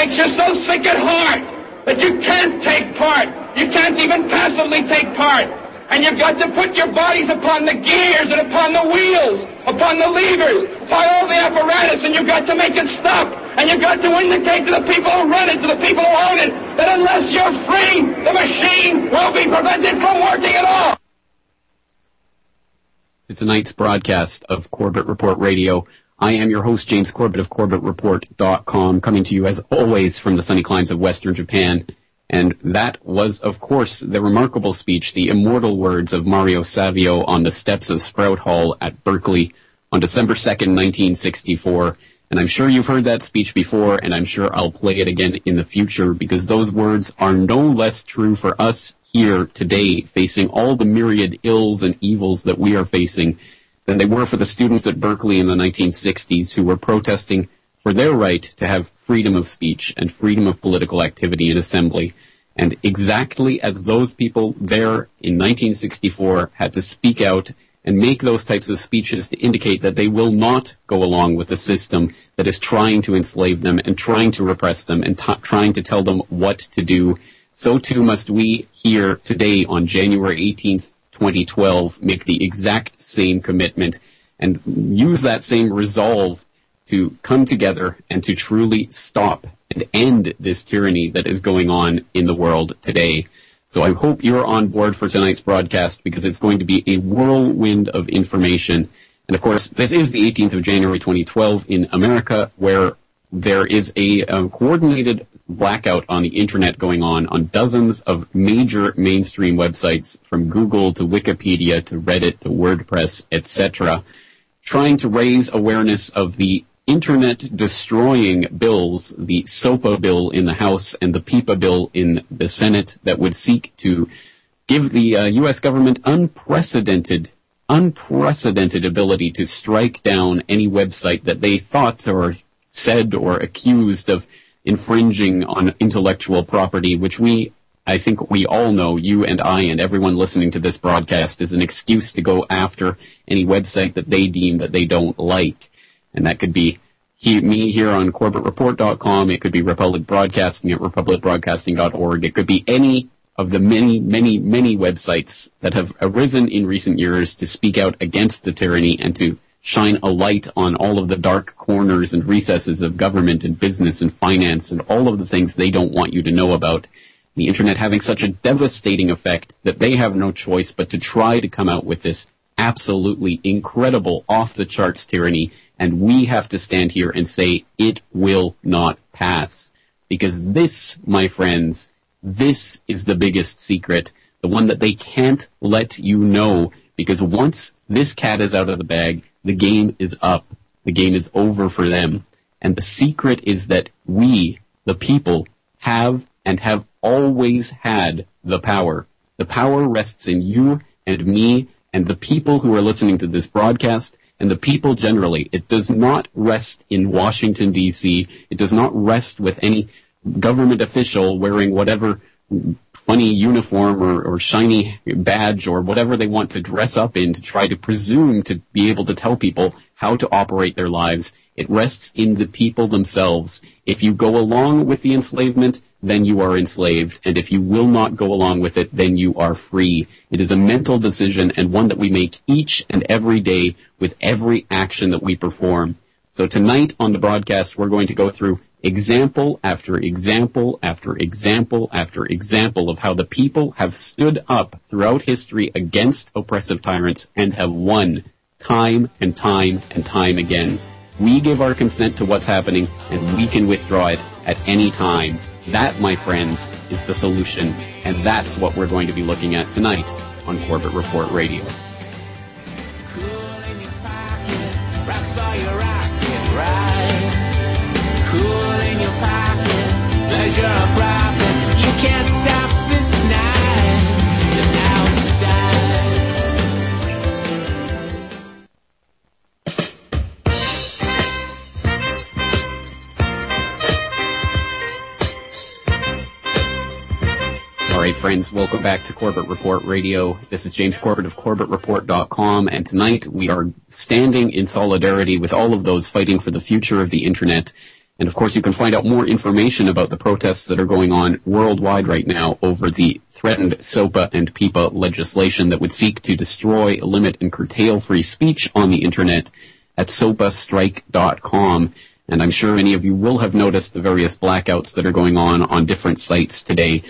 makes 0.00 0.16
you 0.16 0.28
so 0.28 0.54
sick 0.54 0.86
at 0.86 0.96
heart 0.96 1.44
that 1.84 2.00
you 2.00 2.18
can't 2.20 2.62
take 2.62 2.96
part. 2.96 3.28
You 3.54 3.68
can't 3.68 3.98
even 3.98 4.30
passively 4.30 4.82
take 4.88 5.14
part. 5.14 5.44
And 5.90 6.02
you've 6.02 6.18
got 6.18 6.38
to 6.38 6.48
put 6.52 6.74
your 6.74 6.86
bodies 6.86 7.28
upon 7.28 7.66
the 7.66 7.74
gears 7.74 8.30
and 8.30 8.40
upon 8.40 8.72
the 8.72 8.84
wheels, 8.94 9.44
upon 9.66 9.98
the 9.98 10.08
levers, 10.08 10.62
all 10.90 11.26
the 11.28 11.34
apparatus, 11.34 12.04
and 12.04 12.14
you've 12.14 12.26
got 12.26 12.46
to 12.46 12.54
make 12.54 12.76
it 12.76 12.88
stop. 12.88 13.28
And 13.58 13.68
you've 13.68 13.82
got 13.82 14.00
to 14.00 14.10
indicate 14.20 14.64
to 14.66 14.70
the 14.70 14.84
people 14.90 15.10
who 15.10 15.28
run 15.28 15.50
it, 15.50 15.60
to 15.60 15.68
the 15.68 15.76
people 15.76 16.04
who 16.04 16.16
own 16.30 16.38
it, 16.38 16.50
that 16.78 16.98
unless 16.98 17.28
you're 17.28 17.52
free, 17.68 18.00
the 18.24 18.32
machine 18.32 19.10
will 19.10 19.32
be 19.32 19.44
prevented 19.44 20.00
from 20.00 20.20
working 20.20 20.54
at 20.54 20.64
all. 20.64 20.96
To 23.28 23.34
tonight's 23.34 23.72
broadcast 23.72 24.46
of 24.48 24.70
Corbett 24.70 25.04
Report 25.04 25.36
Radio. 25.38 25.84
I 26.22 26.32
am 26.32 26.50
your 26.50 26.64
host, 26.64 26.86
James 26.86 27.10
Corbett 27.10 27.40
of 27.40 27.48
CorbettReport.com, 27.48 29.00
coming 29.00 29.24
to 29.24 29.34
you 29.34 29.46
as 29.46 29.58
always 29.70 30.18
from 30.18 30.36
the 30.36 30.42
sunny 30.42 30.62
climes 30.62 30.90
of 30.90 30.98
Western 30.98 31.34
Japan. 31.34 31.86
And 32.28 32.56
that 32.62 33.02
was, 33.02 33.40
of 33.40 33.58
course, 33.58 34.00
the 34.00 34.20
remarkable 34.20 34.74
speech, 34.74 35.14
the 35.14 35.28
immortal 35.28 35.78
words 35.78 36.12
of 36.12 36.26
Mario 36.26 36.62
Savio 36.62 37.24
on 37.24 37.44
the 37.44 37.50
steps 37.50 37.88
of 37.88 38.02
Sproul 38.02 38.36
Hall 38.36 38.76
at 38.82 39.02
Berkeley 39.02 39.54
on 39.92 40.00
December 40.00 40.34
2nd, 40.34 40.76
1964. 40.76 41.96
And 42.30 42.38
I'm 42.38 42.46
sure 42.46 42.68
you've 42.68 42.86
heard 42.86 43.04
that 43.04 43.22
speech 43.22 43.54
before, 43.54 43.98
and 44.02 44.14
I'm 44.14 44.26
sure 44.26 44.54
I'll 44.54 44.70
play 44.70 44.98
it 44.98 45.08
again 45.08 45.36
in 45.46 45.56
the 45.56 45.64
future 45.64 46.12
because 46.12 46.46
those 46.46 46.70
words 46.70 47.14
are 47.18 47.32
no 47.32 47.60
less 47.60 48.04
true 48.04 48.34
for 48.34 48.60
us 48.60 48.94
here 49.02 49.46
today, 49.46 50.02
facing 50.02 50.48
all 50.50 50.76
the 50.76 50.84
myriad 50.84 51.38
ills 51.44 51.82
and 51.82 51.96
evils 52.02 52.42
that 52.42 52.58
we 52.58 52.76
are 52.76 52.84
facing 52.84 53.38
than 53.90 53.98
they 53.98 54.06
were 54.06 54.24
for 54.24 54.36
the 54.36 54.46
students 54.46 54.86
at 54.86 55.00
Berkeley 55.00 55.40
in 55.40 55.48
the 55.48 55.56
1960s 55.56 56.54
who 56.54 56.62
were 56.62 56.76
protesting 56.76 57.48
for 57.82 57.92
their 57.92 58.12
right 58.12 58.44
to 58.56 58.64
have 58.64 58.90
freedom 58.90 59.34
of 59.34 59.48
speech 59.48 59.92
and 59.96 60.12
freedom 60.12 60.46
of 60.46 60.60
political 60.60 61.02
activity 61.02 61.50
and 61.50 61.58
assembly. 61.58 62.14
And 62.54 62.76
exactly 62.84 63.60
as 63.60 63.82
those 63.82 64.14
people 64.14 64.54
there 64.60 65.08
in 65.20 65.36
1964 65.36 66.52
had 66.54 66.72
to 66.74 66.80
speak 66.80 67.20
out 67.20 67.50
and 67.84 67.98
make 67.98 68.22
those 68.22 68.44
types 68.44 68.68
of 68.68 68.78
speeches 68.78 69.28
to 69.30 69.40
indicate 69.40 69.82
that 69.82 69.96
they 69.96 70.06
will 70.06 70.30
not 70.30 70.76
go 70.86 71.02
along 71.02 71.34
with 71.34 71.50
a 71.50 71.56
system 71.56 72.14
that 72.36 72.46
is 72.46 72.60
trying 72.60 73.02
to 73.02 73.16
enslave 73.16 73.62
them 73.62 73.80
and 73.84 73.98
trying 73.98 74.30
to 74.30 74.44
repress 74.44 74.84
them 74.84 75.02
and 75.02 75.18
t- 75.18 75.34
trying 75.42 75.72
to 75.72 75.82
tell 75.82 76.04
them 76.04 76.22
what 76.28 76.60
to 76.60 76.82
do, 76.82 77.18
so 77.52 77.76
too 77.80 78.04
must 78.04 78.30
we 78.30 78.68
here 78.70 79.16
today 79.16 79.64
on 79.64 79.84
January 79.84 80.38
18th, 80.40 80.96
2012, 81.20 82.02
make 82.02 82.24
the 82.24 82.42
exact 82.42 83.00
same 83.00 83.40
commitment 83.40 84.00
and 84.38 84.58
use 84.66 85.20
that 85.20 85.44
same 85.44 85.70
resolve 85.70 86.46
to 86.86 87.16
come 87.22 87.44
together 87.44 87.98
and 88.08 88.24
to 88.24 88.34
truly 88.34 88.88
stop 88.90 89.46
and 89.70 89.84
end 89.92 90.32
this 90.40 90.64
tyranny 90.64 91.10
that 91.10 91.26
is 91.26 91.38
going 91.38 91.68
on 91.68 92.06
in 92.14 92.26
the 92.26 92.34
world 92.34 92.72
today. 92.80 93.26
So 93.68 93.82
I 93.82 93.92
hope 93.92 94.24
you're 94.24 94.46
on 94.46 94.68
board 94.68 94.96
for 94.96 95.10
tonight's 95.10 95.40
broadcast 95.40 96.02
because 96.02 96.24
it's 96.24 96.40
going 96.40 96.58
to 96.58 96.64
be 96.64 96.82
a 96.86 96.96
whirlwind 96.96 97.90
of 97.90 98.08
information. 98.08 98.88
And 99.28 99.34
of 99.34 99.42
course, 99.42 99.68
this 99.68 99.92
is 99.92 100.12
the 100.12 100.32
18th 100.32 100.54
of 100.54 100.62
January 100.62 100.98
2012 100.98 101.66
in 101.68 101.86
America 101.92 102.50
where 102.56 102.96
there 103.30 103.66
is 103.66 103.92
a 103.94 104.24
um, 104.24 104.48
coordinated 104.48 105.26
blackout 105.50 106.04
on 106.08 106.22
the 106.22 106.38
internet 106.40 106.78
going 106.78 107.02
on 107.02 107.26
on 107.26 107.46
dozens 107.46 108.00
of 108.02 108.32
major 108.34 108.94
mainstream 108.96 109.56
websites 109.56 110.20
from 110.22 110.48
Google 110.48 110.92
to 110.94 111.06
Wikipedia 111.06 111.84
to 111.86 112.00
Reddit 112.00 112.40
to 112.40 112.48
WordPress, 112.48 113.26
etc., 113.30 114.04
trying 114.62 114.96
to 114.98 115.08
raise 115.08 115.52
awareness 115.52 116.10
of 116.10 116.36
the 116.36 116.64
internet 116.86 117.54
destroying 117.54 118.46
bills, 118.56 119.14
the 119.16 119.44
SOPA 119.46 119.98
bill 120.00 120.30
in 120.30 120.44
the 120.44 120.54
House 120.54 120.94
and 120.94 121.14
the 121.14 121.20
PIPA 121.20 121.58
bill 121.58 121.90
in 121.94 122.24
the 122.30 122.48
Senate 122.48 122.98
that 123.04 123.18
would 123.18 123.34
seek 123.34 123.72
to 123.78 124.08
give 124.66 124.90
the 124.90 125.16
uh, 125.16 125.24
U.S. 125.24 125.60
government 125.60 126.00
unprecedented, 126.04 127.30
unprecedented 127.68 128.84
ability 128.84 129.30
to 129.32 129.46
strike 129.46 130.02
down 130.02 130.42
any 130.48 130.68
website 130.68 131.24
that 131.24 131.40
they 131.40 131.58
thought 131.58 132.06
or 132.08 132.36
said 132.68 133.14
or 133.14 133.36
accused 133.36 134.08
of 134.08 134.26
infringing 134.64 135.44
on 135.44 135.74
intellectual 135.80 136.44
property, 136.44 136.96
which 136.96 137.18
we 137.18 137.52
I 137.86 137.98
think 137.98 138.30
we 138.30 138.46
all 138.46 138.72
know, 138.72 138.96
you 138.96 139.24
and 139.24 139.40
I 139.40 139.62
and 139.62 139.80
everyone 139.80 140.16
listening 140.16 140.50
to 140.52 140.60
this 140.60 140.76
broadcast, 140.76 141.40
is 141.40 141.52
an 141.52 141.62
excuse 141.62 142.12
to 142.12 142.22
go 142.22 142.46
after 142.48 142.96
any 143.26 143.44
website 143.44 143.94
that 143.94 144.10
they 144.10 144.26
deem 144.26 144.58
that 144.58 144.72
they 144.72 144.84
don't 144.84 145.18
like. 145.18 145.70
And 146.14 146.26
that 146.26 146.38
could 146.38 146.52
be 146.52 146.78
he, 147.16 147.40
me 147.40 147.70
here 147.70 147.90
on 147.90 148.12
CorbettReport.com. 148.12 149.30
It 149.30 149.40
could 149.40 149.52
be 149.52 149.62
Republic 149.62 150.06
Broadcasting 150.06 150.70
at 150.72 150.78
RepublicBroadcasting.org. 150.78 152.24
It 152.24 152.34
could 152.34 152.46
be 152.46 152.64
any 152.66 153.08
of 153.36 153.50
the 153.50 153.58
many, 153.58 153.98
many, 153.98 154.38
many 154.38 154.76
websites 154.76 155.50
that 155.60 155.74
have 155.74 155.92
arisen 156.00 156.48
in 156.48 156.66
recent 156.66 156.98
years 156.98 157.34
to 157.36 157.46
speak 157.46 157.76
out 157.76 157.96
against 158.00 158.44
the 158.44 158.52
tyranny 158.52 158.98
and 159.00 159.16
to 159.16 159.38
shine 159.60 159.98
a 160.02 160.10
light 160.10 160.48
on 160.56 160.74
all 160.74 160.98
of 160.98 161.08
the 161.08 161.16
dark 161.16 161.54
corners 161.56 162.14
and 162.14 162.24
recesses 162.24 162.80
of 162.80 162.96
government 162.96 163.44
and 163.44 163.60
business 163.60 164.00
and 164.00 164.12
finance 164.12 164.70
and 164.70 164.80
all 164.82 165.06
of 165.06 165.18
the 165.18 165.26
things 165.26 165.54
they 165.54 165.70
don't 165.70 165.92
want 165.92 166.14
you 166.14 166.22
to 166.22 166.32
know 166.32 166.52
about. 166.52 166.86
The 167.36 167.46
internet 167.46 167.76
having 167.76 168.00
such 168.00 168.22
a 168.22 168.28
devastating 168.28 169.10
effect 169.10 169.54
that 169.62 169.78
they 169.78 169.96
have 169.96 170.16
no 170.16 170.32
choice 170.32 170.72
but 170.72 170.88
to 170.90 170.98
try 170.98 171.40
to 171.40 171.48
come 171.48 171.68
out 171.68 171.84
with 171.84 172.02
this 172.02 172.28
absolutely 172.58 173.40
incredible 173.42 174.24
off 174.28 174.54
the 174.54 174.66
charts 174.66 175.06
tyranny 175.06 175.50
and 175.78 176.00
we 176.00 176.26
have 176.26 176.48
to 176.50 176.58
stand 176.58 176.92
here 176.92 177.10
and 177.10 177.28
say 177.28 177.64
it 177.78 178.02
will 178.12 178.56
not 178.62 178.98
pass. 179.12 179.72
Because 180.08 180.44
this, 180.44 180.98
my 181.06 181.28
friends, 181.28 181.92
this 182.22 182.80
is 182.86 183.04
the 183.04 183.14
biggest 183.14 183.60
secret, 183.60 184.12
the 184.42 184.48
one 184.48 184.66
that 184.66 184.80
they 184.80 184.92
can't 184.92 185.48
let 185.60 185.98
you 185.98 186.18
know, 186.18 186.72
because 186.96 187.22
once 187.22 187.72
this 187.88 188.12
cat 188.12 188.40
is 188.40 188.54
out 188.54 188.68
of 188.68 188.78
the 188.78 188.84
bag, 188.84 189.24
the 189.44 189.54
game 189.54 189.96
is 189.98 190.16
up. 190.20 190.44
The 190.84 190.92
game 190.92 191.14
is 191.14 191.30
over 191.34 191.68
for 191.68 191.88
them. 191.88 192.26
And 192.60 192.76
the 192.76 192.82
secret 192.82 193.40
is 193.44 193.68
that 193.68 193.88
we, 194.06 194.60
the 194.84 194.94
people, 194.94 195.46
have 195.80 196.26
and 196.44 196.60
have 196.60 196.86
always 197.00 197.70
had 197.70 198.26
the 198.44 198.58
power. 198.58 199.06
The 199.38 199.46
power 199.46 199.88
rests 199.88 200.28
in 200.28 200.42
you 200.42 200.80
and 201.06 201.26
me 201.26 201.68
and 201.92 202.06
the 202.06 202.16
people 202.16 202.60
who 202.60 202.74
are 202.74 202.82
listening 202.82 203.18
to 203.18 203.26
this 203.26 203.46
broadcast 203.46 204.16
and 204.38 204.50
the 204.50 204.56
people 204.56 204.94
generally. 204.94 205.48
It 205.52 205.68
does 205.68 205.90
not 205.90 206.28
rest 206.34 206.84
in 206.88 207.10
Washington, 207.10 207.72
D.C. 207.72 208.28
It 208.48 208.58
does 208.58 208.72
not 208.72 208.90
rest 208.94 209.40
with 209.40 209.58
any 209.62 209.88
government 210.38 210.82
official 210.82 211.38
wearing 211.38 211.72
whatever 211.72 212.20
funny 213.10 213.34
uniform 213.34 214.00
or, 214.00 214.22
or 214.22 214.38
shiny 214.38 215.00
badge 215.04 215.66
or 215.66 215.80
whatever 215.80 216.16
they 216.16 216.28
want 216.28 216.48
to 216.48 216.60
dress 216.60 216.96
up 216.96 217.16
in 217.16 217.32
to 217.32 217.42
try 217.42 217.66
to 217.66 217.74
presume 217.74 218.40
to 218.40 218.54
be 218.72 218.88
able 218.88 219.04
to 219.04 219.16
tell 219.16 219.36
people 219.36 219.74
how 219.96 220.14
to 220.14 220.28
operate 220.30 220.76
their 220.76 220.88
lives. 220.88 221.34
It 221.56 221.68
rests 221.68 222.12
in 222.14 222.36
the 222.36 222.46
people 222.46 222.86
themselves. 222.86 223.62
If 223.84 224.00
you 224.00 224.14
go 224.14 224.36
along 224.36 224.86
with 224.86 225.02
the 225.02 225.12
enslavement, 225.12 225.82
then 226.00 226.24
you 226.24 226.40
are 226.40 226.56
enslaved. 226.56 227.18
And 227.24 227.36
if 227.36 227.50
you 227.50 227.60
will 227.60 227.88
not 227.88 228.14
go 228.14 228.32
along 228.32 228.60
with 228.60 228.76
it, 228.76 228.94
then 228.94 229.16
you 229.16 229.34
are 229.34 229.56
free. 229.56 230.06
It 230.30 230.40
is 230.40 230.52
a 230.52 230.56
mental 230.56 231.00
decision 231.00 231.50
and 231.56 231.72
one 231.72 231.88
that 231.88 231.98
we 231.98 232.10
make 232.10 232.38
each 232.46 232.86
and 232.88 233.04
every 233.08 233.40
day 233.40 233.74
with 233.98 234.16
every 234.20 234.66
action 234.70 235.10
that 235.10 235.22
we 235.24 235.34
perform. 235.34 235.96
So 236.30 236.46
tonight 236.46 236.94
on 237.00 237.10
the 237.10 237.18
broadcast, 237.18 237.76
we're 237.76 237.88
going 237.88 238.06
to 238.06 238.14
go 238.14 238.30
through 238.30 238.60
example 238.82 239.60
after 239.62 239.96
example 239.96 240.78
after 240.82 241.16
example 241.16 241.88
after 241.92 242.24
example 242.26 242.88
of 242.88 243.00
how 243.00 243.14
the 243.14 243.24
people 243.24 243.72
have 243.72 243.94
stood 243.94 244.44
up 244.48 244.80
throughout 244.84 245.22
history 245.22 245.70
against 245.74 246.30
oppressive 246.34 246.80
tyrants 246.80 247.28
and 247.36 247.54
have 247.54 247.70
won 247.70 248.24
time 248.58 249.10
and 249.20 249.36
time 249.36 249.82
and 249.90 250.04
time 250.04 250.38
again. 250.38 250.78
We 251.18 251.40
give 251.40 251.60
our 251.60 251.74
consent 251.74 252.16
to 252.18 252.24
what's 252.24 252.46
happening 252.46 252.88
and 253.10 253.36
we 253.36 253.46
can 253.46 253.66
withdraw 253.66 254.08
it 254.08 254.20
at 254.46 254.56
any 254.68 254.90
time. 254.90 255.36
That, 255.68 256.00
my 256.00 256.16
friends, 256.16 256.68
is 256.90 257.04
the 257.04 257.14
solution, 257.14 257.68
and 258.04 258.16
that's 258.24 258.56
what 258.56 258.74
we're 258.76 258.86
going 258.86 259.06
to 259.06 259.12
be 259.12 259.22
looking 259.22 259.54
at 259.54 259.70
tonight 259.72 260.08
on 260.46 260.60
Corbett 260.62 260.92
Report 260.92 261.30
Radio. 261.30 261.64
Outside. 270.52 270.80
right, 288.10 288.16
friends, 288.16 288.52
welcome 288.52 288.82
back 288.82 289.04
to 289.04 289.12
Corbett 289.12 289.46
Report 289.46 289.84
Radio. 289.84 290.36
This 290.48 290.66
is 290.66 290.74
James 290.74 290.98
Corbett 290.98 291.26
of 291.26 291.36
CorbettReport.com, 291.36 292.68
and 292.72 292.84
tonight 292.84 293.28
we 293.28 293.48
are 293.50 293.70
standing 293.90 294.50
in 294.50 294.66
solidarity 294.66 295.38
with 295.38 295.52
all 295.52 295.72
of 295.72 295.84
those 295.84 296.08
fighting 296.08 296.40
for 296.40 296.50
the 296.50 296.60
future 296.60 297.00
of 297.00 297.10
the 297.10 297.24
Internet. 297.24 297.72
And 298.20 298.28
of 298.28 298.34
course, 298.34 298.54
you 298.54 298.60
can 298.60 298.74
find 298.74 298.94
out 298.94 299.06
more 299.06 299.26
information 299.26 299.88
about 299.88 300.10
the 300.10 300.16
protests 300.18 300.66
that 300.66 300.78
are 300.78 300.84
going 300.84 301.10
on 301.10 301.40
worldwide 301.46 302.06
right 302.06 302.26
now 302.26 302.58
over 302.62 302.90
the 302.90 303.18
threatened 303.30 303.82
SOPA 303.82 304.28
and 304.34 304.54
PIPA 304.54 304.92
legislation 304.92 305.70
that 305.70 305.80
would 305.80 305.90
seek 305.90 306.20
to 306.22 306.36
destroy, 306.36 306.96
limit, 306.96 307.38
and 307.40 307.50
curtail 307.50 307.98
free 307.98 308.20
speech 308.20 308.70
on 308.74 308.90
the 308.90 309.02
Internet 309.04 309.50
at 309.96 310.08
sopastrike.com. 310.08 311.94
And 312.28 312.42
I'm 312.42 312.50
sure 312.50 312.76
many 312.76 312.92
of 312.92 313.06
you 313.06 313.14
will 313.14 313.38
have 313.38 313.54
noticed 313.54 313.94
the 313.94 314.02
various 314.02 314.36
blackouts 314.36 314.94
that 314.94 315.06
are 315.06 315.12
going 315.12 315.38
on 315.38 315.62
on 315.62 315.86
different 315.86 316.20
sites 316.20 316.62
today 316.62 317.02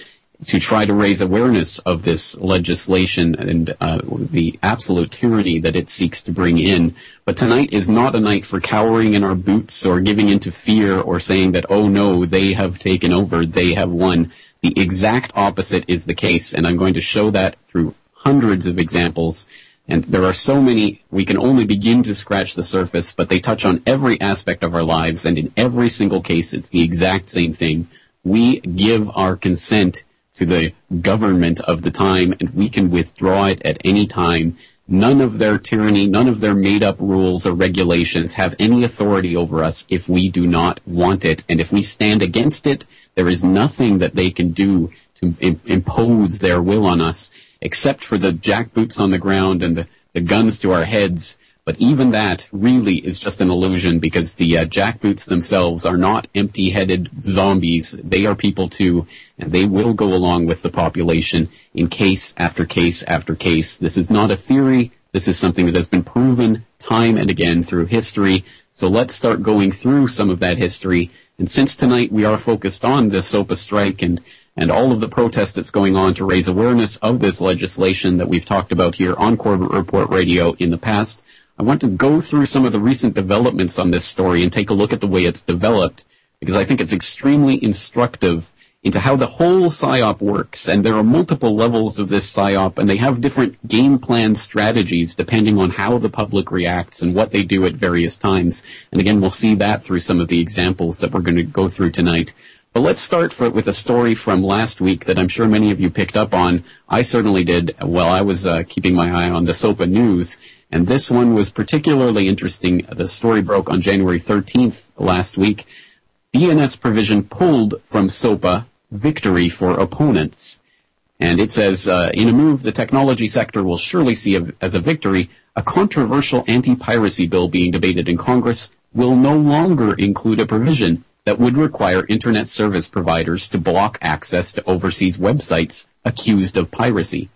to 0.47 0.59
try 0.59 0.85
to 0.85 0.95
raise 0.95 1.21
awareness 1.21 1.79
of 1.81 2.03
this 2.03 2.41
legislation 2.41 3.35
and 3.35 3.77
uh, 3.81 4.01
the 4.05 4.59
absolute 4.63 5.11
tyranny 5.11 5.59
that 5.59 5.77
it 5.77 5.91
seeks 5.91 6.23
to 6.23 6.33
bring 6.33 6.59
in. 6.59 6.95
But 7.25 7.37
tonight 7.37 7.73
is 7.73 7.89
not 7.89 8.15
a 8.15 8.21
night 8.21 8.47
for 8.47 8.61
cowering 8.61 9.15
in 9.15 9.25
our 9.25 9.35
boots 9.35 9.85
or 9.85 10.01
giving 10.01 10.29
into 10.29 10.51
fear 10.51 10.99
or 11.01 11.21
saying 11.21 11.53
that, 11.53 11.67
oh 11.69 11.89
no, 11.89 12.25
they 12.25 12.55
have 12.55 12.79
taken 12.79 13.13
over, 13.13 13.45
they 13.45 13.75
have 13.75 13.91
won. 13.91 14.33
The 14.63 14.79
exact 14.81 15.33
opposite 15.35 15.85
is 15.89 16.07
the 16.07 16.15
case, 16.15 16.55
and 16.55 16.67
I'm 16.67 16.77
going 16.77 16.95
to 16.95 17.01
show 17.01 17.31
that 17.31 17.57
through 17.63 17.95
hundreds 18.13 18.67
of 18.67 18.79
examples 18.79 19.47
and 19.91 20.05
there 20.05 20.25
are 20.25 20.33
so 20.33 20.63
many, 20.63 21.03
we 21.11 21.25
can 21.25 21.37
only 21.37 21.65
begin 21.65 22.05
to 22.05 22.15
scratch 22.15 22.55
the 22.55 22.63
surface, 22.63 23.13
but 23.13 23.29
they 23.29 23.41
touch 23.41 23.65
on 23.65 23.83
every 23.85 24.21
aspect 24.21 24.63
of 24.63 24.73
our 24.73 24.85
lives, 24.85 25.25
and 25.25 25.37
in 25.37 25.53
every 25.57 25.89
single 25.89 26.21
case, 26.21 26.55
it's 26.55 26.71
the 26.71 26.83
exact 26.83 27.29
same 27.29 27.53
thing. 27.53 27.89
We 28.23 28.61
give 28.61 29.11
our 29.17 29.35
consent 29.35 30.05
to 30.41 30.47
the 30.47 30.73
government 31.03 31.61
of 31.61 31.83
the 31.83 31.91
time, 31.91 32.33
and 32.41 32.49
we 32.55 32.71
can 32.71 32.91
withdraw 32.91 33.45
it 33.45 33.61
at 33.63 33.77
any 33.85 34.07
time. 34.07 34.57
None 34.89 35.21
of 35.21 35.37
their 35.37 35.59
tyranny, 35.59 36.07
none 36.07 36.29
of 36.29 36.41
their 36.41 36.55
made 36.55 36.83
up 36.83 36.99
rules 36.99 37.45
or 37.45 37.53
regulations 37.53 38.35
have 38.35 38.55
any 38.59 38.83
authority 38.83 39.37
over 39.37 39.63
us 39.63 39.87
if 39.91 40.09
we 40.09 40.31
do 40.31 40.47
not 40.47 40.81
want 40.87 41.27
it. 41.27 41.45
And 41.47 41.61
if 41.61 41.71
we 41.71 41.83
stand 41.83 42.23
against 42.23 42.67
it, 42.67 42.87
there 43.17 43.29
is 43.29 43.45
nothing 43.45 43.99
that 43.99 44.15
they 44.15 44.31
can 44.31 44.53
do 44.53 44.91
to 45.17 45.35
Im- 45.41 45.61
impose 45.67 46.39
their 46.39 46.63
will 46.63 46.87
on 46.87 47.03
us 47.03 47.31
except 47.61 48.03
for 48.03 48.17
the 48.17 48.33
jackboots 48.33 48.99
on 48.99 49.11
the 49.11 49.19
ground 49.19 49.63
and 49.63 49.77
the, 49.77 49.87
the 50.15 50.23
guns 50.23 50.59
to 50.61 50.73
our 50.73 50.87
heads. 50.87 51.37
But 51.65 51.79
even 51.79 52.11
that 52.11 52.49
really 52.53 52.97
is 52.97 53.19
just 53.19 53.41
an 53.41 53.51
illusion 53.51 53.99
because 53.99 54.35
the 54.35 54.59
uh, 54.59 54.65
jackboots 54.65 55.27
themselves 55.27 55.85
are 55.85 55.97
not 55.97 56.27
empty-headed 56.35 57.11
zombies. 57.25 57.93
They 58.03 58.27
are 58.27 58.35
people 58.35 58.69
too, 58.69 59.07
and 59.39 59.53
they 59.53 59.67
will 59.67 59.93
go 59.93 60.15
along 60.15 60.47
with 60.47 60.63
the 60.63 60.71
population 60.71 61.49
in 61.75 61.89
case 61.89 62.35
after 62.37 62.65
case 62.65 63.03
after 63.05 63.35
case. 63.35 63.77
This 63.77 63.97
is 63.97 64.11
not 64.11 64.31
a 64.31 64.37
theory. 64.37 64.93
This 65.13 65.29
is 65.29 65.39
something 65.39 65.67
that 65.67 65.77
has 65.77 65.89
been 65.89 66.05
proven 66.05 66.65
time 66.79 67.17
and 67.17 67.31
again 67.31 67.63
through 67.63 67.87
history. 67.87 68.45
So 68.73 68.89
let's 68.89 69.15
start 69.15 69.43
going 69.43 69.73
through 69.73 70.09
some 70.09 70.31
of 70.31 70.39
that 70.41 70.59
history. 70.59 71.11
And 71.39 71.51
since 71.51 71.77
tonight 71.77 72.13
we 72.13 72.25
are 72.25 72.39
focused 72.39 72.85
on 72.85 73.09
the 73.09 73.23
SOPA 73.23 73.57
strike 73.57 74.03
and 74.03 74.21
and 74.57 74.71
all 74.71 74.93
of 74.93 75.01
the 75.01 75.09
protests 75.09 75.53
that's 75.53 75.71
going 75.71 75.97
on 75.97 76.13
to 76.15 76.25
raise 76.25 76.49
awareness 76.49 76.97
of 76.99 77.21
this 77.21 77.41
legislation 77.41 78.19
that 78.19 78.29
we've 78.29 78.45
talked 78.45 78.73
about 78.73 78.97
here 78.97 79.15
on 79.15 79.37
Corbett 79.37 79.71
Report 79.71 80.11
Radio 80.11 80.53
in 80.55 80.71
the 80.71 80.77
past. 80.77 81.23
I 81.61 81.63
want 81.63 81.83
to 81.83 81.89
go 81.89 82.23
through 82.23 82.47
some 82.47 82.65
of 82.65 82.73
the 82.73 82.81
recent 82.81 83.13
developments 83.13 83.79
on 83.79 83.91
this 83.91 84.07
story 84.07 84.43
and 84.43 84.51
take 84.51 84.71
a 84.71 84.75
look 84.75 84.95
at 84.95 85.03
the 85.03 85.07
way 85.07 85.27
it's 85.27 85.43
developed 85.43 86.07
because 86.41 86.57
I 86.57 86.65
think 86.65 86.81
it's 86.81 86.95
extremely 86.95 87.63
instructive 87.63 88.55
into 88.83 88.99
how 88.99 89.15
the 89.15 89.27
whole 89.27 89.69
PSYOP 89.69 90.23
works. 90.23 90.71
And 90.71 90.83
there 90.83 90.95
are 90.95 91.05
multiple 91.05 91.55
levels 91.55 91.99
of 91.99 92.09
this 92.09 92.35
PSYOP 92.35 92.79
and 92.79 92.89
they 92.89 92.97
have 92.97 93.21
different 93.21 93.69
game 93.69 93.99
plan 93.99 94.37
strategies 94.37 95.15
depending 95.15 95.59
on 95.59 95.69
how 95.69 95.99
the 95.99 96.09
public 96.09 96.51
reacts 96.51 97.03
and 97.03 97.15
what 97.15 97.31
they 97.31 97.43
do 97.43 97.67
at 97.67 97.75
various 97.75 98.17
times. 98.17 98.63
And 98.91 98.99
again, 98.99 99.21
we'll 99.21 99.29
see 99.29 99.55
that 99.57 99.85
through 99.85 100.01
some 100.01 100.19
of 100.19 100.29
the 100.29 100.41
examples 100.41 101.01
that 101.01 101.13
we're 101.13 101.21
going 101.21 101.37
to 101.37 101.43
go 101.43 101.69
through 101.69 101.91
tonight. 101.91 102.33
But 102.73 102.83
let's 102.83 103.01
start 103.01 103.33
for, 103.33 103.51
with 103.51 103.67
a 103.67 103.73
story 103.73 104.15
from 104.15 104.45
last 104.45 104.81
week 104.81 105.07
that 105.07 105.19
I'm 105.19 105.27
sure 105.27 105.49
many 105.49 105.73
of 105.73 105.81
you 105.81 105.91
picked 105.91 106.17
up 106.17 106.33
on. 106.33 106.63
I 106.89 107.03
certainly 107.03 107.43
did 107.43 107.75
while 107.81 108.09
I 108.09 108.21
was 108.21 108.47
uh, 108.47 108.63
keeping 108.63 108.95
my 108.95 109.11
eye 109.11 109.29
on 109.29 109.45
the 109.45 109.53
SOPA 109.53 109.89
news. 109.89 110.39
And 110.71 110.87
this 110.87 111.11
one 111.11 111.35
was 111.35 111.51
particularly 111.51 112.29
interesting. 112.29 112.87
The 112.89 113.09
story 113.09 113.43
broke 113.43 113.69
on 113.69 113.81
January 113.81 114.21
13th 114.21 114.93
last 114.99 115.37
week. 115.37 115.65
DNS 116.33 116.79
provision 116.79 117.25
pulled 117.25 117.83
from 117.83 118.09
SOPA, 118.09 118.69
victory 118.93 119.49
for 119.49 119.73
opponents. 119.73 120.61
And 121.19 121.41
it 121.41 121.51
says, 121.51 121.89
uh, 121.89 122.13
in 122.15 122.29
a 122.29 122.33
move 122.33 122.63
the 122.63 122.71
technology 122.71 123.27
sector 123.27 123.65
will 123.65 123.79
surely 123.79 124.15
see 124.15 124.37
a, 124.37 124.47
as 124.61 124.77
a 124.77 124.81
victory, 124.81 125.29
a 125.57 125.63
controversial 125.65 126.45
anti-piracy 126.47 127.27
bill 127.27 127.49
being 127.49 127.73
debated 127.73 128.09
in 128.09 128.17
Congress 128.17 128.71
will 128.95 129.17
no 129.17 129.37
longer 129.37 129.95
include 129.95 130.39
a 130.39 130.47
provision 130.47 131.05
that 131.25 131.39
would 131.39 131.57
require 131.57 132.07
internet 132.09 132.49
service 132.49 132.89
providers 132.89 133.49
to 133.49 133.59
block 133.59 133.99
access 134.01 134.53
to 134.53 134.65
overseas 134.69 135.19
websites 135.19 135.87
accused 136.05 136.57
of 136.57 136.71
piracy. 136.71 137.29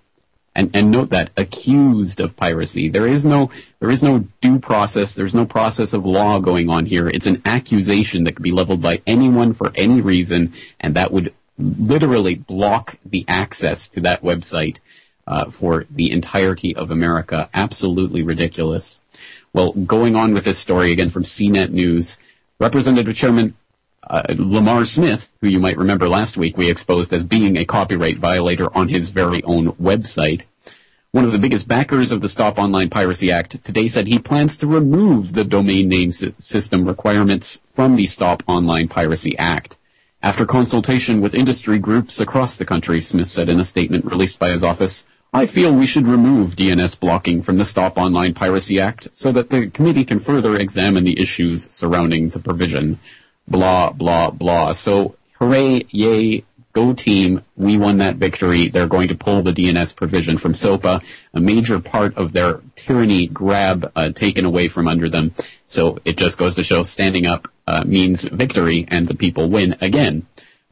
And, 0.57 0.71
and 0.73 0.93
note 0.93 1.11
that 1.11 1.31
accused 1.37 2.21
of 2.21 2.37
piracy. 2.37 2.89
There 2.89 3.09
is 3.09 3.27
no 3.27 3.51
there 3.81 3.91
is 3.91 4.05
no 4.05 4.29
due 4.41 4.61
process. 4.61 5.15
There's 5.15 5.35
no 5.35 5.47
process 5.47 5.93
of 5.93 6.07
law 6.07 6.39
going 6.39 6.71
on 6.71 6.87
here. 6.87 7.09
It's 7.09 7.27
an 7.27 7.43
accusation 7.45 8.23
that 8.25 8.37
could 8.37 8.45
be 8.45 8.53
leveled 8.53 8.81
by 8.81 9.03
anyone 9.05 9.53
for 9.53 9.73
any 9.75 10.01
reason, 10.01 10.55
and 10.79 10.95
that 10.95 11.11
would 11.11 11.35
literally 11.59 12.37
block 12.37 12.99
the 13.05 13.25
access 13.27 13.89
to 13.89 14.01
that 14.03 14.23
website 14.23 14.79
uh, 15.27 15.51
for 15.51 15.87
the 15.91 16.13
entirety 16.13 16.75
of 16.77 16.91
America. 16.91 17.49
Absolutely 17.53 18.23
ridiculous. 18.23 19.01
Well, 19.53 19.73
going 19.73 20.15
on 20.15 20.35
with 20.35 20.45
this 20.45 20.59
story 20.59 20.93
again 20.93 21.11
from 21.11 21.25
CNET 21.25 21.71
News, 21.71 22.19
Representative 22.61 23.17
Chairman 23.17 23.57
uh, 24.09 24.23
Lamar 24.37 24.85
Smith, 24.85 25.35
who 25.41 25.49
you 25.49 25.59
might 25.59 25.79
remember 25.79 26.09
last 26.09 26.37
week 26.37 26.57
we 26.57 26.71
exposed 26.71 27.13
as 27.13 27.25
being 27.25 27.57
a 27.57 27.65
copyright 27.65 28.19
violator 28.19 28.75
on 28.77 28.89
his 28.89 29.09
very 29.11 29.43
own 29.45 29.73
website. 29.73 30.43
One 31.13 31.25
of 31.25 31.33
the 31.33 31.39
biggest 31.39 31.69
backers 31.69 32.11
of 32.11 32.21
the 32.21 32.29
Stop 32.29 32.59
Online 32.59 32.91
Piracy 32.91 33.31
Act 33.31 33.63
today 33.65 33.87
said 33.87 34.09
he 34.09 34.19
plans 34.19 34.57
to 34.57 34.67
remove 34.67 35.33
the 35.33 35.45
domain 35.45 35.89
name 35.89 36.11
system 36.11 36.87
requirements 36.87 37.63
from 37.73 37.95
the 37.95 38.07
Stop 38.07 38.43
Online 38.49 38.89
Piracy 38.89 39.39
Act. 39.39 39.79
After 40.23 40.45
consultation 40.45 41.21
with 41.21 41.35
industry 41.35 41.79
groups 41.79 42.19
across 42.19 42.57
the 42.57 42.65
country, 42.65 43.01
Smith 43.01 43.29
said 43.29 43.49
in 43.49 43.61
a 43.61 43.65
statement 43.65 44.07
released 44.07 44.39
by 44.39 44.51
his 44.51 44.65
office, 44.65 45.07
I 45.33 45.47
feel 45.47 45.73
we 45.73 45.87
should 45.87 46.09
remove 46.09 46.57
DNS 46.57 46.99
blocking 46.99 47.43
from 47.43 47.59
the 47.59 47.65
Stop 47.65 47.99
Online 47.99 48.35
Piracy 48.35 48.81
Act 48.81 49.09
so 49.13 49.33
that 49.33 49.51
the 49.51 49.69
committee 49.69 50.05
can 50.05 50.19
further 50.19 50.57
examine 50.57 51.05
the 51.05 51.21
issues 51.21 51.71
surrounding 51.71 52.31
the 52.31 52.39
provision 52.39 52.99
blah, 53.49 53.91
blah, 53.91 54.31
blah. 54.31 54.73
So 54.73 55.17
hooray, 55.39 55.87
yay, 55.91 56.45
go 56.73 56.93
team. 56.93 57.43
We 57.57 57.79
won 57.79 57.99
that 57.99 58.17
victory. 58.17 58.69
They're 58.69 58.87
going 58.87 59.09
to 59.09 59.15
pull 59.15 59.43
the 59.43 59.53
DNS 59.53 59.97
provision 59.97 60.37
from 60.37 60.53
SOPA, 60.53 61.03
a 61.33 61.41
major 61.41 61.81
part 61.81 62.17
of 62.17 62.33
their 62.33 62.61
tyranny 62.75 63.27
grab 63.27 63.91
uh, 63.97 64.11
taken 64.11 64.45
away 64.45 64.69
from 64.69 64.87
under 64.87 65.09
them. 65.09 65.33
So 65.67 65.99
it 66.05 66.19
just 66.19 66.37
goes 66.37 66.57
to 66.57 66.65
show 66.65 66.83
standing 66.83 67.27
up 67.27 67.49
uh, 67.67 67.85
means 67.87 68.25
victory 68.25 68.87
and 68.89 69.07
the 69.07 69.15
people 69.15 69.49
win 69.49 69.77
again. 69.81 70.27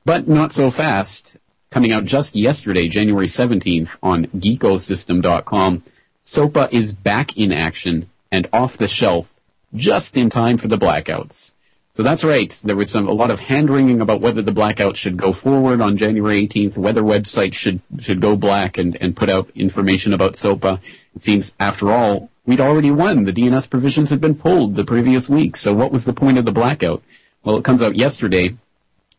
But 0.05 0.29
not 0.29 0.53
so 0.53 0.71
fast. 0.71 1.37
Coming 1.71 1.93
out 1.93 2.05
just 2.05 2.37
yesterday, 2.37 2.87
January 2.89 3.29
17th 3.29 3.97
on 4.03 4.27
geekosystem.com, 4.27 5.83
SOPA 6.23 6.69
is 6.71 6.93
back 6.93 7.37
in 7.39 7.51
action 7.51 8.11
and 8.31 8.47
off 8.53 8.77
the 8.77 8.89
shelf 8.89 9.41
just 9.75 10.17
in 10.17 10.29
time 10.29 10.59
for 10.59 10.69
the 10.69 10.77
blackouts. 10.77 11.52
So 11.95 12.03
that's 12.03 12.25
right. 12.25 12.59
There 12.65 12.77
was 12.77 12.91
some 12.91 13.07
a 13.07 13.13
lot 13.13 13.31
of 13.31 13.41
hand 13.41 13.69
wringing 13.69 14.01
about 14.01 14.23
whether 14.23 14.41
the 14.41 14.51
blackout 14.51 14.97
should 14.97 15.19
go 15.19 15.33
forward 15.33 15.83
on 15.83 15.99
January 15.99 16.47
18th, 16.47 16.79
whether 16.79 17.03
websites 17.03 17.53
should 17.55 17.81
should 18.01 18.21
go 18.21 18.35
black 18.35 18.79
and, 18.79 18.97
and 18.97 19.15
put 19.15 19.29
out 19.29 19.51
information 19.55 20.15
about 20.15 20.37
SOPA. 20.37 20.81
It 21.15 21.21
seems, 21.21 21.55
after 21.61 21.91
all, 21.91 22.31
we'd 22.47 22.61
already 22.61 22.91
won. 22.91 23.25
The 23.25 23.33
DNS 23.33 23.69
provisions 23.69 24.09
had 24.09 24.23
been 24.23 24.35
pulled 24.35 24.75
the 24.75 24.87
previous 24.87 25.29
week. 25.29 25.55
So 25.55 25.75
what 25.75 25.93
was 25.93 26.07
the 26.07 26.15
point 26.15 26.39
of 26.39 26.47
the 26.47 26.53
blackout? 26.53 27.03
Well, 27.45 27.59
it 27.59 27.65
comes 27.65 27.83
out 27.83 27.97
yesterday. 27.97 28.57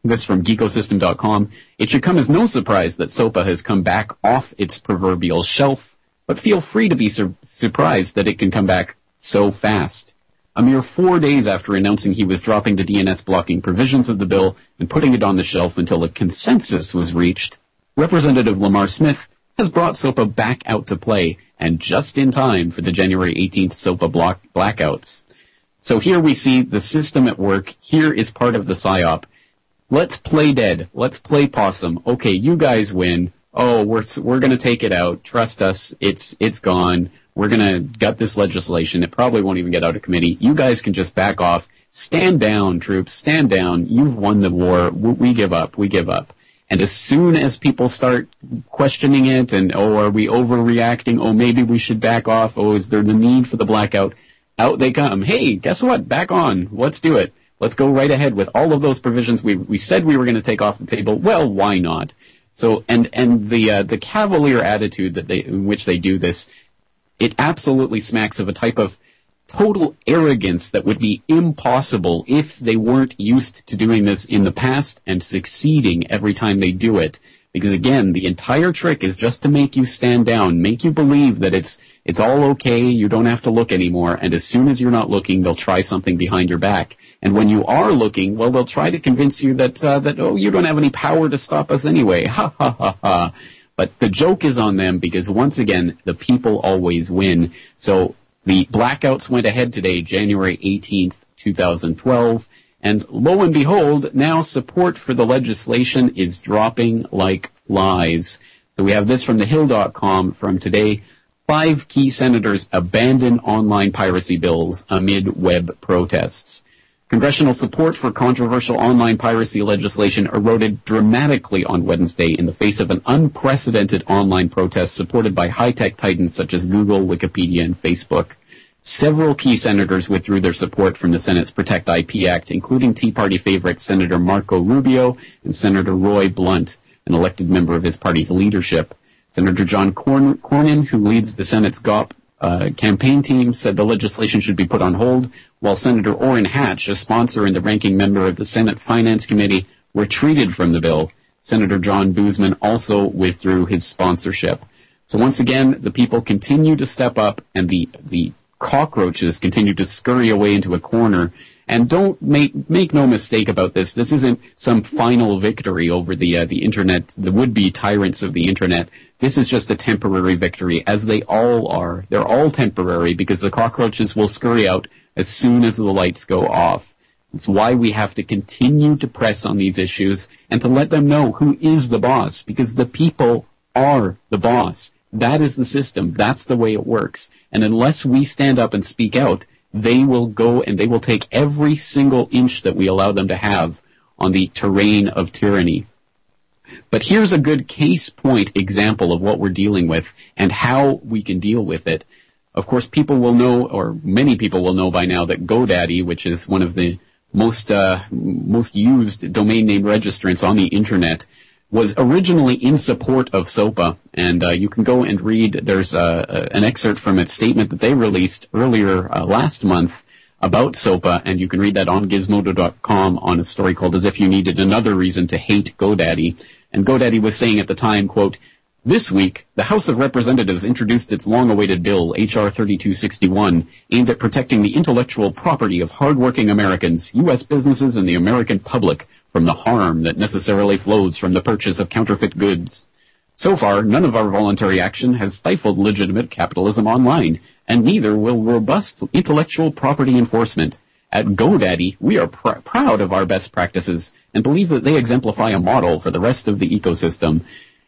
This 0.03 0.23
from 0.23 0.43
geekosystem.com. 0.43 1.51
It 1.77 1.91
should 1.91 2.03
come 2.03 2.17
as 2.17 2.29
no 2.29 2.47
surprise 2.47 2.97
that 2.97 3.09
SOPA 3.09 3.45
has 3.45 3.61
come 3.61 3.83
back 3.83 4.11
off 4.23 4.53
its 4.57 4.79
proverbial 4.79 5.43
shelf, 5.43 5.95
but 6.25 6.39
feel 6.39 6.59
free 6.59 6.89
to 6.89 6.95
be 6.95 7.07
sur- 7.07 7.35
surprised 7.43 8.15
that 8.15 8.27
it 8.27 8.39
can 8.39 8.51
come 8.51 8.65
back 8.65 8.95
so 9.15 9.51
fast. 9.51 10.13
A 10.55 10.61
mere 10.61 10.83
four 10.83 11.19
days 11.19 11.47
after 11.47 11.73
announcing 11.73 12.13
he 12.13 12.23
was 12.23 12.39
dropping 12.39 12.75
the 12.75 12.83
DNS 12.83 13.25
blocking 13.25 13.59
provisions 13.59 14.07
of 14.07 14.19
the 14.19 14.27
bill 14.27 14.55
and 14.77 14.87
putting 14.87 15.15
it 15.15 15.23
on 15.23 15.35
the 15.35 15.43
shelf 15.43 15.79
until 15.79 16.03
a 16.03 16.09
consensus 16.09 16.93
was 16.93 17.15
reached, 17.15 17.57
Representative 17.97 18.61
Lamar 18.61 18.87
Smith 18.87 19.27
has 19.57 19.71
brought 19.71 19.95
SOPA 19.95 20.27
back 20.27 20.61
out 20.67 20.85
to 20.87 20.95
play, 20.95 21.39
and 21.57 21.79
just 21.79 22.19
in 22.19 22.29
time 22.29 22.69
for 22.69 22.81
the 22.81 22.91
January 22.91 23.33
18th 23.33 23.73
SOPA 23.73 24.09
block 24.09 24.41
blackouts. 24.55 25.25
So 25.81 25.97
here 25.97 26.19
we 26.19 26.35
see 26.35 26.61
the 26.61 26.81
system 26.81 27.27
at 27.27 27.39
work. 27.39 27.73
Here 27.79 28.13
is 28.13 28.29
part 28.29 28.55
of 28.55 28.67
the 28.67 28.73
PSYOP. 28.73 29.23
Let's 29.89 30.17
play 30.17 30.53
dead. 30.53 30.87
Let's 30.93 31.17
play 31.17 31.47
possum. 31.47 32.03
Okay, 32.05 32.31
you 32.31 32.57
guys 32.57 32.93
win. 32.93 33.33
oh, 33.55 33.83
we're, 33.83 34.03
we're 34.17 34.39
to 34.39 34.57
take 34.57 34.83
it 34.83 34.93
out. 34.93 35.23
Trust 35.23 35.63
us. 35.63 35.95
It's, 35.99 36.37
it's 36.39 36.59
gone. 36.59 37.09
We're 37.35 37.49
going 37.49 37.73
to 37.73 37.79
gut 37.79 38.17
this 38.17 38.37
legislation. 38.37 39.03
It 39.03 39.11
probably 39.11 39.41
won't 39.41 39.57
even 39.57 39.71
get 39.71 39.83
out 39.83 39.95
of 39.95 40.01
committee. 40.01 40.37
You 40.39 40.53
guys 40.53 40.81
can 40.81 40.93
just 40.93 41.15
back 41.15 41.41
off. 41.41 41.67
Stand 41.89 42.39
down, 42.39 42.79
troops. 42.79 43.11
Stand 43.11 43.49
down. 43.49 43.87
You've 43.87 44.17
won 44.17 44.41
the 44.41 44.51
war. 44.51 44.91
We 44.91 45.33
give 45.33 45.53
up. 45.53 45.77
We 45.77 45.87
give 45.87 46.09
up. 46.09 46.33
And 46.69 46.81
as 46.81 46.91
soon 46.91 47.35
as 47.35 47.57
people 47.57 47.87
start 47.89 48.29
questioning 48.69 49.25
it 49.25 49.53
and, 49.53 49.75
oh, 49.75 49.97
are 49.97 50.09
we 50.09 50.27
overreacting? 50.27 51.19
Oh, 51.19 51.33
maybe 51.33 51.61
we 51.61 51.77
should 51.77 51.99
back 51.99 52.27
off. 52.27 52.57
Oh, 52.57 52.71
is 52.71 52.89
there 52.89 53.03
the 53.03 53.13
need 53.13 53.47
for 53.47 53.57
the 53.57 53.65
blackout? 53.65 54.13
Out 54.57 54.79
they 54.79 54.91
come. 54.91 55.23
Hey, 55.23 55.55
guess 55.55 55.83
what? 55.83 56.07
Back 56.07 56.31
on. 56.31 56.69
Let's 56.71 56.99
do 56.99 57.17
it. 57.17 57.33
Let's 57.59 57.75
go 57.75 57.91
right 57.91 58.09
ahead 58.09 58.33
with 58.33 58.49
all 58.55 58.73
of 58.73 58.81
those 58.81 58.99
provisions 58.99 59.43
we, 59.43 59.55
we 59.55 59.77
said 59.77 60.03
we 60.03 60.17
were 60.17 60.25
going 60.25 60.35
to 60.35 60.41
take 60.41 60.61
off 60.61 60.79
the 60.79 60.85
table. 60.85 61.15
Well, 61.15 61.47
why 61.47 61.79
not? 61.79 62.13
So, 62.51 62.83
and, 62.87 63.09
and 63.13 63.49
the, 63.49 63.71
uh, 63.71 63.83
the 63.83 63.97
cavalier 63.97 64.59
attitude 64.59 65.15
that 65.15 65.27
they, 65.27 65.43
in 65.43 65.65
which 65.65 65.85
they 65.85 65.97
do 65.97 66.17
this, 66.17 66.49
it 67.19 67.35
absolutely 67.37 67.99
smacks 67.99 68.39
of 68.39 68.47
a 68.47 68.53
type 68.53 68.77
of 68.77 68.99
total 69.47 69.95
arrogance 70.07 70.69
that 70.71 70.85
would 70.85 70.99
be 70.99 71.21
impossible 71.27 72.25
if 72.27 72.57
they 72.59 72.75
weren't 72.75 73.19
used 73.19 73.65
to 73.67 73.77
doing 73.77 74.05
this 74.05 74.25
in 74.25 74.43
the 74.43 74.51
past 74.51 75.01
and 75.05 75.21
succeeding 75.21 76.09
every 76.09 76.33
time 76.33 76.59
they 76.59 76.71
do 76.71 76.97
it. 76.97 77.19
Because 77.51 77.71
again, 77.71 78.13
the 78.13 78.25
entire 78.25 78.71
trick 78.71 79.03
is 79.03 79.15
just 79.15 79.43
to 79.43 79.49
make 79.49 79.75
you 79.75 79.85
stand 79.85 80.25
down, 80.25 80.59
make 80.59 80.83
you 80.83 80.91
believe 80.91 81.37
that 81.39 81.53
it's, 81.53 81.77
it's 82.03 82.19
all 82.19 82.43
okay, 82.45 82.81
you 82.81 83.07
don't 83.07 83.27
have 83.27 83.43
to 83.43 83.51
look 83.51 83.71
anymore, 83.71 84.17
and 84.19 84.33
as 84.33 84.43
soon 84.43 84.67
as 84.67 84.81
you're 84.81 84.89
not 84.89 85.11
looking, 85.11 85.43
they'll 85.43 85.53
try 85.53 85.81
something 85.81 86.17
behind 86.17 86.49
your 86.49 86.57
back. 86.57 86.97
And 87.21 87.35
when 87.35 87.49
you 87.49 87.63
are 87.65 87.91
looking, 87.91 88.37
well, 88.37 88.49
they'll 88.49 88.65
try 88.65 88.89
to 88.89 88.99
convince 88.99 89.43
you 89.43 89.53
that, 89.53 89.83
uh, 89.83 89.99
that, 89.99 90.19
oh, 90.19 90.35
you 90.35 90.49
don't 90.49 90.63
have 90.63 90.79
any 90.79 90.89
power 90.89 91.29
to 91.29 91.37
stop 91.37 91.69
us 91.69 91.85
anyway. 91.85 92.25
Ha 92.25 92.53
ha 92.57 92.71
ha 92.71 92.97
ha. 93.03 93.33
But 93.75 93.99
the 93.99 94.09
joke 94.09 94.43
is 94.43 94.59
on 94.59 94.77
them 94.77 94.99
because 94.99 95.29
once 95.29 95.57
again, 95.57 95.97
the 96.03 96.13
people 96.13 96.59
always 96.59 97.09
win. 97.09 97.53
So 97.75 98.15
the 98.45 98.65
blackouts 98.65 99.29
went 99.29 99.45
ahead 99.45 99.73
today, 99.73 100.01
January 100.01 100.57
18th, 100.57 101.25
2012. 101.37 102.47
And 102.81 103.05
lo 103.09 103.41
and 103.41 103.53
behold, 103.53 104.13
now 104.13 104.41
support 104.41 104.97
for 104.97 105.13
the 105.13 105.25
legislation 105.25 106.09
is 106.15 106.41
dropping 106.41 107.05
like 107.11 107.51
flies. 107.65 108.39
So 108.75 108.83
we 108.83 108.91
have 108.91 109.07
this 109.07 109.23
from 109.23 109.39
thehill.com 109.39 110.33
from 110.33 110.59
today. 110.59 111.01
Five 111.47 111.87
key 111.87 112.09
senators 112.09 112.69
abandon 112.71 113.39
online 113.39 113.91
piracy 113.91 114.37
bills 114.37 114.85
amid 114.89 115.41
web 115.41 115.79
protests. 115.81 116.62
Congressional 117.13 117.53
support 117.53 117.95
for 117.95 118.11
controversial 118.11 118.75
online 118.77 119.19
piracy 119.19 119.61
legislation 119.61 120.25
eroded 120.33 120.83
dramatically 120.83 121.63
on 121.63 121.85
Wednesday 121.85 122.33
in 122.33 122.47
the 122.47 122.51
face 122.51 122.79
of 122.79 122.89
an 122.89 123.03
unprecedented 123.05 124.03
online 124.07 124.49
protest 124.49 124.95
supported 124.95 125.35
by 125.35 125.47
high-tech 125.47 125.95
titans 125.95 126.33
such 126.33 126.55
as 126.55 126.65
Google, 126.65 127.01
Wikipedia, 127.01 127.63
and 127.63 127.75
Facebook. 127.75 128.31
Several 128.81 129.35
key 129.35 129.55
senators 129.57 130.09
withdrew 130.09 130.39
their 130.39 130.53
support 130.53 130.97
from 130.97 131.11
the 131.11 131.19
Senate's 131.19 131.51
Protect 131.51 131.87
IP 131.87 132.23
Act, 132.23 132.49
including 132.49 132.95
Tea 132.95 133.11
Party 133.11 133.37
favorite 133.37 133.79
Senator 133.79 134.17
Marco 134.17 134.59
Rubio 134.59 135.15
and 135.43 135.55
Senator 135.55 135.93
Roy 135.93 136.29
Blunt, 136.29 136.79
an 137.05 137.13
elected 137.13 137.47
member 137.47 137.75
of 137.75 137.83
his 137.83 137.95
party's 137.95 138.31
leadership. 138.31 138.95
Senator 139.29 139.65
John 139.65 139.93
Cornyn, 139.93 140.87
who 140.87 140.97
leads 140.97 141.35
the 141.35 141.45
Senate's 141.45 141.77
GOP 141.77 142.13
uh, 142.43 142.69
campaign 142.75 143.21
team, 143.21 143.53
said 143.53 143.77
the 143.77 143.85
legislation 143.85 144.41
should 144.41 144.57
be 144.57 144.67
put 144.67 144.81
on 144.81 144.95
hold, 144.95 145.31
while 145.59 145.75
Senator 145.75 146.13
Orrin 146.13 146.45
Hatch, 146.45 146.89
a 146.89 146.95
sponsor 146.95 147.45
and 147.45 147.55
the 147.55 147.61
ranking 147.61 147.95
member 147.95 148.27
of 148.27 148.35
the 148.35 148.45
Senate 148.45 148.79
Finance 148.79 149.25
Committee, 149.25 149.65
retreated 149.93 150.53
from 150.53 150.73
the 150.73 150.81
bill. 150.81 151.09
Senator 151.39 151.79
John 151.79 152.13
Boozman 152.13 152.57
also 152.61 153.05
withdrew 153.05 153.65
his 153.65 153.85
sponsorship. 153.85 154.65
So 155.05 155.17
once 155.17 155.39
again, 155.39 155.81
the 155.81 155.91
people 155.91 156.21
continue 156.21 156.75
to 156.75 156.85
step 156.85 157.17
up 157.17 157.41
and 157.55 157.69
the, 157.69 157.89
the 158.03 158.33
cockroaches 158.59 159.39
continue 159.39 159.73
to 159.73 159.85
scurry 159.85 160.29
away 160.29 160.55
into 160.55 160.73
a 160.73 160.79
corner. 160.79 161.31
And 161.67 161.89
don't 161.89 162.21
make 162.21 162.69
make 162.69 162.93
no 162.93 163.07
mistake 163.07 163.47
about 163.47 163.73
this. 163.73 163.93
This 163.93 164.11
isn't 164.11 164.41
some 164.55 164.83
final 164.83 165.39
victory 165.39 165.89
over 165.89 166.15
the 166.15 166.37
uh, 166.37 166.45
the 166.45 166.63
internet, 166.63 167.07
the 167.17 167.31
would-be 167.31 167.71
tyrants 167.71 168.21
of 168.21 168.33
the 168.33 168.47
internet. 168.47 168.89
This 169.19 169.37
is 169.37 169.47
just 169.47 169.71
a 169.71 169.75
temporary 169.75 170.35
victory, 170.35 170.85
as 170.85 171.05
they 171.05 171.21
all 171.23 171.69
are. 171.69 172.05
They're 172.09 172.27
all 172.27 172.51
temporary 172.51 173.13
because 173.13 173.39
the 173.39 173.49
cockroaches 173.49 174.15
will 174.15 174.27
scurry 174.27 174.67
out 174.67 174.87
as 175.15 175.29
soon 175.29 175.63
as 175.63 175.77
the 175.77 175.85
lights 175.85 176.25
go 176.25 176.47
off. 176.47 176.93
It's 177.33 177.47
why 177.47 177.73
we 177.73 177.91
have 177.91 178.13
to 178.15 178.23
continue 178.23 178.95
to 178.97 179.07
press 179.07 179.45
on 179.45 179.57
these 179.57 179.77
issues 179.77 180.27
and 180.49 180.61
to 180.61 180.67
let 180.67 180.89
them 180.89 181.07
know 181.07 181.31
who 181.31 181.57
is 181.61 181.89
the 181.89 181.97
boss, 181.99 182.43
because 182.43 182.75
the 182.75 182.85
people 182.85 183.45
are 183.75 184.17
the 184.29 184.37
boss. 184.37 184.93
That 185.11 185.41
is 185.41 185.55
the 185.55 185.65
system. 185.65 186.11
That's 186.11 186.43
the 186.43 186.57
way 186.57 186.73
it 186.73 186.85
works. 186.85 187.31
And 187.51 187.63
unless 187.63 188.05
we 188.05 188.23
stand 188.23 188.59
up 188.59 188.73
and 188.73 188.85
speak 188.85 189.15
out, 189.15 189.45
they 189.73 190.03
will 190.03 190.27
go 190.27 190.61
and 190.61 190.77
they 190.77 190.87
will 190.87 190.99
take 190.99 191.27
every 191.31 191.75
single 191.75 192.29
inch 192.31 192.61
that 192.61 192.75
we 192.75 192.87
allow 192.87 193.11
them 193.11 193.27
to 193.27 193.35
have 193.35 193.81
on 194.19 194.31
the 194.31 194.47
terrain 194.47 195.07
of 195.07 195.31
tyranny. 195.31 195.87
But 196.89 197.03
here's 197.03 197.33
a 197.33 197.39
good 197.39 197.67
case 197.67 198.09
point 198.09 198.55
example 198.55 199.11
of 199.11 199.21
what 199.21 199.39
we're 199.39 199.49
dealing 199.49 199.87
with 199.87 200.13
and 200.37 200.51
how 200.51 201.01
we 201.03 201.21
can 201.21 201.39
deal 201.39 201.61
with 201.61 201.87
it. 201.87 202.05
Of 202.55 202.67
course, 202.67 202.87
people 202.87 203.17
will 203.17 203.33
know, 203.33 203.67
or 203.67 203.97
many 204.03 204.35
people 204.35 204.63
will 204.63 204.73
know 204.73 204.91
by 204.91 205.05
now 205.05 205.25
that 205.25 205.45
GoDaddy, 205.47 206.05
which 206.05 206.25
is 206.25 206.47
one 206.47 206.61
of 206.61 206.75
the 206.75 206.99
most 207.33 207.71
uh, 207.71 208.01
most 208.11 208.75
used 208.75 209.33
domain 209.33 209.65
name 209.65 209.83
registrants 209.83 210.47
on 210.47 210.55
the 210.55 210.67
internet, 210.67 211.25
was 211.73 211.95
originally 211.97 212.53
in 212.53 212.77
support 212.77 213.31
of 213.33 213.49
SOPA, 213.49 213.97
and 214.13 214.43
uh, 214.43 214.49
you 214.49 214.69
can 214.69 214.83
go 214.83 215.03
and 215.03 215.19
read. 215.19 215.53
There's 215.63 215.95
uh, 215.95 216.47
an 216.51 216.63
excerpt 216.63 216.99
from 216.99 217.17
a 217.17 217.25
statement 217.25 217.71
that 217.71 217.79
they 217.79 217.95
released 217.95 218.47
earlier 218.53 219.11
uh, 219.11 219.25
last 219.25 219.63
month 219.63 220.05
about 220.39 220.75
SOPA, 220.75 221.23
and 221.25 221.39
you 221.39 221.47
can 221.47 221.59
read 221.59 221.73
that 221.73 221.89
on 221.89 222.07
Gizmodo.com 222.07 223.17
on 223.17 223.39
a 223.39 223.43
story 223.43 223.73
called 223.73 223.95
"As 223.95 224.05
If 224.05 224.19
You 224.19 224.29
Needed 224.29 224.59
Another 224.59 224.93
Reason 224.93 225.25
to 225.27 225.37
Hate 225.39 225.75
GoDaddy." 225.77 226.39
And 226.71 226.85
GoDaddy 226.85 227.19
was 227.19 227.35
saying 227.35 227.59
at 227.59 227.67
the 227.67 227.75
time, 227.75 228.07
"quote." 228.07 228.37
This 228.85 229.09
week, 229.09 229.47
the 229.55 229.63
House 229.63 229.87
of 229.87 229.97
Representatives 229.97 230.65
introduced 230.65 231.13
its 231.13 231.25
long-awaited 231.25 231.83
bill, 231.83 232.13
H.R. 232.17 232.49
3261, 232.49 233.65
aimed 233.91 234.09
at 234.09 234.19
protecting 234.19 234.61
the 234.61 234.75
intellectual 234.75 235.31
property 235.31 235.79
of 235.79 235.91
hardworking 235.91 236.49
Americans, 236.49 237.15
U.S. 237.15 237.43
businesses, 237.43 237.95
and 237.95 238.09
the 238.09 238.15
American 238.15 238.59
public 238.59 239.07
from 239.29 239.45
the 239.45 239.53
harm 239.53 240.03
that 240.03 240.17
necessarily 240.17 240.75
flows 240.75 241.15
from 241.15 241.31
the 241.31 241.41
purchase 241.41 241.79
of 241.79 241.87
counterfeit 241.87 242.37
goods. 242.37 242.85
So 243.37 243.55
far, 243.55 243.83
none 243.83 244.03
of 244.03 244.17
our 244.17 244.29
voluntary 244.29 244.81
action 244.81 245.13
has 245.13 245.35
stifled 245.35 245.77
legitimate 245.77 246.29
capitalism 246.29 246.85
online, 246.85 247.39
and 247.65 247.85
neither 247.85 248.17
will 248.17 248.43
robust 248.43 249.01
intellectual 249.13 249.71
property 249.71 250.17
enforcement. 250.17 250.77
At 251.09 251.27
GoDaddy, 251.27 251.95
we 252.01 252.17
are 252.17 252.27
pr- 252.27 252.59
proud 252.65 252.99
of 252.99 253.13
our 253.13 253.25
best 253.25 253.53
practices 253.53 254.11
and 254.33 254.43
believe 254.43 254.67
that 254.67 254.83
they 254.83 254.97
exemplify 254.97 255.51
a 255.51 255.59
model 255.59 256.01
for 256.01 256.11
the 256.11 256.19
rest 256.19 256.49
of 256.49 256.59
the 256.59 256.69
ecosystem, 256.69 257.45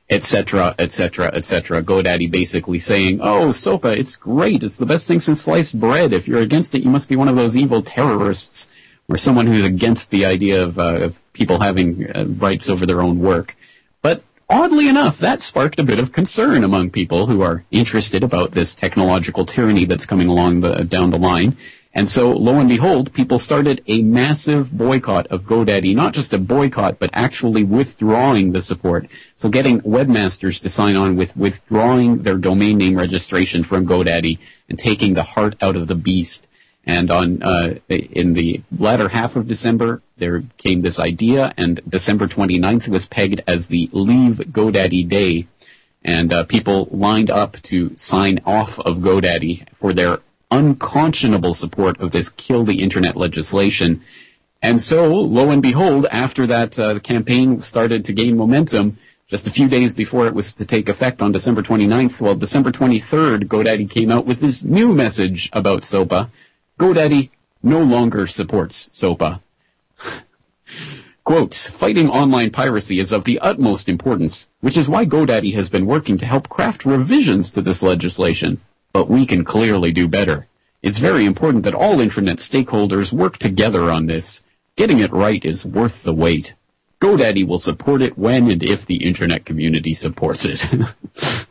etc., 0.10 0.76
etc., 0.78 1.32
etc. 1.34 1.82
GoDaddy 1.82 2.30
basically 2.30 2.80
saying, 2.80 3.20
"Oh, 3.22 3.52
SOPA, 3.52 3.98
it's 3.98 4.16
great. 4.16 4.64
It's 4.64 4.78
the 4.78 4.86
best 4.86 5.08
thing 5.08 5.20
since 5.20 5.42
sliced 5.42 5.80
bread. 5.80 6.14
If 6.14 6.28
you're 6.28 6.42
against 6.42 6.76
it, 6.76 6.84
you 6.84 6.90
must 6.90 7.10
be 7.10 7.16
one 7.16 7.28
of 7.28 7.36
those 7.36 7.56
evil 7.58 7.82
terrorists." 7.82 8.70
or 9.08 9.18
someone 9.18 9.48
who's 9.48 9.64
against 9.64 10.10
the 10.10 10.26
idea 10.26 10.64
of, 10.64 10.80
uh, 10.80 10.96
of 10.96 11.34
people 11.34 11.60
having 11.60 12.10
uh, 12.10 12.26
rights 12.26 12.70
over 12.70 12.86
their 12.86 13.02
own 13.02 13.20
work. 13.20 13.56
But 14.02 14.24
oddly 14.50 14.90
enough, 14.90 15.20
that 15.20 15.42
sparked 15.42 15.80
a 15.80 15.84
bit 15.84 16.00
of 16.00 16.12
concern 16.12 16.64
among 16.64 16.90
people 16.90 17.28
who 17.28 17.42
are 17.42 17.64
interested 17.72 18.24
about 18.24 18.52
this 18.52 18.74
technological 18.74 19.46
tyranny 19.46 19.86
that's 19.86 20.06
coming 20.06 20.28
along 20.28 20.62
the, 20.62 20.84
down 20.84 21.12
the 21.12 21.20
line. 21.20 21.58
And 21.98 22.10
so, 22.10 22.34
lo 22.34 22.60
and 22.60 22.68
behold, 22.68 23.14
people 23.14 23.40
started 23.40 23.82
a 23.88 24.02
massive 24.02 24.78
boycott 24.78 25.28
of 25.28 25.44
GoDaddy, 25.44 25.96
not 25.96 26.14
just 26.14 26.34
a 26.34 26.38
boycott, 26.38 27.00
but 27.00 27.10
actually 27.14 27.64
withdrawing 27.64 28.52
the 28.52 28.62
support. 28.62 29.08
So 29.34 29.48
getting 29.48 29.80
webmasters 29.80 30.62
to 30.62 30.70
sign 30.70 30.98
on 30.98 31.16
with 31.16 31.38
withdrawing 31.38 32.24
their 32.24 32.38
domain 32.38 32.80
name 32.80 32.98
registration 32.98 33.64
from 33.64 33.88
GoDaddy 33.88 34.40
and 34.68 34.78
taking 34.78 35.14
the 35.14 35.24
heart 35.24 35.56
out 35.62 35.78
of 35.78 35.88
the 35.88 35.96
beast. 35.96 36.50
And 36.86 37.10
on 37.10 37.42
uh, 37.42 37.76
in 37.88 38.34
the 38.34 38.62
latter 38.78 39.08
half 39.08 39.38
of 39.38 39.48
December, 39.48 40.02
there 40.18 40.44
came 40.58 40.82
this 40.82 41.00
idea, 41.00 41.54
and 41.56 41.80
December 41.88 42.28
29th 42.28 42.90
was 42.90 43.08
pegged 43.08 43.42
as 43.48 43.68
the 43.68 43.90
Leave 43.94 44.38
GoDaddy 44.38 45.08
Day, 45.08 45.48
and 46.04 46.34
uh, 46.34 46.44
people 46.44 46.90
lined 46.92 47.32
up 47.32 47.60
to 47.64 47.96
sign 47.96 48.42
off 48.46 48.80
of 48.82 48.98
GoDaddy 48.98 49.74
for 49.74 49.94
their 49.94 50.20
unconscionable 50.52 51.54
support 51.54 52.00
of 52.00 52.12
this 52.12 52.30
kill 52.30 52.64
the 52.64 52.82
internet 52.82 53.16
legislation. 53.16 54.02
And 54.62 54.80
so, 54.82 55.14
lo 55.14 55.52
and 55.52 55.62
behold, 55.62 56.08
after 56.12 56.48
that 56.48 56.80
uh, 56.80 57.00
campaign 57.00 57.60
started 57.60 58.06
to 58.06 58.14
gain 58.14 58.38
momentum, 58.38 58.98
just 59.28 59.48
a 59.48 59.52
few 59.52 59.68
days 59.68 59.96
before 59.96 60.28
it 60.28 60.36
was 60.36 60.54
to 60.54 60.66
take 60.66 60.88
effect 60.88 61.22
on 61.22 61.32
December 61.32 61.64
29th, 61.64 62.22
well, 62.22 62.36
December 62.36 62.72
23rd, 62.72 63.46
GoDaddy 63.46 63.90
came 63.90 64.12
out 64.12 64.26
with 64.26 64.40
this 64.40 64.64
new 64.64 64.94
message 64.94 65.50
about 65.54 65.84
SOPA, 65.84 66.30
GoDaddy 66.80 67.30
no 67.64 67.82
longer 67.82 68.28
supports 68.28 68.90
SOPA. 68.92 69.42
Quote, 71.24 71.56
fighting 71.56 72.08
online 72.08 72.52
piracy 72.52 73.00
is 73.00 73.12
of 73.12 73.24
the 73.24 73.40
utmost 73.40 73.90
importance, 73.90 74.52
which 74.62 74.78
is 74.78 74.88
why 74.88 75.06
GoDaddy 75.06 75.56
has 75.56 75.72
been 75.72 75.88
working 75.88 76.20
to 76.20 76.26
help 76.26 76.50
craft 76.50 76.86
revisions 76.86 77.50
to 77.52 77.64
this 77.64 77.82
legislation. 77.82 78.62
But 78.96 79.10
we 79.10 79.26
can 79.26 79.44
clearly 79.44 79.92
do 79.92 80.08
better. 80.08 80.48
It's 80.82 81.00
very 81.00 81.26
important 81.26 81.66
that 81.66 81.76
all 81.76 82.00
internet 82.00 82.38
stakeholders 82.38 83.12
work 83.12 83.38
together 83.38 83.92
on 83.92 84.06
this. 84.06 84.42
Getting 84.78 85.00
it 85.00 85.12
right 85.12 85.44
is 85.44 85.66
worth 85.66 86.04
the 86.04 86.14
wait. 86.14 86.54
GoDaddy 87.02 87.46
will 87.46 87.58
support 87.58 88.02
it 88.02 88.18
when 88.18 88.50
and 88.50 88.64
if 88.64 88.86
the 88.86 89.04
internet 89.04 89.44
community 89.44 89.94
supports 89.94 90.46
it. 90.46 90.66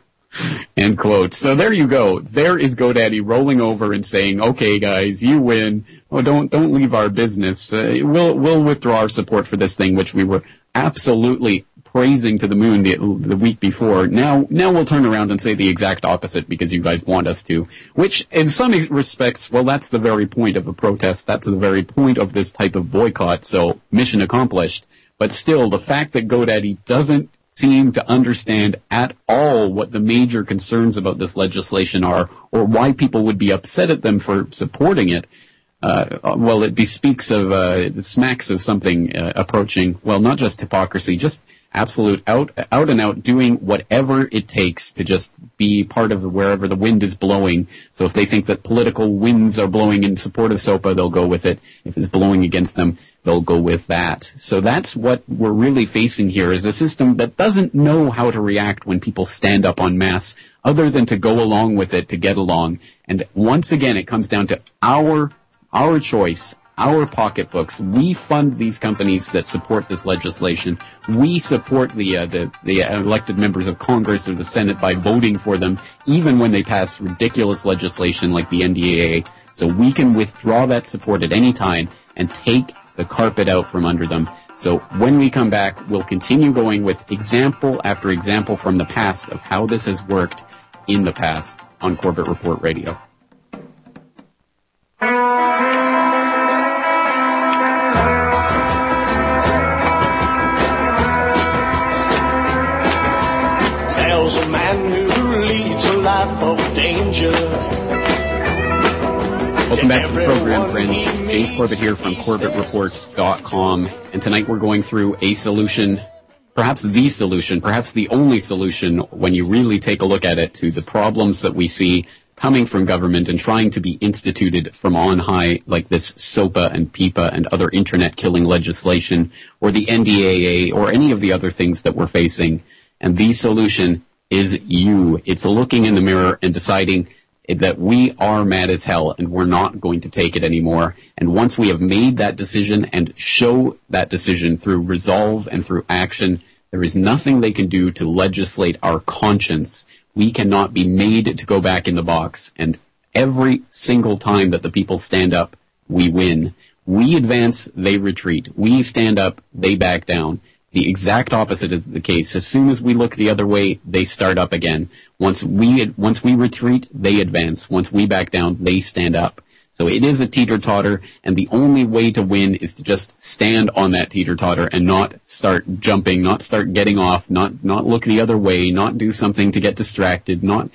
End 0.75 0.97
quote. 0.97 1.35
So 1.35 1.53
there 1.53 1.71
you 1.71 1.85
go. 1.85 2.19
There 2.19 2.57
is 2.57 2.75
GoDaddy 2.75 3.21
rolling 3.23 3.61
over 3.61 3.93
and 3.93 4.03
saying, 4.03 4.41
"Okay, 4.41 4.79
guys, 4.79 5.21
you 5.21 5.39
win. 5.39 5.85
Oh, 6.09 6.23
don't 6.23 6.49
don't 6.49 6.73
leave 6.73 6.95
our 6.95 7.09
business. 7.09 7.71
Uh, 7.71 7.99
we'll 8.01 8.35
we'll 8.35 8.63
withdraw 8.63 9.01
our 9.01 9.09
support 9.09 9.45
for 9.45 9.55
this 9.55 9.75
thing, 9.75 9.93
which 9.93 10.15
we 10.15 10.23
were 10.23 10.41
absolutely 10.73 11.67
praising 11.95 12.37
to 12.37 12.45
the 12.45 12.55
moon 12.57 12.83
the, 12.83 12.97
the 12.97 13.37
week 13.37 13.57
before. 13.61 14.05
Now 14.05 14.45
now 14.49 14.69
we'll 14.69 14.83
turn 14.83 15.05
around 15.05 15.31
and 15.31 15.41
say 15.41 15.53
the 15.53 15.69
exact 15.69 16.03
opposite 16.03 16.49
because 16.49 16.73
you 16.73 16.81
guys 16.81 17.05
want 17.05 17.25
us 17.25 17.41
to. 17.43 17.69
Which, 17.93 18.27
in 18.31 18.49
some 18.49 18.73
respects, 18.89 19.49
well, 19.49 19.63
that's 19.63 19.87
the 19.87 19.97
very 19.97 20.27
point 20.27 20.57
of 20.57 20.67
a 20.67 20.73
protest. 20.73 21.25
That's 21.25 21.47
the 21.47 21.55
very 21.55 21.85
point 21.85 22.17
of 22.17 22.33
this 22.33 22.51
type 22.51 22.75
of 22.75 22.91
boycott. 22.91 23.45
So 23.45 23.79
mission 23.91 24.19
accomplished. 24.19 24.85
But 25.17 25.31
still, 25.31 25.69
the 25.69 25.79
fact 25.79 26.11
that 26.11 26.27
GoDaddy 26.27 26.83
doesn't 26.83 27.29
seem 27.53 27.93
to 27.93 28.05
understand 28.09 28.75
at 28.91 29.15
all 29.29 29.71
what 29.71 29.93
the 29.93 30.01
major 30.01 30.43
concerns 30.43 30.97
about 30.97 31.17
this 31.17 31.37
legislation 31.37 32.03
are 32.03 32.29
or 32.51 32.65
why 32.65 32.91
people 32.91 33.23
would 33.23 33.37
be 33.37 33.53
upset 33.53 33.89
at 33.89 34.01
them 34.01 34.19
for 34.19 34.47
supporting 34.51 35.07
it. 35.07 35.27
Uh, 35.81 36.35
well, 36.35 36.61
it 36.61 36.75
bespeaks 36.75 37.31
of, 37.31 37.53
uh, 37.53 37.75
it 37.77 38.03
smacks 38.03 38.49
of 38.49 38.61
something 38.61 39.15
uh, 39.15 39.31
approaching, 39.37 39.97
well, 40.03 40.19
not 40.19 40.37
just 40.37 40.59
hypocrisy, 40.59 41.15
just 41.15 41.41
absolute 41.75 42.23
out, 42.25 42.51
out 42.71 42.89
and 42.89 42.99
out 42.99 43.21
doing 43.21 43.55
whatever 43.57 44.27
it 44.31 44.47
takes 44.47 44.93
to 44.93 45.03
just 45.03 45.33
be 45.57 45.83
part 45.83 46.11
of 46.11 46.23
wherever 46.23 46.67
the 46.67 46.75
wind 46.75 47.03
is 47.03 47.15
blowing. 47.15 47.67
So 47.91 48.05
if 48.05 48.13
they 48.13 48.25
think 48.25 48.45
that 48.47 48.63
political 48.63 49.13
winds 49.13 49.59
are 49.59 49.67
blowing 49.67 50.03
in 50.03 50.17
support 50.17 50.51
of 50.51 50.61
SOPA, 50.61 50.95
they'll 50.95 51.09
go 51.09 51.27
with 51.27 51.45
it. 51.45 51.59
If 51.83 51.97
it's 51.97 52.07
blowing 52.07 52.43
against 52.43 52.75
them, 52.75 52.97
they'll 53.23 53.41
go 53.41 53.59
with 53.59 53.87
that. 53.87 54.23
So 54.23 54.61
that's 54.61 54.95
what 54.95 55.23
we're 55.27 55.51
really 55.51 55.85
facing 55.85 56.29
here 56.29 56.51
is 56.51 56.65
a 56.65 56.71
system 56.71 57.17
that 57.17 57.37
doesn't 57.37 57.73
know 57.73 58.09
how 58.09 58.31
to 58.31 58.39
react 58.41 58.85
when 58.85 58.99
people 58.99 59.25
stand 59.25 59.65
up 59.65 59.81
en 59.81 59.97
masse 59.97 60.35
other 60.63 60.89
than 60.89 61.05
to 61.07 61.17
go 61.17 61.41
along 61.41 61.75
with 61.75 61.93
it 61.93 62.09
to 62.09 62.17
get 62.17 62.37
along. 62.37 62.79
And 63.05 63.25
once 63.33 63.71
again, 63.71 63.97
it 63.97 64.07
comes 64.07 64.27
down 64.27 64.47
to 64.47 64.61
our, 64.81 65.29
our 65.73 65.99
choice, 65.99 66.55
our 66.77 67.05
pocketbooks. 67.05 67.79
We 67.79 68.13
fund 68.13 68.57
these 68.57 68.79
companies 68.79 69.29
that 69.31 69.45
support 69.45 69.87
this 69.87 70.05
legislation. 70.05 70.77
We 71.07 71.39
support 71.39 71.91
the, 71.91 72.17
uh, 72.17 72.25
the, 72.25 72.51
the 72.63 72.81
elected 72.81 73.37
members 73.37 73.67
of 73.67 73.79
Congress 73.79 74.27
or 74.27 74.35
the 74.35 74.43
Senate 74.43 74.79
by 74.79 74.93
voting 74.95 75.37
for 75.37 75.57
them, 75.57 75.79
even 76.05 76.39
when 76.39 76.51
they 76.51 76.63
pass 76.63 76.99
ridiculous 76.99 77.65
legislation 77.65 78.33
like 78.33 78.49
the 78.49 78.61
NDAA. 78.61 79.27
So 79.53 79.67
we 79.67 79.93
can 79.93 80.13
withdraw 80.13 80.65
that 80.65 80.85
support 80.85 81.23
at 81.23 81.31
any 81.31 81.53
time 81.53 81.87
and 82.17 82.33
take 82.33 82.73
the 82.97 83.05
carpet 83.05 83.47
out 83.49 83.67
from 83.67 83.85
under 83.85 84.05
them. 84.05 84.29
So 84.55 84.79
when 84.97 85.17
we 85.17 85.29
come 85.29 85.49
back, 85.49 85.89
we'll 85.89 86.03
continue 86.03 86.53
going 86.53 86.83
with 86.83 87.09
example 87.11 87.81
after 87.83 88.09
example 88.11 88.55
from 88.55 88.77
the 88.77 88.85
past 88.85 89.29
of 89.29 89.41
how 89.41 89.65
this 89.65 89.85
has 89.85 90.03
worked 90.05 90.43
in 90.87 91.03
the 91.03 91.11
past 91.11 91.61
on 91.81 91.97
Corbett 91.97 92.27
Report 92.27 92.61
Radio. 92.61 92.97
Life 106.25 106.43
of 106.43 106.75
danger. 106.75 107.31
Welcome 109.69 109.87
back 109.87 110.07
to 110.07 110.13
the 110.13 110.25
program, 110.25 110.69
friends. 110.69 111.03
James 111.29 111.51
Corbett 111.53 111.77
here 111.77 111.95
from 111.95 112.15
CorbettReport.com. 112.15 113.89
And 114.13 114.21
tonight 114.21 114.47
we're 114.47 114.59
going 114.59 114.81
through 114.81 115.17
a 115.21 115.33
solution, 115.33 116.01
perhaps 116.53 116.83
the 116.83 117.09
solution, 117.09 117.61
perhaps 117.61 117.93
the 117.93 118.07
only 118.09 118.39
solution 118.39 118.99
when 119.11 119.33
you 119.33 119.45
really 119.45 119.79
take 119.79 120.01
a 120.01 120.05
look 120.05 120.25
at 120.25 120.37
it 120.37 120.53
to 120.55 120.71
the 120.71 120.81
problems 120.81 121.41
that 121.41 121.53
we 121.53 121.67
see 121.67 122.07
coming 122.35 122.65
from 122.65 122.85
government 122.85 123.29
and 123.29 123.39
trying 123.39 123.69
to 123.71 123.79
be 123.79 123.93
instituted 123.93 124.75
from 124.75 124.95
on 124.95 125.19
high, 125.19 125.59
like 125.67 125.87
this 125.87 126.13
SOPA 126.17 126.71
and 126.73 126.91
PIPA 126.91 127.31
and 127.33 127.47
other 127.47 127.69
internet 127.69 128.17
killing 128.17 128.43
legislation, 128.43 129.31
or 129.61 129.71
the 129.71 129.85
NDAA, 129.85 130.73
or 130.73 130.91
any 130.91 131.11
of 131.11 131.21
the 131.21 131.31
other 131.31 131.49
things 131.49 131.83
that 131.83 131.95
we're 131.95 132.07
facing. 132.07 132.61
And 132.99 133.17
the 133.17 133.31
solution 133.31 134.05
is 134.35 134.59
you. 134.67 135.21
It's 135.25 135.45
looking 135.45 135.85
in 135.85 135.95
the 135.95 136.01
mirror 136.01 136.37
and 136.41 136.53
deciding 136.53 137.07
that 137.47 137.79
we 137.79 138.13
are 138.19 138.43
mad 138.43 138.69
as 138.69 138.83
hell 138.83 139.15
and 139.17 139.31
we're 139.31 139.45
not 139.45 139.79
going 139.79 140.01
to 140.01 140.09
take 140.09 140.35
it 140.35 140.43
anymore. 140.43 140.95
And 141.17 141.33
once 141.33 141.57
we 141.57 141.69
have 141.69 141.79
made 141.79 142.17
that 142.17 142.35
decision 142.35 142.85
and 142.85 143.13
show 143.15 143.77
that 143.89 144.09
decision 144.09 144.57
through 144.57 144.81
resolve 144.81 145.47
and 145.51 145.65
through 145.65 145.85
action, 145.87 146.41
there 146.71 146.83
is 146.83 146.95
nothing 146.95 147.39
they 147.39 147.53
can 147.53 147.67
do 147.67 147.91
to 147.91 148.09
legislate 148.09 148.77
our 148.83 148.99
conscience. 148.99 149.85
We 150.13 150.31
cannot 150.31 150.73
be 150.73 150.87
made 150.87 151.37
to 151.37 151.45
go 151.45 151.61
back 151.61 151.87
in 151.87 151.95
the 151.95 152.03
box. 152.03 152.51
And 152.57 152.77
every 153.13 153.61
single 153.69 154.17
time 154.17 154.49
that 154.49 154.61
the 154.61 154.71
people 154.71 154.97
stand 154.97 155.33
up, 155.33 155.55
we 155.87 156.09
win. 156.09 156.53
We 156.85 157.15
advance, 157.15 157.69
they 157.75 157.97
retreat. 157.97 158.49
We 158.55 158.83
stand 158.83 159.17
up, 159.17 159.41
they 159.53 159.75
back 159.75 160.05
down. 160.05 160.41
The 160.75 160.89
exact 160.89 161.31
opposite 161.31 161.71
is 161.71 161.85
the 161.89 162.01
case. 162.01 162.35
As 162.35 162.45
soon 162.45 162.69
as 162.69 162.81
we 162.81 162.93
look 162.93 163.15
the 163.15 163.29
other 163.29 163.47
way, 163.47 163.79
they 163.85 164.03
start 164.03 164.37
up 164.37 164.51
again. 164.51 164.89
Once 165.17 165.41
we 165.41 165.93
once 165.95 166.21
we 166.21 166.35
retreat, 166.35 166.89
they 166.93 167.21
advance. 167.21 167.69
Once 167.69 167.93
we 167.93 168.05
back 168.05 168.29
down, 168.29 168.57
they 168.59 168.81
stand 168.81 169.15
up. 169.15 169.41
So 169.71 169.87
it 169.87 170.03
is 170.03 170.19
a 170.19 170.27
teeter 170.27 170.57
totter, 170.57 171.01
and 171.23 171.37
the 171.37 171.47
only 171.49 171.85
way 171.85 172.11
to 172.11 172.21
win 172.21 172.55
is 172.55 172.73
to 172.73 172.83
just 172.83 173.21
stand 173.23 173.71
on 173.73 173.91
that 173.91 174.09
teeter 174.09 174.35
totter 174.35 174.67
and 174.73 174.85
not 174.85 175.15
start 175.23 175.79
jumping, 175.79 176.21
not 176.21 176.41
start 176.41 176.73
getting 176.73 176.99
off, 176.99 177.31
not 177.31 177.63
not 177.63 177.87
look 177.87 178.03
the 178.03 178.19
other 178.19 178.37
way, 178.37 178.69
not 178.69 178.97
do 178.97 179.13
something 179.13 179.53
to 179.53 179.61
get 179.61 179.77
distracted, 179.77 180.43
not 180.43 180.69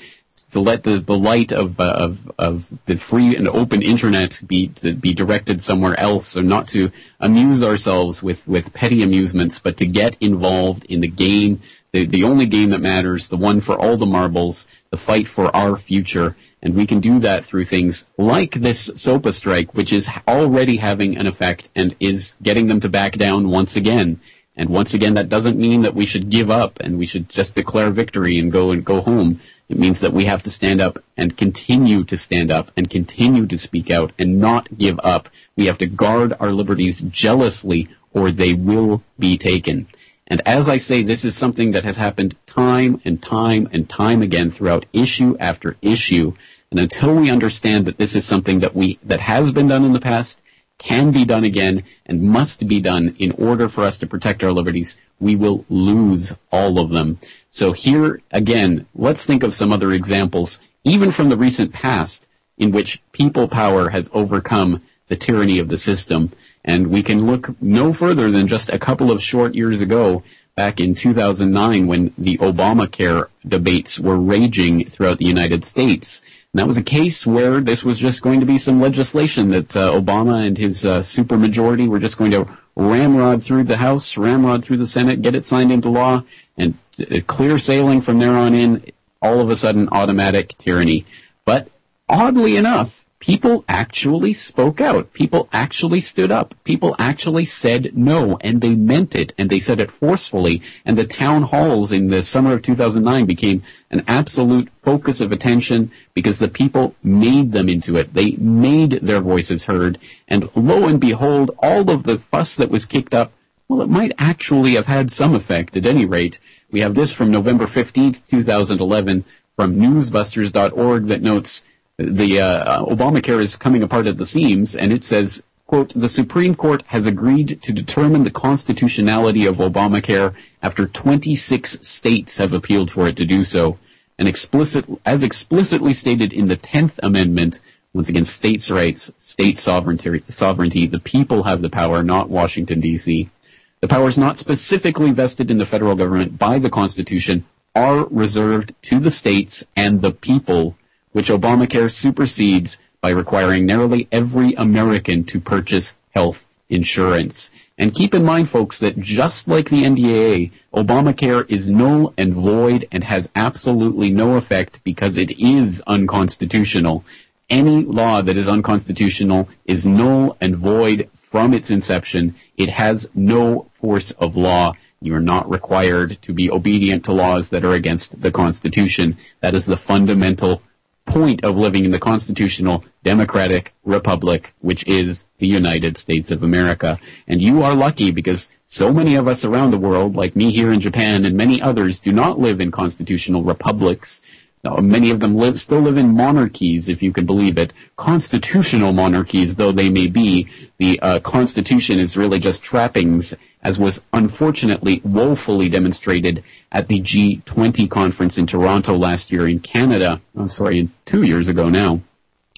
to 0.50 0.60
let 0.60 0.82
the, 0.82 0.98
the 0.98 1.16
light 1.16 1.52
of, 1.52 1.78
uh, 1.78 1.96
of, 1.98 2.30
of 2.38 2.78
the 2.86 2.96
free 2.96 3.36
and 3.36 3.48
open 3.48 3.82
internet 3.82 4.40
be, 4.46 4.68
be 4.68 5.14
directed 5.14 5.62
somewhere 5.62 5.98
else 5.98 6.28
so 6.28 6.40
not 6.40 6.68
to 6.68 6.90
amuse 7.20 7.62
ourselves 7.62 8.22
with, 8.22 8.46
with 8.48 8.74
petty 8.74 9.02
amusements, 9.02 9.58
but 9.58 9.76
to 9.76 9.86
get 9.86 10.16
involved 10.20 10.84
in 10.86 11.00
the 11.00 11.08
game, 11.08 11.60
the, 11.92 12.04
the 12.04 12.24
only 12.24 12.46
game 12.46 12.70
that 12.70 12.80
matters, 12.80 13.28
the 13.28 13.36
one 13.36 13.60
for 13.60 13.76
all 13.76 13.96
the 13.96 14.06
marbles, 14.06 14.66
the 14.90 14.96
fight 14.96 15.28
for 15.28 15.54
our 15.54 15.76
future. 15.76 16.36
And 16.62 16.74
we 16.74 16.86
can 16.86 17.00
do 17.00 17.18
that 17.20 17.44
through 17.44 17.64
things 17.64 18.06
like 18.18 18.54
this 18.54 18.90
SOPA 18.94 19.32
strike, 19.32 19.74
which 19.74 19.92
is 19.92 20.10
already 20.28 20.76
having 20.76 21.16
an 21.16 21.26
effect 21.26 21.70
and 21.74 21.96
is 22.00 22.36
getting 22.42 22.66
them 22.66 22.80
to 22.80 22.88
back 22.88 23.16
down 23.16 23.48
once 23.48 23.76
again. 23.76 24.20
And 24.56 24.68
once 24.68 24.92
again, 24.92 25.14
that 25.14 25.30
doesn't 25.30 25.56
mean 25.56 25.82
that 25.82 25.94
we 25.94 26.04
should 26.04 26.28
give 26.28 26.50
up 26.50 26.78
and 26.80 26.98
we 26.98 27.06
should 27.06 27.28
just 27.28 27.54
declare 27.54 27.90
victory 27.90 28.38
and 28.38 28.52
go 28.52 28.72
and 28.72 28.84
go 28.84 29.00
home. 29.00 29.40
It 29.70 29.78
means 29.78 30.00
that 30.00 30.12
we 30.12 30.24
have 30.24 30.42
to 30.42 30.50
stand 30.50 30.80
up 30.80 30.98
and 31.16 31.36
continue 31.36 32.02
to 32.02 32.16
stand 32.16 32.50
up 32.50 32.72
and 32.76 32.90
continue 32.90 33.46
to 33.46 33.56
speak 33.56 33.88
out 33.88 34.12
and 34.18 34.40
not 34.40 34.76
give 34.76 34.98
up. 35.04 35.28
We 35.56 35.66
have 35.66 35.78
to 35.78 35.86
guard 35.86 36.34
our 36.40 36.50
liberties 36.50 37.02
jealously 37.02 37.88
or 38.12 38.32
they 38.32 38.52
will 38.52 39.04
be 39.16 39.38
taken. 39.38 39.86
And 40.26 40.42
as 40.44 40.68
I 40.68 40.78
say, 40.78 41.04
this 41.04 41.24
is 41.24 41.36
something 41.36 41.70
that 41.70 41.84
has 41.84 41.96
happened 41.96 42.34
time 42.46 43.00
and 43.04 43.22
time 43.22 43.68
and 43.72 43.88
time 43.88 44.22
again 44.22 44.50
throughout 44.50 44.86
issue 44.92 45.36
after 45.38 45.76
issue. 45.80 46.34
And 46.72 46.80
until 46.80 47.14
we 47.14 47.30
understand 47.30 47.86
that 47.86 47.96
this 47.96 48.16
is 48.16 48.24
something 48.24 48.58
that 48.60 48.74
we, 48.74 48.98
that 49.04 49.20
has 49.20 49.52
been 49.52 49.68
done 49.68 49.84
in 49.84 49.92
the 49.92 50.00
past 50.00 50.42
can 50.80 51.10
be 51.10 51.26
done 51.26 51.44
again 51.44 51.84
and 52.06 52.22
must 52.22 52.66
be 52.66 52.80
done 52.80 53.14
in 53.18 53.32
order 53.32 53.68
for 53.68 53.84
us 53.84 53.98
to 53.98 54.06
protect 54.06 54.42
our 54.42 54.50
liberties, 54.50 54.96
we 55.20 55.36
will 55.36 55.64
lose 55.68 56.36
all 56.50 56.80
of 56.80 56.88
them. 56.88 57.18
So 57.50 57.72
here 57.72 58.22
again, 58.32 58.86
let's 58.94 59.26
think 59.26 59.42
of 59.42 59.54
some 59.54 59.72
other 59.72 59.92
examples, 59.92 60.60
even 60.82 61.10
from 61.10 61.28
the 61.28 61.36
recent 61.36 61.74
past, 61.74 62.28
in 62.56 62.70
which 62.70 63.02
people 63.12 63.46
power 63.46 63.90
has 63.90 64.10
overcome 64.14 64.82
the 65.08 65.16
tyranny 65.16 65.58
of 65.58 65.68
the 65.68 65.76
system. 65.76 66.32
And 66.64 66.86
we 66.86 67.02
can 67.02 67.26
look 67.26 67.60
no 67.60 67.92
further 67.92 68.30
than 68.30 68.48
just 68.48 68.70
a 68.70 68.78
couple 68.78 69.10
of 69.10 69.22
short 69.22 69.54
years 69.54 69.82
ago, 69.82 70.22
back 70.56 70.80
in 70.80 70.94
2009, 70.94 71.86
when 71.86 72.14
the 72.16 72.38
Obamacare 72.38 73.28
debates 73.46 73.98
were 73.98 74.16
raging 74.16 74.86
throughout 74.86 75.18
the 75.18 75.26
United 75.26 75.64
States. 75.64 76.22
That 76.54 76.66
was 76.66 76.76
a 76.76 76.82
case 76.82 77.26
where 77.26 77.60
this 77.60 77.84
was 77.84 77.98
just 77.98 78.22
going 78.22 78.40
to 78.40 78.46
be 78.46 78.58
some 78.58 78.78
legislation 78.78 79.50
that 79.50 79.76
uh, 79.76 79.92
Obama 79.92 80.44
and 80.44 80.58
his 80.58 80.84
uh, 80.84 80.98
supermajority 80.98 81.86
were 81.86 82.00
just 82.00 82.18
going 82.18 82.32
to 82.32 82.48
ramrod 82.74 83.42
through 83.42 83.64
the 83.64 83.76
House, 83.76 84.16
ramrod 84.16 84.64
through 84.64 84.78
the 84.78 84.86
Senate, 84.86 85.22
get 85.22 85.36
it 85.36 85.44
signed 85.44 85.70
into 85.70 85.88
law, 85.88 86.24
and 86.56 86.76
uh, 86.98 87.20
clear 87.28 87.56
sailing 87.56 88.00
from 88.00 88.18
there 88.18 88.32
on 88.34 88.54
in. 88.54 88.84
All 89.22 89.40
of 89.40 89.50
a 89.50 89.56
sudden, 89.56 89.86
automatic 89.92 90.56
tyranny. 90.56 91.04
But 91.44 91.68
oddly 92.08 92.56
enough, 92.56 93.06
people 93.20 93.64
actually 93.68 94.32
spoke 94.32 94.80
out. 94.80 95.12
People 95.12 95.48
actually 95.52 96.00
stood 96.00 96.32
up. 96.32 96.54
People 96.64 96.96
actually 96.98 97.44
said 97.44 97.96
no, 97.96 98.38
and 98.40 98.60
they 98.60 98.74
meant 98.74 99.14
it, 99.14 99.32
and 99.38 99.50
they 99.50 99.60
said 99.60 99.78
it 99.78 99.90
forcefully. 99.90 100.62
And 100.84 100.96
the 100.96 101.06
town 101.06 101.44
halls 101.44 101.92
in 101.92 102.08
the 102.08 102.22
summer 102.22 102.54
of 102.54 102.62
2009 102.62 103.26
became 103.26 103.62
an 103.90 104.02
absolute 104.08 104.70
focus 104.72 105.20
of 105.20 105.30
attention 105.30 105.92
because 106.14 106.38
the 106.38 106.48
people 106.48 106.94
made 107.02 107.52
them 107.52 107.68
into 107.68 107.96
it. 107.96 108.14
They 108.14 108.32
made 108.32 108.92
their 109.02 109.20
voices 109.20 109.66
heard. 109.66 109.98
And 110.26 110.48
lo 110.56 110.88
and 110.88 110.98
behold, 110.98 111.50
all 111.58 111.90
of 111.90 112.04
the 112.04 112.18
fuss 112.18 112.56
that 112.56 112.70
was 112.70 112.86
kicked 112.86 113.14
up, 113.14 113.32
well, 113.68 113.82
it 113.82 113.90
might 113.90 114.12
actually 114.18 114.74
have 114.74 114.86
had 114.86 115.12
some 115.12 115.34
effect 115.34 115.76
at 115.76 115.86
any 115.86 116.06
rate. 116.06 116.40
We 116.72 116.80
have 116.80 116.94
this 116.94 117.12
from 117.12 117.30
November 117.30 117.66
15th, 117.66 118.26
2011 118.28 119.24
from 119.54 119.76
newsbusters.org 119.76 121.06
that 121.06 121.20
notes 121.20 121.66
the 122.00 122.40
uh, 122.40 122.84
Obamacare 122.84 123.40
is 123.40 123.56
coming 123.56 123.82
apart 123.82 124.06
at 124.06 124.16
the 124.16 124.26
seams, 124.26 124.74
and 124.74 124.92
it 124.92 125.04
says, 125.04 125.42
quote, 125.66 125.92
the 125.94 126.08
Supreme 126.08 126.54
Court 126.54 126.82
has 126.86 127.06
agreed 127.06 127.60
to 127.62 127.72
determine 127.72 128.24
the 128.24 128.30
constitutionality 128.30 129.46
of 129.46 129.56
Obamacare 129.56 130.34
after 130.62 130.86
26 130.86 131.86
states 131.86 132.38
have 132.38 132.52
appealed 132.52 132.90
for 132.90 133.06
it 133.06 133.16
to 133.16 133.24
do 133.24 133.44
so. 133.44 133.78
And 134.18 134.28
explicit, 134.28 134.86
as 135.04 135.22
explicitly 135.22 135.94
stated 135.94 136.32
in 136.32 136.48
the 136.48 136.56
10th 136.56 136.98
Amendment, 137.02 137.60
once 137.92 138.08
again, 138.08 138.24
states' 138.24 138.70
rights, 138.70 139.12
state 139.18 139.58
sovereignty, 139.58 140.22
sovereignty, 140.28 140.86
the 140.86 141.00
people 141.00 141.44
have 141.44 141.60
the 141.60 141.70
power, 141.70 142.02
not 142.02 142.30
Washington, 142.30 142.80
D.C. 142.80 143.28
The 143.80 143.88
powers 143.88 144.18
not 144.18 144.38
specifically 144.38 145.10
vested 145.10 145.50
in 145.50 145.58
the 145.58 145.66
federal 145.66 145.94
government 145.94 146.38
by 146.38 146.58
the 146.58 146.70
Constitution 146.70 147.46
are 147.74 148.06
reserved 148.10 148.74
to 148.82 149.00
the 149.00 149.10
states 149.10 149.64
and 149.74 150.02
the 150.02 150.12
people 150.12 150.76
which 151.12 151.28
Obamacare 151.28 151.90
supersedes 151.90 152.78
by 153.00 153.10
requiring 153.10 153.66
nearly 153.66 154.08
every 154.12 154.54
American 154.54 155.24
to 155.24 155.40
purchase 155.40 155.96
health 156.10 156.46
insurance. 156.68 157.50
And 157.78 157.94
keep 157.94 158.14
in 158.14 158.24
mind, 158.24 158.48
folks, 158.48 158.78
that 158.80 158.98
just 158.98 159.48
like 159.48 159.70
the 159.70 159.84
NDAA, 159.84 160.52
Obamacare 160.74 161.50
is 161.50 161.70
null 161.70 162.12
and 162.18 162.34
void 162.34 162.86
and 162.92 163.04
has 163.04 163.30
absolutely 163.34 164.10
no 164.10 164.36
effect 164.36 164.84
because 164.84 165.16
it 165.16 165.30
is 165.40 165.82
unconstitutional. 165.86 167.04
Any 167.48 167.82
law 167.82 168.20
that 168.22 168.36
is 168.36 168.48
unconstitutional 168.48 169.48
is 169.64 169.86
null 169.86 170.36
and 170.40 170.54
void 170.54 171.08
from 171.14 171.54
its 171.54 171.70
inception. 171.70 172.34
It 172.56 172.68
has 172.68 173.10
no 173.14 173.66
force 173.70 174.10
of 174.12 174.36
law. 174.36 174.74
You 175.00 175.14
are 175.14 175.20
not 175.20 175.50
required 175.50 176.20
to 176.22 176.34
be 176.34 176.50
obedient 176.50 177.04
to 177.06 177.12
laws 177.12 177.48
that 177.48 177.64
are 177.64 177.72
against 177.72 178.20
the 178.20 178.30
Constitution. 178.30 179.16
That 179.40 179.54
is 179.54 179.64
the 179.64 179.78
fundamental 179.78 180.62
point 181.06 181.44
of 181.44 181.56
living 181.56 181.84
in 181.84 181.90
the 181.90 181.98
constitutional 181.98 182.84
democratic 183.02 183.74
republic, 183.84 184.54
which 184.60 184.86
is 184.86 185.26
the 185.38 185.46
United 185.46 185.96
States 185.98 186.30
of 186.30 186.42
America. 186.42 186.98
And 187.26 187.42
you 187.42 187.62
are 187.62 187.74
lucky 187.74 188.10
because 188.10 188.50
so 188.66 188.92
many 188.92 189.16
of 189.16 189.26
us 189.26 189.44
around 189.44 189.70
the 189.70 189.78
world, 189.78 190.14
like 190.14 190.36
me 190.36 190.52
here 190.52 190.72
in 190.72 190.80
Japan 190.80 191.24
and 191.24 191.36
many 191.36 191.60
others, 191.60 191.98
do 192.00 192.12
not 192.12 192.38
live 192.38 192.60
in 192.60 192.70
constitutional 192.70 193.42
republics. 193.42 194.20
Many 194.62 195.10
of 195.10 195.20
them 195.20 195.36
live, 195.36 195.58
still 195.58 195.80
live 195.80 195.96
in 195.96 196.14
monarchies, 196.14 196.88
if 196.88 197.02
you 197.02 197.12
can 197.12 197.24
believe 197.24 197.56
it. 197.56 197.72
Constitutional 197.96 198.92
monarchies, 198.92 199.56
though 199.56 199.72
they 199.72 199.88
may 199.88 200.06
be, 200.06 200.48
the 200.76 201.00
uh, 201.00 201.18
Constitution 201.20 201.98
is 201.98 202.14
really 202.14 202.38
just 202.38 202.62
trappings, 202.62 203.34
as 203.62 203.78
was 203.78 204.02
unfortunately 204.12 205.00
woefully 205.02 205.70
demonstrated 205.70 206.44
at 206.70 206.88
the 206.88 207.00
G20 207.00 207.88
conference 207.88 208.36
in 208.36 208.46
Toronto 208.46 208.98
last 208.98 209.32
year 209.32 209.48
in 209.48 209.60
Canada. 209.60 210.20
I'm 210.36 210.42
oh, 210.42 210.46
sorry, 210.46 210.90
two 211.06 211.22
years 211.22 211.48
ago 211.48 211.70
now 211.70 212.02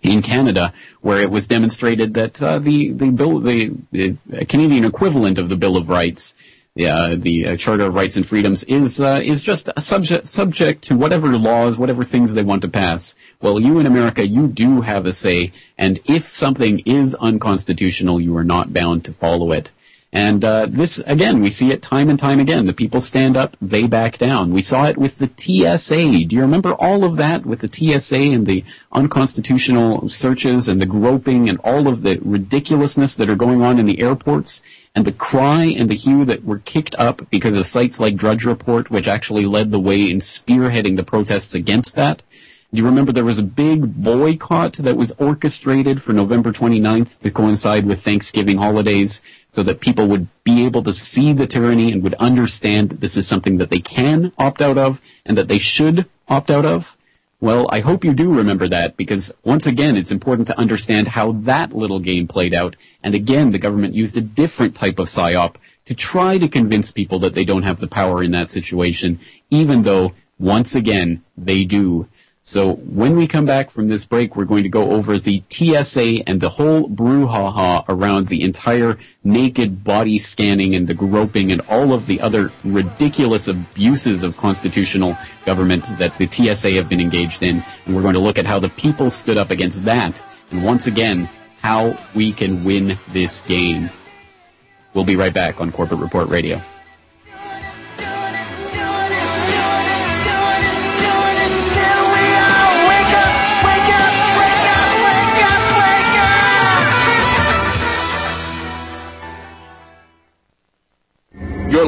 in 0.02 0.22
Canada, 0.22 0.72
where 1.02 1.20
it 1.20 1.30
was 1.30 1.46
demonstrated 1.46 2.14
that 2.14 2.42
uh, 2.42 2.58
the 2.58 2.90
the 2.90 3.10
bill, 3.10 3.38
the, 3.38 3.70
the, 3.92 4.16
Canadian 4.46 4.84
equivalent 4.84 5.38
of 5.38 5.48
the 5.48 5.56
Bill 5.56 5.76
of 5.76 5.88
Rights 5.88 6.34
uh, 6.80 7.16
the 7.16 7.48
uh, 7.48 7.56
Charter 7.56 7.84
of 7.84 7.94
Rights 7.94 8.16
and 8.16 8.26
Freedoms 8.26 8.64
is 8.64 8.98
uh, 8.98 9.20
is 9.22 9.42
just 9.42 9.68
subject 9.78 10.26
subject 10.26 10.82
to 10.84 10.96
whatever 10.96 11.36
laws, 11.36 11.78
whatever 11.78 12.02
things 12.02 12.32
they 12.32 12.42
want 12.42 12.62
to 12.62 12.68
pass. 12.68 13.14
Well, 13.42 13.60
you 13.60 13.78
in 13.78 13.84
America, 13.84 14.26
you 14.26 14.48
do 14.48 14.80
have 14.80 15.04
a 15.04 15.12
say, 15.12 15.52
and 15.76 16.00
if 16.06 16.24
something 16.24 16.78
is 16.80 17.14
unconstitutional, 17.16 18.20
you 18.20 18.34
are 18.38 18.44
not 18.44 18.72
bound 18.72 19.04
to 19.04 19.12
follow 19.12 19.52
it. 19.52 19.70
And 20.14 20.44
uh, 20.44 20.66
this, 20.68 20.98
again, 21.06 21.40
we 21.40 21.48
see 21.48 21.72
it 21.72 21.80
time 21.80 22.10
and 22.10 22.18
time 22.18 22.38
again. 22.38 22.66
The 22.66 22.74
people 22.74 23.00
stand 23.00 23.34
up, 23.34 23.56
they 23.62 23.86
back 23.86 24.18
down. 24.18 24.50
We 24.52 24.60
saw 24.60 24.84
it 24.84 24.98
with 24.98 25.16
the 25.16 25.30
TSA. 25.34 26.26
Do 26.26 26.36
you 26.36 26.42
remember 26.42 26.74
all 26.74 27.04
of 27.04 27.16
that 27.16 27.46
with 27.46 27.60
the 27.60 27.68
TSA 27.68 28.16
and 28.16 28.46
the 28.46 28.62
unconstitutional 28.92 30.10
searches 30.10 30.68
and 30.68 30.82
the 30.82 30.86
groping 30.86 31.48
and 31.48 31.58
all 31.60 31.88
of 31.88 32.02
the 32.02 32.18
ridiculousness 32.22 33.16
that 33.16 33.30
are 33.30 33.36
going 33.36 33.62
on 33.62 33.78
in 33.78 33.86
the 33.86 34.00
airports? 34.00 34.62
And 34.94 35.06
the 35.06 35.12
cry 35.12 35.64
and 35.64 35.88
the 35.88 35.94
hue 35.94 36.26
that 36.26 36.44
were 36.44 36.58
kicked 36.58 36.94
up 36.96 37.22
because 37.30 37.56
of 37.56 37.64
sites 37.64 37.98
like 37.98 38.14
Drudge 38.14 38.44
Report, 38.44 38.90
which 38.90 39.08
actually 39.08 39.46
led 39.46 39.70
the 39.70 39.80
way 39.80 40.10
in 40.10 40.18
spearheading 40.18 40.98
the 40.98 41.04
protests 41.04 41.54
against 41.54 41.96
that. 41.96 42.22
Do 42.74 42.78
you 42.78 42.86
remember 42.86 43.12
there 43.12 43.22
was 43.22 43.38
a 43.38 43.42
big 43.42 44.02
boycott 44.02 44.72
that 44.78 44.96
was 44.96 45.14
orchestrated 45.18 46.02
for 46.02 46.14
November 46.14 46.52
29th 46.52 47.18
to 47.18 47.30
coincide 47.30 47.84
with 47.84 48.00
Thanksgiving 48.02 48.56
holidays 48.56 49.20
so 49.50 49.62
that 49.64 49.80
people 49.80 50.06
would 50.06 50.26
be 50.42 50.64
able 50.64 50.82
to 50.84 50.92
see 50.94 51.34
the 51.34 51.46
tyranny 51.46 51.92
and 51.92 52.02
would 52.02 52.14
understand 52.14 52.88
that 52.88 53.02
this 53.02 53.14
is 53.14 53.28
something 53.28 53.58
that 53.58 53.68
they 53.68 53.80
can 53.80 54.32
opt 54.38 54.62
out 54.62 54.78
of 54.78 55.02
and 55.26 55.36
that 55.36 55.48
they 55.48 55.58
should 55.58 56.06
opt 56.28 56.50
out 56.50 56.64
of? 56.64 56.96
Well, 57.40 57.68
I 57.70 57.80
hope 57.80 58.06
you 58.06 58.14
do 58.14 58.32
remember 58.32 58.66
that 58.68 58.96
because 58.96 59.34
once 59.44 59.66
again, 59.66 59.94
it's 59.94 60.10
important 60.10 60.46
to 60.46 60.58
understand 60.58 61.08
how 61.08 61.32
that 61.42 61.76
little 61.76 61.98
game 61.98 62.26
played 62.26 62.54
out. 62.54 62.76
And 63.02 63.14
again, 63.14 63.52
the 63.52 63.58
government 63.58 63.94
used 63.94 64.16
a 64.16 64.22
different 64.22 64.74
type 64.74 64.98
of 64.98 65.08
psyop 65.08 65.56
to 65.84 65.94
try 65.94 66.38
to 66.38 66.48
convince 66.48 66.90
people 66.90 67.18
that 67.18 67.34
they 67.34 67.44
don't 67.44 67.64
have 67.64 67.80
the 67.80 67.86
power 67.86 68.22
in 68.22 68.30
that 68.30 68.48
situation, 68.48 69.20
even 69.50 69.82
though 69.82 70.14
once 70.38 70.74
again, 70.74 71.22
they 71.36 71.64
do. 71.64 72.08
So 72.44 72.74
when 72.74 73.16
we 73.16 73.28
come 73.28 73.46
back 73.46 73.70
from 73.70 73.86
this 73.86 74.04
break, 74.04 74.34
we're 74.34 74.44
going 74.44 74.64
to 74.64 74.68
go 74.68 74.90
over 74.90 75.16
the 75.16 75.44
TSA 75.48 76.28
and 76.28 76.40
the 76.40 76.48
whole 76.48 76.88
brouhaha 76.88 77.84
around 77.88 78.26
the 78.26 78.42
entire 78.42 78.98
naked 79.22 79.84
body 79.84 80.18
scanning 80.18 80.74
and 80.74 80.88
the 80.88 80.94
groping 80.94 81.52
and 81.52 81.60
all 81.62 81.92
of 81.92 82.06
the 82.06 82.20
other 82.20 82.50
ridiculous 82.64 83.46
abuses 83.46 84.24
of 84.24 84.36
constitutional 84.36 85.16
government 85.44 85.86
that 85.98 86.18
the 86.18 86.26
TSA 86.26 86.72
have 86.72 86.88
been 86.88 87.00
engaged 87.00 87.44
in. 87.44 87.64
And 87.86 87.94
we're 87.94 88.02
going 88.02 88.14
to 88.14 88.20
look 88.20 88.38
at 88.38 88.46
how 88.46 88.58
the 88.58 88.70
people 88.70 89.08
stood 89.08 89.38
up 89.38 89.50
against 89.50 89.84
that. 89.84 90.20
And 90.50 90.64
once 90.64 90.88
again, 90.88 91.28
how 91.60 91.96
we 92.12 92.32
can 92.32 92.64
win 92.64 92.98
this 93.12 93.40
game. 93.42 93.88
We'll 94.94 95.04
be 95.04 95.16
right 95.16 95.32
back 95.32 95.60
on 95.60 95.70
Corbett 95.70 96.00
Report 96.00 96.28
Radio. 96.28 96.60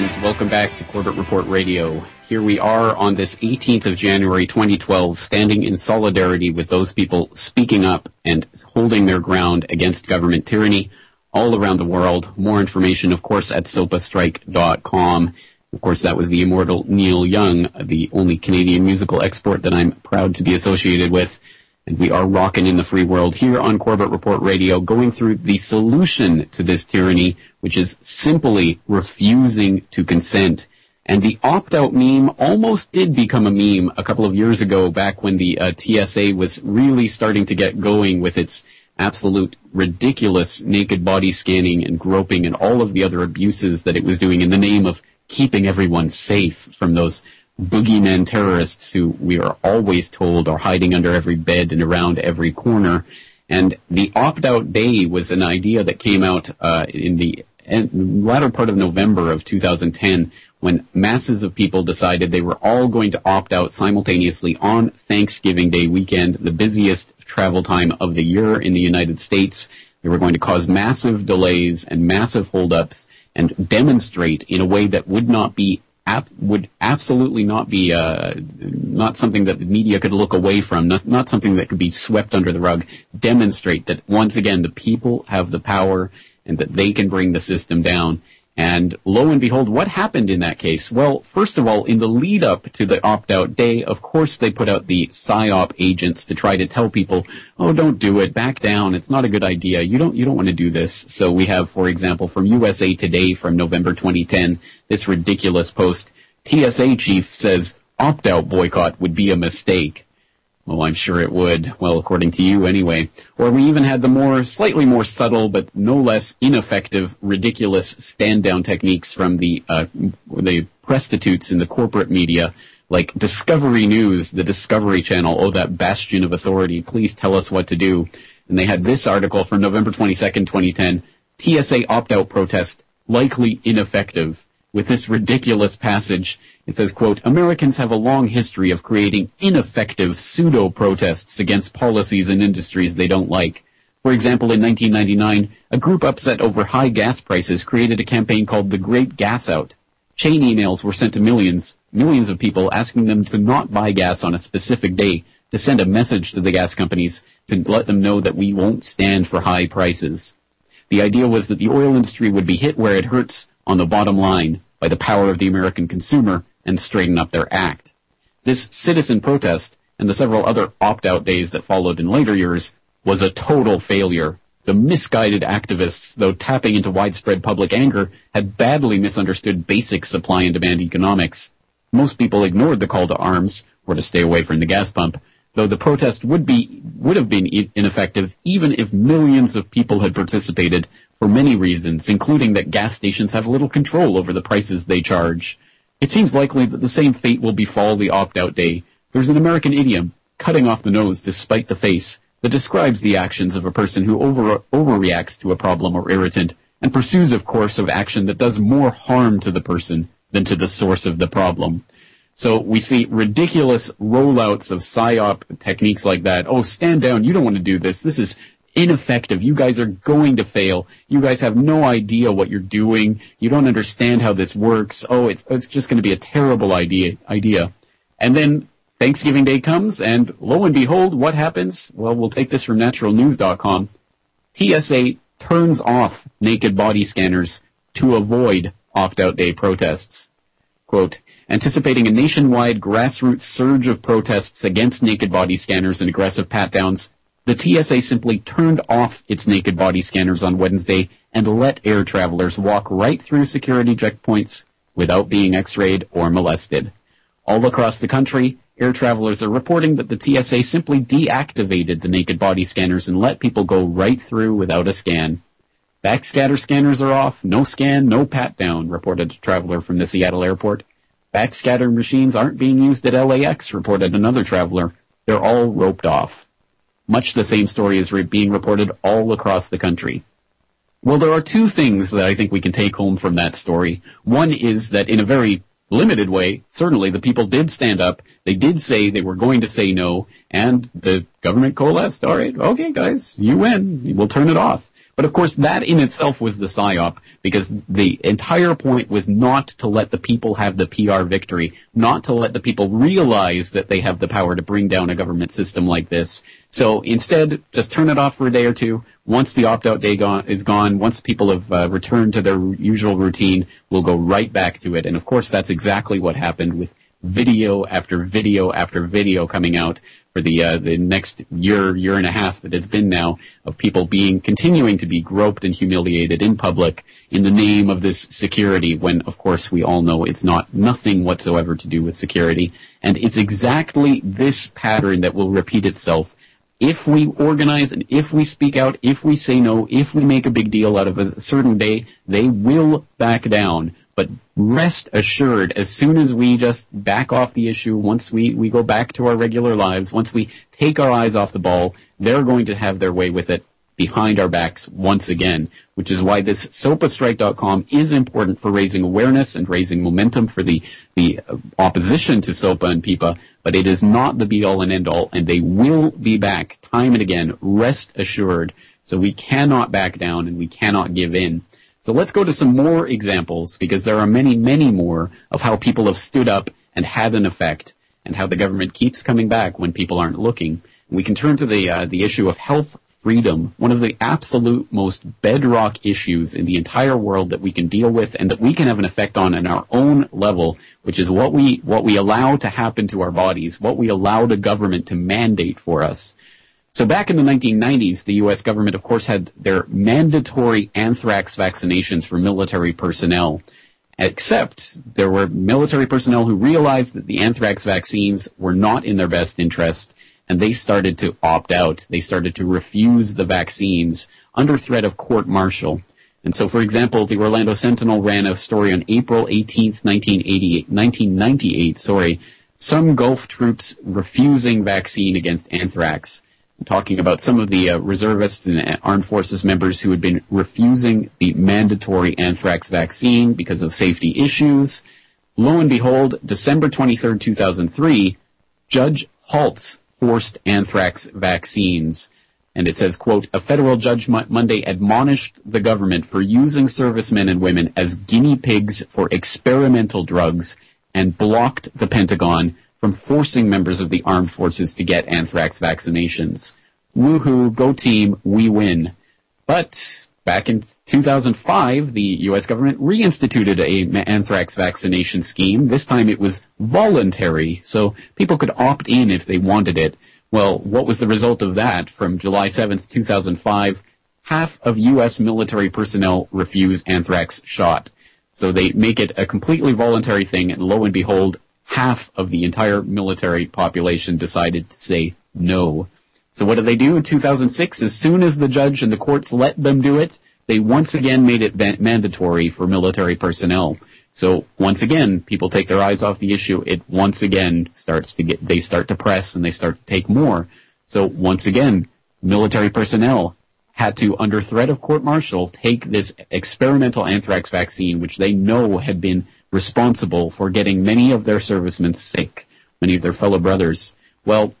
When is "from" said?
46.74-46.92, 80.60-80.88, 102.26-102.46, 103.32-103.56, 119.10-119.36, 129.44-129.62, 184.42-184.60, 232.62-232.78, 269.80-269.96, 283.16-283.34, 453.00-453.12, 472.08-472.38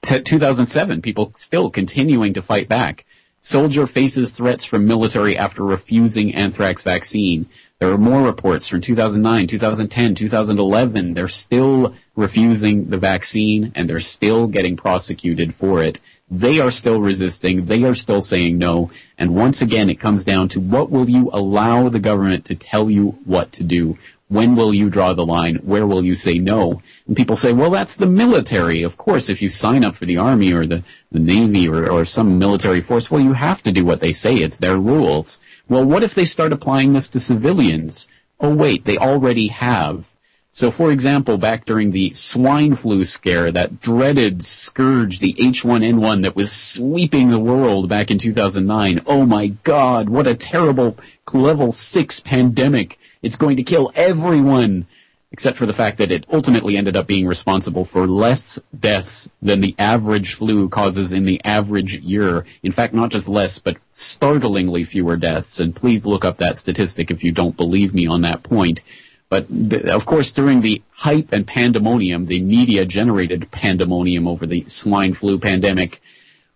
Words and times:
t- 0.00 0.22
2007, 0.22 1.02
people 1.02 1.32
still 1.34 1.70
continuing 1.70 2.32
to 2.34 2.42
fight 2.42 2.68
back. 2.68 3.04
Soldier 3.44 3.88
faces 3.88 4.30
threats 4.30 4.64
from 4.64 4.86
military 4.86 5.36
after 5.36 5.64
refusing 5.64 6.32
anthrax 6.32 6.84
vaccine. 6.84 7.46
There 7.80 7.90
are 7.90 7.98
more 7.98 8.22
reports 8.22 8.68
from 8.68 8.80
2009, 8.80 9.48
2010, 9.48 10.14
2011. 10.14 11.14
They're 11.14 11.26
still 11.26 11.92
refusing 12.14 12.90
the 12.90 12.98
vaccine 12.98 13.72
and 13.74 13.90
they're 13.90 13.98
still 13.98 14.46
getting 14.46 14.76
prosecuted 14.76 15.56
for 15.56 15.82
it. 15.82 15.98
They 16.30 16.60
are 16.60 16.70
still 16.70 17.00
resisting. 17.00 17.66
They 17.66 17.82
are 17.82 17.96
still 17.96 18.22
saying 18.22 18.58
no. 18.58 18.92
And 19.18 19.34
once 19.34 19.60
again, 19.60 19.90
it 19.90 19.98
comes 19.98 20.24
down 20.24 20.46
to 20.50 20.60
what 20.60 20.90
will 20.90 21.10
you 21.10 21.28
allow 21.32 21.88
the 21.88 21.98
government 21.98 22.44
to 22.44 22.54
tell 22.54 22.88
you 22.88 23.18
what 23.24 23.50
to 23.54 23.64
do? 23.64 23.98
When 24.32 24.56
will 24.56 24.72
you 24.72 24.88
draw 24.88 25.12
the 25.12 25.26
line? 25.26 25.56
Where 25.56 25.86
will 25.86 26.02
you 26.02 26.14
say 26.14 26.38
no? 26.38 26.80
And 27.06 27.14
people 27.14 27.36
say, 27.36 27.52
well, 27.52 27.68
that's 27.68 27.96
the 27.96 28.06
military. 28.06 28.82
Of 28.82 28.96
course, 28.96 29.28
if 29.28 29.42
you 29.42 29.50
sign 29.50 29.84
up 29.84 29.94
for 29.94 30.06
the 30.06 30.16
army 30.16 30.54
or 30.54 30.66
the, 30.66 30.82
the 31.10 31.18
navy 31.18 31.68
or, 31.68 31.86
or 31.86 32.06
some 32.06 32.38
military 32.38 32.80
force, 32.80 33.10
well, 33.10 33.20
you 33.20 33.34
have 33.34 33.62
to 33.64 33.70
do 33.70 33.84
what 33.84 34.00
they 34.00 34.14
say. 34.14 34.36
It's 34.36 34.56
their 34.56 34.78
rules. 34.78 35.42
Well, 35.68 35.84
what 35.84 36.02
if 36.02 36.14
they 36.14 36.24
start 36.24 36.50
applying 36.50 36.94
this 36.94 37.10
to 37.10 37.20
civilians? 37.20 38.08
Oh, 38.40 38.54
wait, 38.54 38.86
they 38.86 38.96
already 38.96 39.48
have. 39.48 40.14
So, 40.50 40.70
for 40.70 40.90
example, 40.90 41.36
back 41.36 41.66
during 41.66 41.90
the 41.90 42.12
swine 42.14 42.74
flu 42.74 43.04
scare, 43.04 43.52
that 43.52 43.80
dreaded 43.80 44.42
scourge, 44.42 45.18
the 45.18 45.34
H1N1 45.34 46.22
that 46.22 46.36
was 46.36 46.52
sweeping 46.52 47.28
the 47.28 47.38
world 47.38 47.90
back 47.90 48.10
in 48.10 48.16
2009, 48.16 49.02
oh 49.06 49.26
my 49.26 49.48
god, 49.62 50.08
what 50.08 50.26
a 50.26 50.34
terrible 50.34 50.96
level 51.34 51.70
6 51.70 52.20
pandemic. 52.20 52.98
It's 53.22 53.36
going 53.36 53.56
to 53.56 53.62
kill 53.62 53.92
everyone, 53.94 54.86
except 55.30 55.56
for 55.56 55.66
the 55.66 55.72
fact 55.72 55.98
that 55.98 56.10
it 56.10 56.26
ultimately 56.30 56.76
ended 56.76 56.96
up 56.96 57.06
being 57.06 57.26
responsible 57.26 57.84
for 57.84 58.06
less 58.06 58.60
deaths 58.78 59.30
than 59.40 59.60
the 59.60 59.74
average 59.78 60.34
flu 60.34 60.68
causes 60.68 61.12
in 61.12 61.24
the 61.24 61.40
average 61.44 61.98
year. 61.98 62.44
In 62.62 62.72
fact, 62.72 62.94
not 62.94 63.10
just 63.10 63.28
less, 63.28 63.58
but 63.58 63.76
startlingly 63.92 64.84
fewer 64.84 65.16
deaths. 65.16 65.60
And 65.60 65.74
please 65.74 66.04
look 66.04 66.24
up 66.24 66.38
that 66.38 66.58
statistic 66.58 67.10
if 67.10 67.22
you 67.22 67.32
don't 67.32 67.56
believe 67.56 67.94
me 67.94 68.06
on 68.06 68.22
that 68.22 68.42
point. 68.42 68.82
But 69.28 69.46
of 69.88 70.04
course, 70.04 70.30
during 70.30 70.60
the 70.60 70.82
hype 70.90 71.32
and 71.32 71.46
pandemonium, 71.46 72.26
the 72.26 72.42
media 72.42 72.84
generated 72.84 73.50
pandemonium 73.50 74.28
over 74.28 74.46
the 74.46 74.64
swine 74.66 75.14
flu 75.14 75.38
pandemic, 75.38 76.02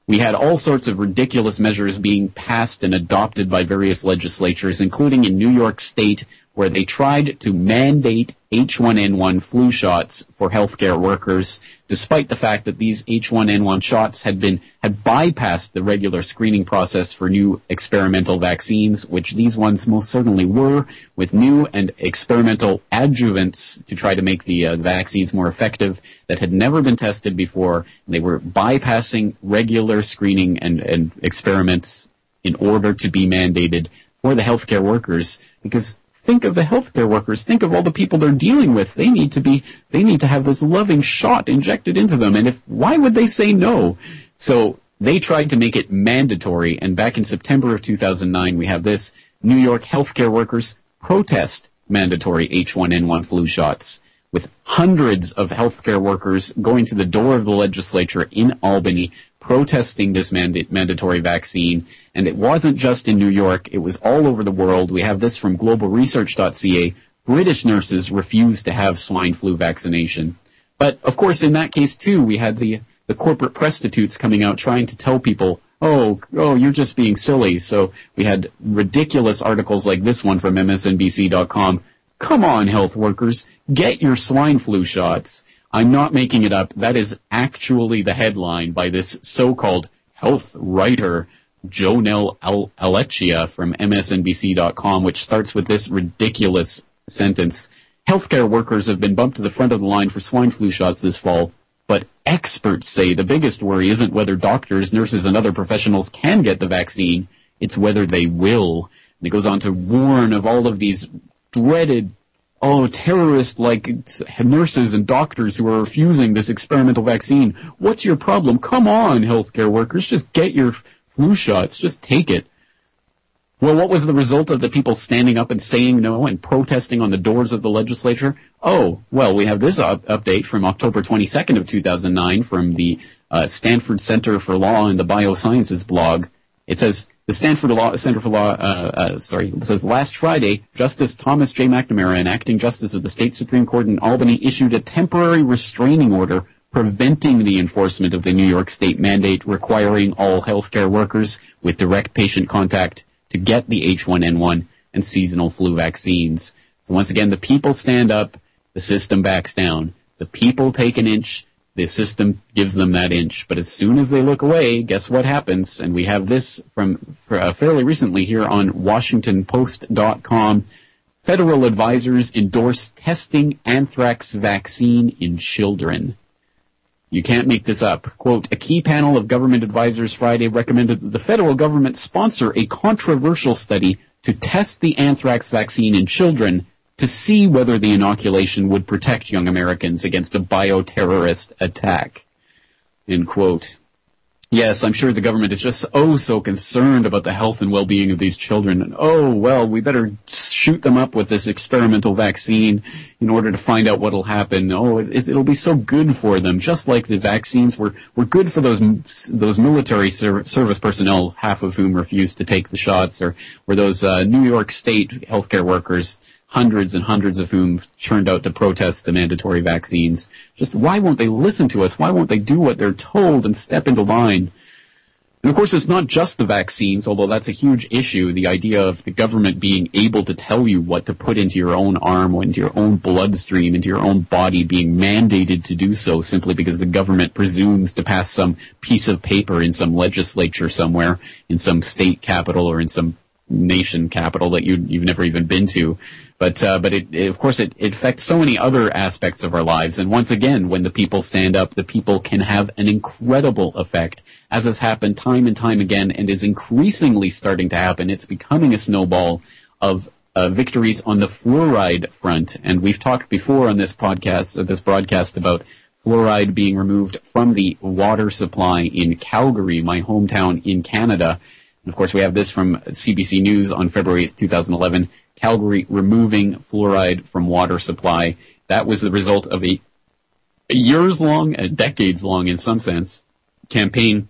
we 0.07 0.19
had 0.19 0.35
all 0.35 0.59
sorts 0.59 0.87
of 0.87 0.99
ridiculous 0.99 1.59
measures 1.59 1.99
being 1.99 2.29
passed 2.29 2.85
and 2.85 2.95
adopted 2.95 3.49
by 3.49 3.65
various 3.65 4.05
legislatures, 4.05 4.81
including 4.81 5.25
in 5.25 5.39
New 5.39 5.49
York 5.49 5.81
State, 5.81 6.27
where 6.57 6.71
they 6.71 6.85
tried 6.85 7.39
to 7.39 7.53
mandate 7.53 8.35
H1N1 8.51 9.43
flu 9.43 9.71
shots 9.71 10.27
for 10.31 10.49
healthcare 10.49 10.99
workers, 10.99 11.61
despite 11.87 12.31
the 12.31 12.35
fact 12.35 12.65
that 12.65 12.79
these 12.79 13.05
H1N1 13.05 13.83
shots 13.83 14.23
had 14.23 14.41
been 14.41 14.63
had 14.83 15.05
bypassed 15.05 15.73
the 15.73 15.83
regular 15.83 16.23
screening 16.23 16.65
process 16.65 17.13
for 17.13 17.29
new 17.29 17.61
experimental 17.69 18.39
vaccines, 18.39 19.07
which 19.07 19.33
these 19.33 19.55
ones 19.55 19.87
most 19.87 20.09
certainly 20.09 20.47
were, 20.47 20.87
with 21.15 21.35
new 21.35 21.69
and 21.75 21.93
experimental 21.99 22.81
adjuvants 22.91 23.85
to 23.85 23.95
try 23.95 24.15
to 24.15 24.23
make 24.23 24.45
the 24.45 24.67
uh, 24.67 24.77
vaccines 24.77 25.35
more 25.35 25.49
effective 25.49 26.01
that 26.27 26.39
had 26.39 26.55
never 26.55 26.81
been 26.81 26.97
tested 26.97 27.37
before. 27.37 27.85
They 28.09 28.21
were 28.21 28.41
bypassing 28.41 29.37
regular 29.43 30.01
screening 30.01 30.59
and, 30.61 30.81
and 30.81 31.13
experiments 31.23 32.11
in 32.43 32.55
order 32.55 32.95
to 32.95 33.11
be 33.11 33.27
mandated 33.27 33.89
for 34.23 34.35
the 34.35 34.43
healthcare 34.43 34.81
workers 34.81 35.39
because 35.63 35.99
think 36.27 36.45
of 36.45 36.57
the 36.57 36.63
healthcare 36.63 37.09
workers. 37.09 37.45
Think 37.45 37.63
of 37.63 37.73
all 37.73 37.83
the 37.83 37.93
people 37.93 38.19
they're 38.19 38.33
dealing 38.33 38.75
with. 38.75 38.95
They 38.95 39.11
need 39.11 39.31
to 39.33 39.41
be, 39.41 39.63
they 39.91 40.03
need 40.03 40.21
to 40.21 40.27
have 40.27 40.45
this 40.45 40.61
loving 40.61 41.01
shot 41.01 41.49
injected 41.49 41.97
into 41.97 42.17
them. 42.17 42.35
And 42.35 42.49
if, 42.49 42.61
why 42.67 42.97
would 42.97 43.15
they 43.15 43.29
say 43.29 43.53
no? 43.53 43.97
So 44.37 44.81
they 45.01 45.21
tried 45.21 45.51
to 45.51 45.57
make 45.57 45.77
it 45.77 45.91
mandatory. 45.91 46.79
And 46.83 46.97
back 46.97 47.17
in 47.17 47.23
September 47.23 47.75
of 47.75 47.83
2009, 47.83 48.59
we 48.59 48.67
have 48.67 48.83
this 48.83 49.13
New 49.41 49.57
York 49.57 49.83
healthcare 49.85 50.31
workers 50.31 50.77
protest 51.01 51.71
mandatory 51.89 52.49
H1N1 52.49 53.25
flu 53.25 53.47
shots 53.47 54.03
with 54.33 54.51
hundreds 54.65 55.31
of 55.33 55.51
healthcare 55.51 56.01
workers 56.01 56.53
going 56.61 56.85
to 56.87 56.97
the 56.97 57.07
door 57.07 57.37
of 57.37 57.45
the 57.45 57.53
legislature 57.53 58.29
in 58.33 58.59
Albany 58.63 59.13
protesting 59.47 60.13
this 60.13 60.33
manda- 60.33 60.67
mandatory 60.71 61.21
vaccine. 61.21 61.87
And 62.17 62.27
it 62.27 62.35
wasn't 62.35 62.77
just 62.77 63.07
in 63.07 63.17
New 63.17 63.29
York, 63.29 63.69
it 63.71 63.79
was 63.79 63.99
all 63.99 64.27
over 64.27 64.43
the 64.43 64.51
world. 64.51 64.91
We 64.91 65.03
have 65.03 65.21
this 65.21 65.37
from 65.37 65.57
globalresearch.ca. 65.57 66.95
British 67.25 67.65
nurses 67.65 68.11
refused 68.11 68.65
to 68.65 68.73
have 68.73 68.99
swine 68.99 69.35
flu 69.35 69.57
vaccination. 69.57 70.37
But 70.79 70.99
of 71.05 71.17
course, 71.17 71.45
in 71.45 71.53
that 71.53 71.71
case 71.71 71.97
too, 71.97 72.21
we 72.25 72.39
had 72.39 72.57
the, 72.57 72.81
the 73.07 73.15
corporate 73.15 73.55
prostitutes 73.55 74.17
coming 74.17 74.43
out 74.43 74.59
trying 74.59 74.87
to 74.87 74.97
tell 74.97 75.21
people, 75.21 75.61
oh, 75.81 76.21
oh, 76.37 76.57
you're 76.57 76.73
just 76.73 76.97
being 76.97 77.15
silly. 77.15 77.61
So 77.61 77.93
we 78.17 78.25
had 78.25 78.51
ridiculous 78.59 79.43
articles 79.43 79.87
like 79.87 80.03
this 80.03 80.25
one 80.25 80.41
from 80.41 80.57
MSNBC.com. 80.57 81.85
Come 82.19 82.45
on, 82.45 82.67
health 82.67 82.97
workers, 82.97 83.47
get 83.73 84.03
your 84.03 84.17
swine 84.17 84.59
flu 84.59 84.85
shots. 84.85 85.45
I'm 85.77 85.93
not 85.93 86.15
making 86.15 86.45
it 86.45 86.55
up. 86.55 86.73
That 86.73 86.97
is 86.97 87.19
actually 87.31 88.01
the 88.01 88.15
headline 88.15 88.73
by 88.73 88.89
this 88.89 89.21
so-called 89.21 89.91
health 90.15 90.57
writer, 90.59 91.29
Jonel 91.69 92.39
Al- 92.41 92.71
from 93.49 93.75
MSNBC.com, 93.75 95.05
which 95.05 95.23
starts 95.23 95.55
with 95.55 95.67
this 95.67 95.89
ridiculous 95.89 96.87
sentence. 97.11 97.69
Healthcare 98.09 98.49
workers 98.49 98.87
have 98.87 99.01
been 99.01 99.15
bumped 99.15 99.37
to 99.37 99.43
the 99.43 99.51
front 99.51 99.71
of 99.71 99.81
the 99.81 99.87
line 99.87 100.09
for 100.09 100.19
swine 100.19 100.51
flu 100.51 100.71
shots 100.71 101.03
this 101.03 101.19
fall, 101.19 101.53
but 101.87 102.07
experts 102.25 102.89
say 102.89 103.13
the 103.13 103.23
biggest 103.23 103.63
worry 103.63 103.91
isn't 103.91 104.15
whether 104.15 104.35
doctors, 104.35 104.95
nurses, 104.95 105.27
and 105.27 105.37
other 105.37 105.53
professionals 105.53 106.09
can 106.09 106.41
get 106.41 106.59
the 106.59 106.67
vaccine, 106.67 107.29
it's 107.61 107.77
whether 107.77 108.07
they 108.07 108.25
will. 108.25 108.89
And 109.21 109.27
it 109.27 109.31
goes 109.31 109.45
on 109.45 109.61
to 109.61 109.75
warn 109.75 110.33
of 110.33 110.47
all 110.47 110.67
of 110.67 110.79
these 110.79 111.11
dreaded 111.53 112.15
oh, 112.63 112.87
terrorists 112.87 113.59
like 113.59 113.89
nurses 114.43 114.95
and 114.95 115.07
doctors 115.07 115.57
who 115.57 115.69
are 115.69 115.81
refusing 115.81 116.35
this 116.35 116.49
experimental 116.49 117.05
vaccine. 117.05 117.53
What's 117.79 118.05
your 118.05 118.17
problem? 118.17 118.59
Come 118.59 118.89
on, 118.89 119.23
healthcare 119.23 119.69
workers, 119.69 120.07
just 120.07 120.33
get 120.33 120.53
your 120.53 120.73
flu 120.73 121.35
shots. 121.35 121.79
Just 121.79 122.03
take 122.03 122.31
it. 122.31 122.47
Well, 123.59 123.75
what 123.75 123.89
was 123.89 124.05
the 124.05 124.13
result 124.13 124.51
of 124.51 124.61
the 124.61 124.69
people 124.69 124.95
standing 124.95 125.39
up 125.39 125.51
and 125.51 125.63
saying 125.63 126.01
no 126.01 126.27
and 126.27 126.43
protesting 126.43 127.01
on 127.01 127.11
the 127.11 127.17
doors 127.17 127.55
of 127.55 127.63
the 127.63 127.71
legislature? 127.71 128.37
Oh, 128.63 129.03
well, 129.11 129.35
we 129.35 129.47
have 129.47 129.61
this 129.61 129.79
up- 129.79 130.05
update 130.07 130.45
from 130.45 130.65
October 130.65 131.01
22nd 131.01 131.57
of 131.57 131.67
2009 131.67 132.43
from 132.43 132.75
the 132.75 132.99
uh, 133.31 133.47
Stanford 133.47 134.01
Center 134.01 134.39
for 134.39 134.59
Law 134.59 134.89
and 134.89 135.01
the 135.01 135.07
Biosciences 135.07 135.87
blog. 135.87 136.27
It 136.67 136.79
says 136.81 137.07
the 137.27 137.33
Stanford 137.33 137.71
Law, 137.71 137.95
Center 137.95 138.21
for 138.21 138.29
Law, 138.29 138.51
uh, 138.51 138.91
uh, 138.95 139.19
sorry, 139.21 139.51
it 139.51 139.65
says 139.65 139.85
last 139.85 140.17
Friday, 140.17 140.65
Justice 140.75 141.15
Thomas 141.15 141.53
J. 141.53 141.67
McNamara, 141.67 142.19
an 142.19 142.27
acting 142.27 142.59
justice 142.59 142.93
of 142.95 143.03
the 143.03 143.09
state 143.09 143.35
Supreme 143.35 143.67
Court 143.67 143.87
in 143.87 143.99
Albany, 144.01 144.45
issued 144.45 144.75
a 144.75 144.81
temporary 144.81 145.43
restraining 145.43 146.13
order 146.13 146.45
preventing 146.73 147.45
the 147.45 147.59
enforcement 147.59 148.13
of 148.13 148.23
the 148.23 148.33
New 148.33 148.45
York 148.45 148.69
State 148.69 148.99
mandate 148.99 149.47
requiring 149.47 150.13
all 150.15 150.43
healthcare 150.43 150.91
workers 150.91 151.41
with 151.63 151.79
direct 151.79 152.15
patient 152.15 152.49
contact 152.49 153.05
to 153.31 153.39
get 153.39 153.69
the 153.69 153.95
H1N1 153.95 154.67
and 154.93 155.05
seasonal 155.05 155.51
flu 155.51 155.77
vaccines. 155.77 156.55
So 156.83 156.95
once 156.95 157.11
again, 157.11 157.31
the 157.31 157.37
people 157.37 157.73
stand 157.73 158.11
up, 158.11 158.37
the 158.75 158.81
system 158.81 159.23
backs 159.23 159.55
down. 159.55 159.95
The 160.19 160.27
people 160.27 160.73
take 160.73 160.99
an 160.99 161.07
inch, 161.07 161.47
the 161.77 161.87
system 161.87 162.43
gives 162.55 162.75
them 162.75 162.93
that 162.93 163.13
inch. 163.13 163.47
But 163.47 163.59
as 163.59 163.69
soon 163.69 163.99
as 163.99 164.11
they 164.11 164.23
look 164.23 164.43
away, 164.43 164.83
guess 164.83 165.09
what 165.09 165.25
happens? 165.25 165.79
And 165.79 165.95
we 165.95 166.07
have 166.07 166.27
this 166.27 166.63
from 166.75 167.17
uh, 167.31 167.53
fairly 167.53 167.85
recently 167.85 168.25
here 168.25 168.45
on 168.45 168.71
WashingtonPost.com. 168.71 170.65
Federal 171.23 171.65
advisors 171.65 172.35
endorse 172.35 172.91
testing 172.97 173.59
anthrax 173.65 174.33
vaccine 174.33 175.17
in 175.21 175.37
children. 175.37 176.17
You 177.11 177.23
can't 177.23 177.47
make 177.47 177.65
this 177.65 177.83
up. 177.83 178.05
Quote, 178.17 178.51
a 178.53 178.57
key 178.57 178.81
panel 178.81 179.17
of 179.17 179.29
government 179.29 179.63
advisors 179.63 180.15
Friday 180.15 180.49
recommended 180.49 181.01
that 181.01 181.13
the 181.13 181.19
federal 181.19 181.55
government 181.55 181.97
sponsor 181.97 182.53
a 182.57 182.67
controversial 182.67 183.55
study 183.55 183.99
to 184.23 184.33
test 184.33 184.81
the 184.81 184.97
anthrax 184.99 185.51
vaccine 185.51 185.95
in 185.95 186.07
children 186.07 186.67
to 186.97 187.07
see 187.07 187.47
whether 187.47 187.79
the 187.79 187.93
inoculation 187.93 188.69
would 188.69 188.87
protect 188.87 189.31
young 189.31 189.49
Americans 189.49 190.05
against 190.05 190.35
a 190.35 190.41
bioterrorist 190.41 191.53
attack. 191.61 192.27
End 193.07 193.27
quote. 193.27 193.77
Yes, 194.51 194.85
I'm 194.85 194.93
sure 194.93 195.13
the 195.13 195.21
government 195.21 195.53
is 195.53 195.61
just 195.61 195.87
oh 195.93 196.17
so 196.17 196.41
concerned 196.41 197.05
about 197.05 197.25
the 197.25 197.33
health 197.33 197.61
and 197.61 197.73
well-being 197.73 198.13
of 198.13 198.19
these 198.19 198.37
children. 198.37 198.81
And 198.81 198.95
oh 198.97 199.29
well, 199.31 199.67
we 199.67 199.81
better 199.81 200.13
shoot 200.29 200.83
them 200.83 200.97
up 200.97 201.17
with 201.17 201.29
this 201.29 201.49
experimental 201.49 202.15
vaccine 202.15 202.85
in 203.21 203.29
order 203.29 203.51
to 203.51 203.59
find 203.59 203.89
out 203.89 203.99
what'll 203.99 204.23
happen. 204.23 204.71
Oh, 204.71 204.99
it, 204.99 205.29
will 205.29 205.43
be 205.43 205.57
so 205.57 205.75
good 205.75 206.17
for 206.17 206.39
them, 206.39 206.61
just 206.61 206.87
like 206.87 207.09
the 207.09 207.19
vaccines 207.19 207.77
were 207.77 207.95
were 208.15 208.25
good 208.25 208.53
for 208.53 208.61
those 208.61 208.79
those 209.33 209.59
military 209.59 210.11
ser- 210.11 210.45
service 210.45 210.79
personnel, 210.79 211.31
half 211.39 211.65
of 211.65 211.75
whom 211.75 211.93
refused 211.93 212.39
to 212.39 212.45
take 212.45 212.69
the 212.69 212.77
shots, 212.77 213.21
or 213.21 213.35
were 213.67 213.75
those 213.75 214.05
uh, 214.05 214.23
New 214.23 214.45
York 214.45 214.71
State 214.71 215.29
healthcare 215.29 215.65
workers 215.65 216.21
hundreds 216.47 216.95
and 216.95 217.05
hundreds 217.05 217.39
of 217.39 217.51
whom 217.51 217.81
turned 218.01 218.29
out 218.29 218.43
to 218.45 218.51
protest 218.51 219.05
the 219.05 219.13
mandatory 219.13 219.61
vaccines. 219.61 220.29
Just 220.55 220.75
why 220.75 220.99
won't 220.99 221.19
they 221.19 221.29
listen 221.29 221.69
to 221.69 221.83
us? 221.83 221.99
Why 221.99 222.11
won't 222.11 222.29
they 222.29 222.39
do 222.39 222.61
what 222.61 222.79
they're 222.79 222.93
told 222.93 223.45
and 223.45 223.57
step 223.57 223.89
into 223.89 224.03
line? 224.03 224.53
And 225.43 225.51
of 225.51 225.57
course, 225.57 225.75
it's 225.75 225.87
not 225.87 226.09
just 226.09 226.39
the 226.39 226.45
vaccines, 226.45 227.07
although 227.07 227.29
that's 227.29 227.47
a 227.47 227.53
huge 227.53 227.87
issue. 227.91 228.33
The 228.33 228.49
idea 228.49 228.85
of 228.85 229.05
the 229.05 229.13
government 229.13 229.61
being 229.61 229.89
able 229.95 230.25
to 230.25 230.35
tell 230.35 230.67
you 230.67 230.81
what 230.81 231.07
to 231.07 231.15
put 231.15 231.39
into 231.39 231.59
your 231.59 231.75
own 231.75 231.97
arm, 231.99 232.35
into 232.43 232.61
your 232.61 232.77
own 232.77 232.97
bloodstream, 232.97 233.75
into 233.75 233.89
your 233.89 233.99
own 233.99 234.23
body, 234.23 234.65
being 234.65 234.97
mandated 234.97 235.63
to 235.65 235.77
do 235.77 235.95
so 235.95 236.21
simply 236.21 236.55
because 236.55 236.81
the 236.81 236.87
government 236.87 237.35
presumes 237.35 237.95
to 237.95 238.03
pass 238.03 238.29
some 238.29 238.57
piece 238.81 239.07
of 239.07 239.23
paper 239.23 239.63
in 239.63 239.73
some 239.73 239.95
legislature 239.95 240.69
somewhere, 240.69 241.21
in 241.49 241.59
some 241.59 241.81
state 241.81 242.21
capital 242.21 242.67
or 242.67 242.81
in 242.81 242.89
some 242.89 243.17
nation 243.49 244.09
capital 244.09 244.51
that 244.51 244.65
you, 244.65 244.85
you've 244.89 245.05
never 245.05 245.23
even 245.23 245.47
been 245.47 245.67
to. 245.69 245.97
But 246.39 246.63
uh, 246.63 246.79
but 246.79 246.93
it, 246.93 247.09
it, 247.13 247.29
of 247.29 247.39
course 247.39 247.61
it, 247.61 247.75
it 247.79 247.95
affects 247.95 248.25
so 248.25 248.39
many 248.39 248.59
other 248.59 248.95
aspects 248.95 249.43
of 249.43 249.55
our 249.55 249.63
lives. 249.63 249.99
And 249.99 250.11
once 250.11 250.31
again, 250.31 250.69
when 250.69 250.83
the 250.83 250.91
people 250.91 251.23
stand 251.23 251.57
up, 251.57 251.75
the 251.75 251.85
people 251.85 252.21
can 252.21 252.41
have 252.41 252.71
an 252.77 252.89
incredible 252.89 253.75
effect, 253.75 254.23
as 254.51 254.65
has 254.65 254.79
happened 254.79 255.17
time 255.17 255.47
and 255.47 255.57
time 255.57 255.81
again, 255.81 256.11
and 256.11 256.29
is 256.29 256.45
increasingly 256.45 257.31
starting 257.31 257.71
to 257.71 257.77
happen. 257.77 258.11
It's 258.11 258.27
becoming 258.27 258.75
a 258.75 258.79
snowball 258.79 259.41
of 259.81 260.11
uh, 260.35 260.51
victories 260.51 261.01
on 261.03 261.19
the 261.19 261.27
fluoride 261.27 262.11
front. 262.11 262.59
And 262.63 262.83
we've 262.83 263.01
talked 263.01 263.31
before 263.31 263.69
on 263.69 263.79
this 263.79 263.97
podcast, 263.97 264.59
uh, 264.59 264.63
this 264.63 264.81
broadcast 264.81 265.39
about 265.39 265.65
fluoride 266.05 266.55
being 266.55 266.77
removed 266.77 267.19
from 267.25 267.55
the 267.55 267.79
water 267.81 268.29
supply 268.29 268.83
in 268.83 269.17
Calgary, 269.17 269.81
my 269.81 270.03
hometown 270.03 270.65
in 270.67 270.83
Canada. 270.83 271.41
And 271.85 271.93
of 271.93 271.97
course, 271.97 272.13
we 272.13 272.21
have 272.21 272.35
this 272.35 272.51
from 272.51 272.77
CBC 272.77 273.41
News 273.41 273.73
on 273.73 273.89
February 273.89 274.27
8th, 274.27 274.37
2011. 274.37 275.09
Calgary 275.37 275.87
removing 275.89 276.57
fluoride 276.57 277.27
from 277.27 277.47
water 277.47 277.79
supply. 277.79 278.37
That 278.69 278.87
was 278.87 279.01
the 279.01 279.11
result 279.11 279.47
of 279.47 279.65
a, 279.65 279.81
years 280.69 281.21
long, 281.21 281.55
a 281.61 281.69
decades 281.69 282.25
long 282.25 282.49
in 282.49 282.57
some 282.57 282.81
sense, 282.81 283.23
campaign 283.69 284.29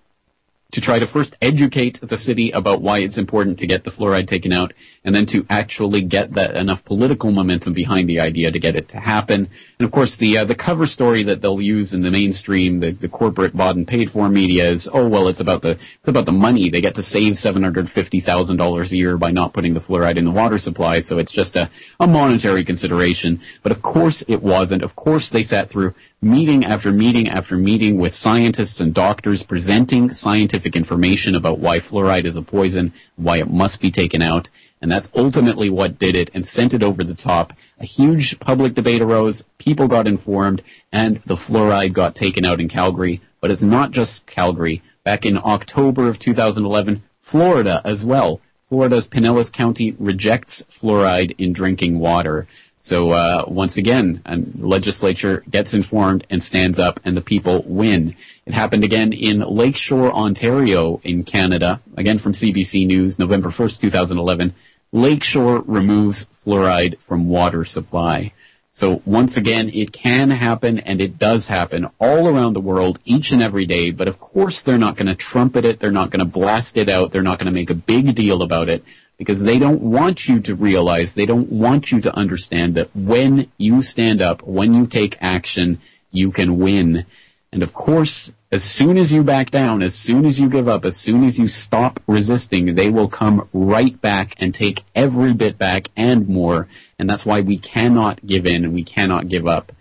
to 0.76 0.80
try 0.82 0.98
to 0.98 1.06
first 1.06 1.34
educate 1.40 1.98
the 2.02 2.18
city 2.18 2.50
about 2.50 2.82
why 2.82 2.98
it's 2.98 3.16
important 3.16 3.58
to 3.58 3.66
get 3.66 3.84
the 3.84 3.90
fluoride 3.90 4.26
taken 4.26 4.52
out, 4.52 4.74
and 5.04 5.14
then 5.14 5.24
to 5.24 5.46
actually 5.48 6.02
get 6.02 6.34
that 6.34 6.54
enough 6.54 6.84
political 6.84 7.30
momentum 7.30 7.72
behind 7.72 8.06
the 8.06 8.20
idea 8.20 8.50
to 8.50 8.58
get 8.58 8.76
it 8.76 8.86
to 8.86 8.98
happen. 8.98 9.48
And 9.78 9.86
of 9.86 9.90
course, 9.90 10.16
the 10.18 10.36
uh, 10.36 10.44
the 10.44 10.54
cover 10.54 10.86
story 10.86 11.22
that 11.22 11.40
they'll 11.40 11.62
use 11.62 11.94
in 11.94 12.02
the 12.02 12.10
mainstream, 12.10 12.80
the, 12.80 12.90
the 12.90 13.08
corporate 13.08 13.56
bought 13.56 13.76
and 13.76 13.88
paid 13.88 14.10
for 14.10 14.28
media 14.28 14.68
is, 14.68 14.86
oh 14.92 15.08
well, 15.08 15.28
it's 15.28 15.40
about 15.40 15.62
the 15.62 15.78
it's 15.98 16.08
about 16.08 16.26
the 16.26 16.32
money 16.32 16.68
they 16.68 16.82
get 16.82 16.94
to 16.96 17.02
save 17.02 17.38
seven 17.38 17.62
hundred 17.62 17.90
fifty 17.90 18.20
thousand 18.20 18.58
dollars 18.58 18.92
a 18.92 18.98
year 18.98 19.16
by 19.16 19.30
not 19.30 19.54
putting 19.54 19.72
the 19.72 19.80
fluoride 19.80 20.18
in 20.18 20.26
the 20.26 20.30
water 20.30 20.58
supply. 20.58 21.00
So 21.00 21.16
it's 21.16 21.32
just 21.32 21.56
a, 21.56 21.70
a 21.98 22.06
monetary 22.06 22.64
consideration. 22.64 23.40
But 23.62 23.72
of 23.72 23.80
course, 23.80 24.20
it 24.28 24.42
wasn't. 24.42 24.82
Of 24.82 24.94
course, 24.94 25.30
they 25.30 25.42
sat 25.42 25.70
through 25.70 25.94
meeting 26.22 26.64
after 26.64 26.92
meeting 26.92 27.28
after 27.28 27.56
meeting 27.56 27.98
with 27.98 28.12
scientists 28.14 28.80
and 28.80 28.94
doctors 28.94 29.42
presenting 29.42 30.10
scientific 30.10 30.74
information 30.74 31.34
about 31.34 31.58
why 31.58 31.78
fluoride 31.78 32.24
is 32.24 32.36
a 32.36 32.42
poison, 32.42 32.92
why 33.16 33.36
it 33.36 33.50
must 33.50 33.80
be 33.80 33.90
taken 33.90 34.22
out. 34.22 34.48
And 34.80 34.90
that's 34.90 35.10
ultimately 35.14 35.68
what 35.68 35.98
did 35.98 36.16
it 36.16 36.30
and 36.32 36.46
sent 36.46 36.72
it 36.72 36.82
over 36.82 37.04
the 37.04 37.14
top. 37.14 37.52
A 37.78 37.84
huge 37.84 38.40
public 38.40 38.74
debate 38.74 39.02
arose, 39.02 39.46
people 39.58 39.88
got 39.88 40.08
informed, 40.08 40.62
and 40.90 41.20
the 41.26 41.34
fluoride 41.34 41.92
got 41.92 42.14
taken 42.14 42.44
out 42.44 42.60
in 42.60 42.68
Calgary. 42.68 43.20
But 43.40 43.50
it's 43.50 43.62
not 43.62 43.90
just 43.90 44.26
Calgary. 44.26 44.82
Back 45.04 45.24
in 45.26 45.38
October 45.38 46.08
of 46.08 46.18
2011, 46.18 47.02
Florida 47.20 47.82
as 47.84 48.04
well. 48.04 48.40
Florida's 48.68 49.06
Pinellas 49.06 49.52
County 49.52 49.94
rejects 49.98 50.66
fluoride 50.70 51.36
in 51.38 51.52
drinking 51.52 52.00
water. 52.00 52.48
So 52.86 53.10
uh, 53.10 53.44
once 53.48 53.78
again, 53.78 54.22
legislature 54.56 55.42
gets 55.50 55.74
informed 55.74 56.24
and 56.30 56.40
stands 56.40 56.78
up, 56.78 57.00
and 57.04 57.16
the 57.16 57.20
people 57.20 57.64
win. 57.66 58.14
It 58.46 58.54
happened 58.54 58.84
again 58.84 59.12
in 59.12 59.40
Lakeshore, 59.40 60.12
Ontario, 60.12 61.00
in 61.02 61.24
Canada. 61.24 61.80
Again 61.96 62.18
from 62.18 62.30
CBC 62.30 62.86
News, 62.86 63.18
November 63.18 63.48
1st, 63.48 63.80
2011. 63.80 64.54
Lakeshore 64.92 65.62
removes 65.62 66.28
fluoride 66.28 67.00
from 67.00 67.28
water 67.28 67.64
supply. 67.64 68.32
So 68.70 69.02
once 69.04 69.36
again, 69.36 69.68
it 69.70 69.92
can 69.92 70.30
happen 70.30 70.78
and 70.78 71.00
it 71.00 71.18
does 71.18 71.48
happen 71.48 71.88
all 71.98 72.28
around 72.28 72.52
the 72.52 72.60
world 72.60 73.00
each 73.04 73.32
and 73.32 73.42
every 73.42 73.66
day. 73.66 73.90
But 73.90 74.06
of 74.06 74.20
course, 74.20 74.62
they're 74.62 74.78
not 74.78 74.96
going 74.96 75.08
to 75.08 75.14
trumpet 75.16 75.64
it. 75.64 75.80
They're 75.80 75.90
not 75.90 76.10
going 76.10 76.20
to 76.20 76.38
blast 76.38 76.76
it 76.76 76.88
out. 76.88 77.10
They're 77.10 77.22
not 77.22 77.40
going 77.40 77.46
to 77.46 77.52
make 77.52 77.70
a 77.70 77.74
big 77.74 78.14
deal 78.14 78.42
about 78.42 78.68
it 78.68 78.84
because 79.18 79.42
they 79.42 79.58
don't 79.58 79.80
want 79.80 80.28
you 80.28 80.40
to 80.40 80.54
realize, 80.54 81.14
they 81.14 81.26
don't 81.26 81.50
want 81.50 81.90
you 81.90 82.00
to 82.00 82.14
understand 82.16 82.74
that 82.74 82.94
when 82.94 83.50
you 83.56 83.82
stand 83.82 84.20
up, 84.20 84.42
when 84.42 84.74
you 84.74 84.86
take 84.86 85.16
action, 85.20 85.80
you 86.10 86.30
can 86.30 86.58
win. 86.58 87.06
And 87.52 87.62
of 87.62 87.72
course, 87.72 88.32
as 88.52 88.62
soon 88.62 88.96
as 88.96 89.12
you 89.12 89.22
back 89.22 89.50
down, 89.50 89.82
as 89.82 89.94
soon 89.94 90.24
as 90.24 90.38
you 90.38 90.48
give 90.48 90.68
up, 90.68 90.84
as 90.84 90.96
soon 90.96 91.24
as 91.24 91.38
you 91.38 91.48
stop 91.48 92.00
resisting, 92.06 92.74
they 92.74 92.90
will 92.90 93.08
come 93.08 93.48
right 93.52 94.00
back 94.00 94.34
and 94.38 94.54
take 94.54 94.84
every 94.94 95.32
bit 95.32 95.58
back 95.58 95.88
and 95.96 96.28
more. 96.28 96.68
And 96.98 97.08
that's 97.08 97.26
why 97.26 97.40
we 97.40 97.58
cannot 97.58 98.24
give 98.26 98.46
in 98.46 98.64
and 98.64 98.74
we 98.74 98.84
cannot 98.84 99.28
give 99.28 99.46
up. 99.46 99.72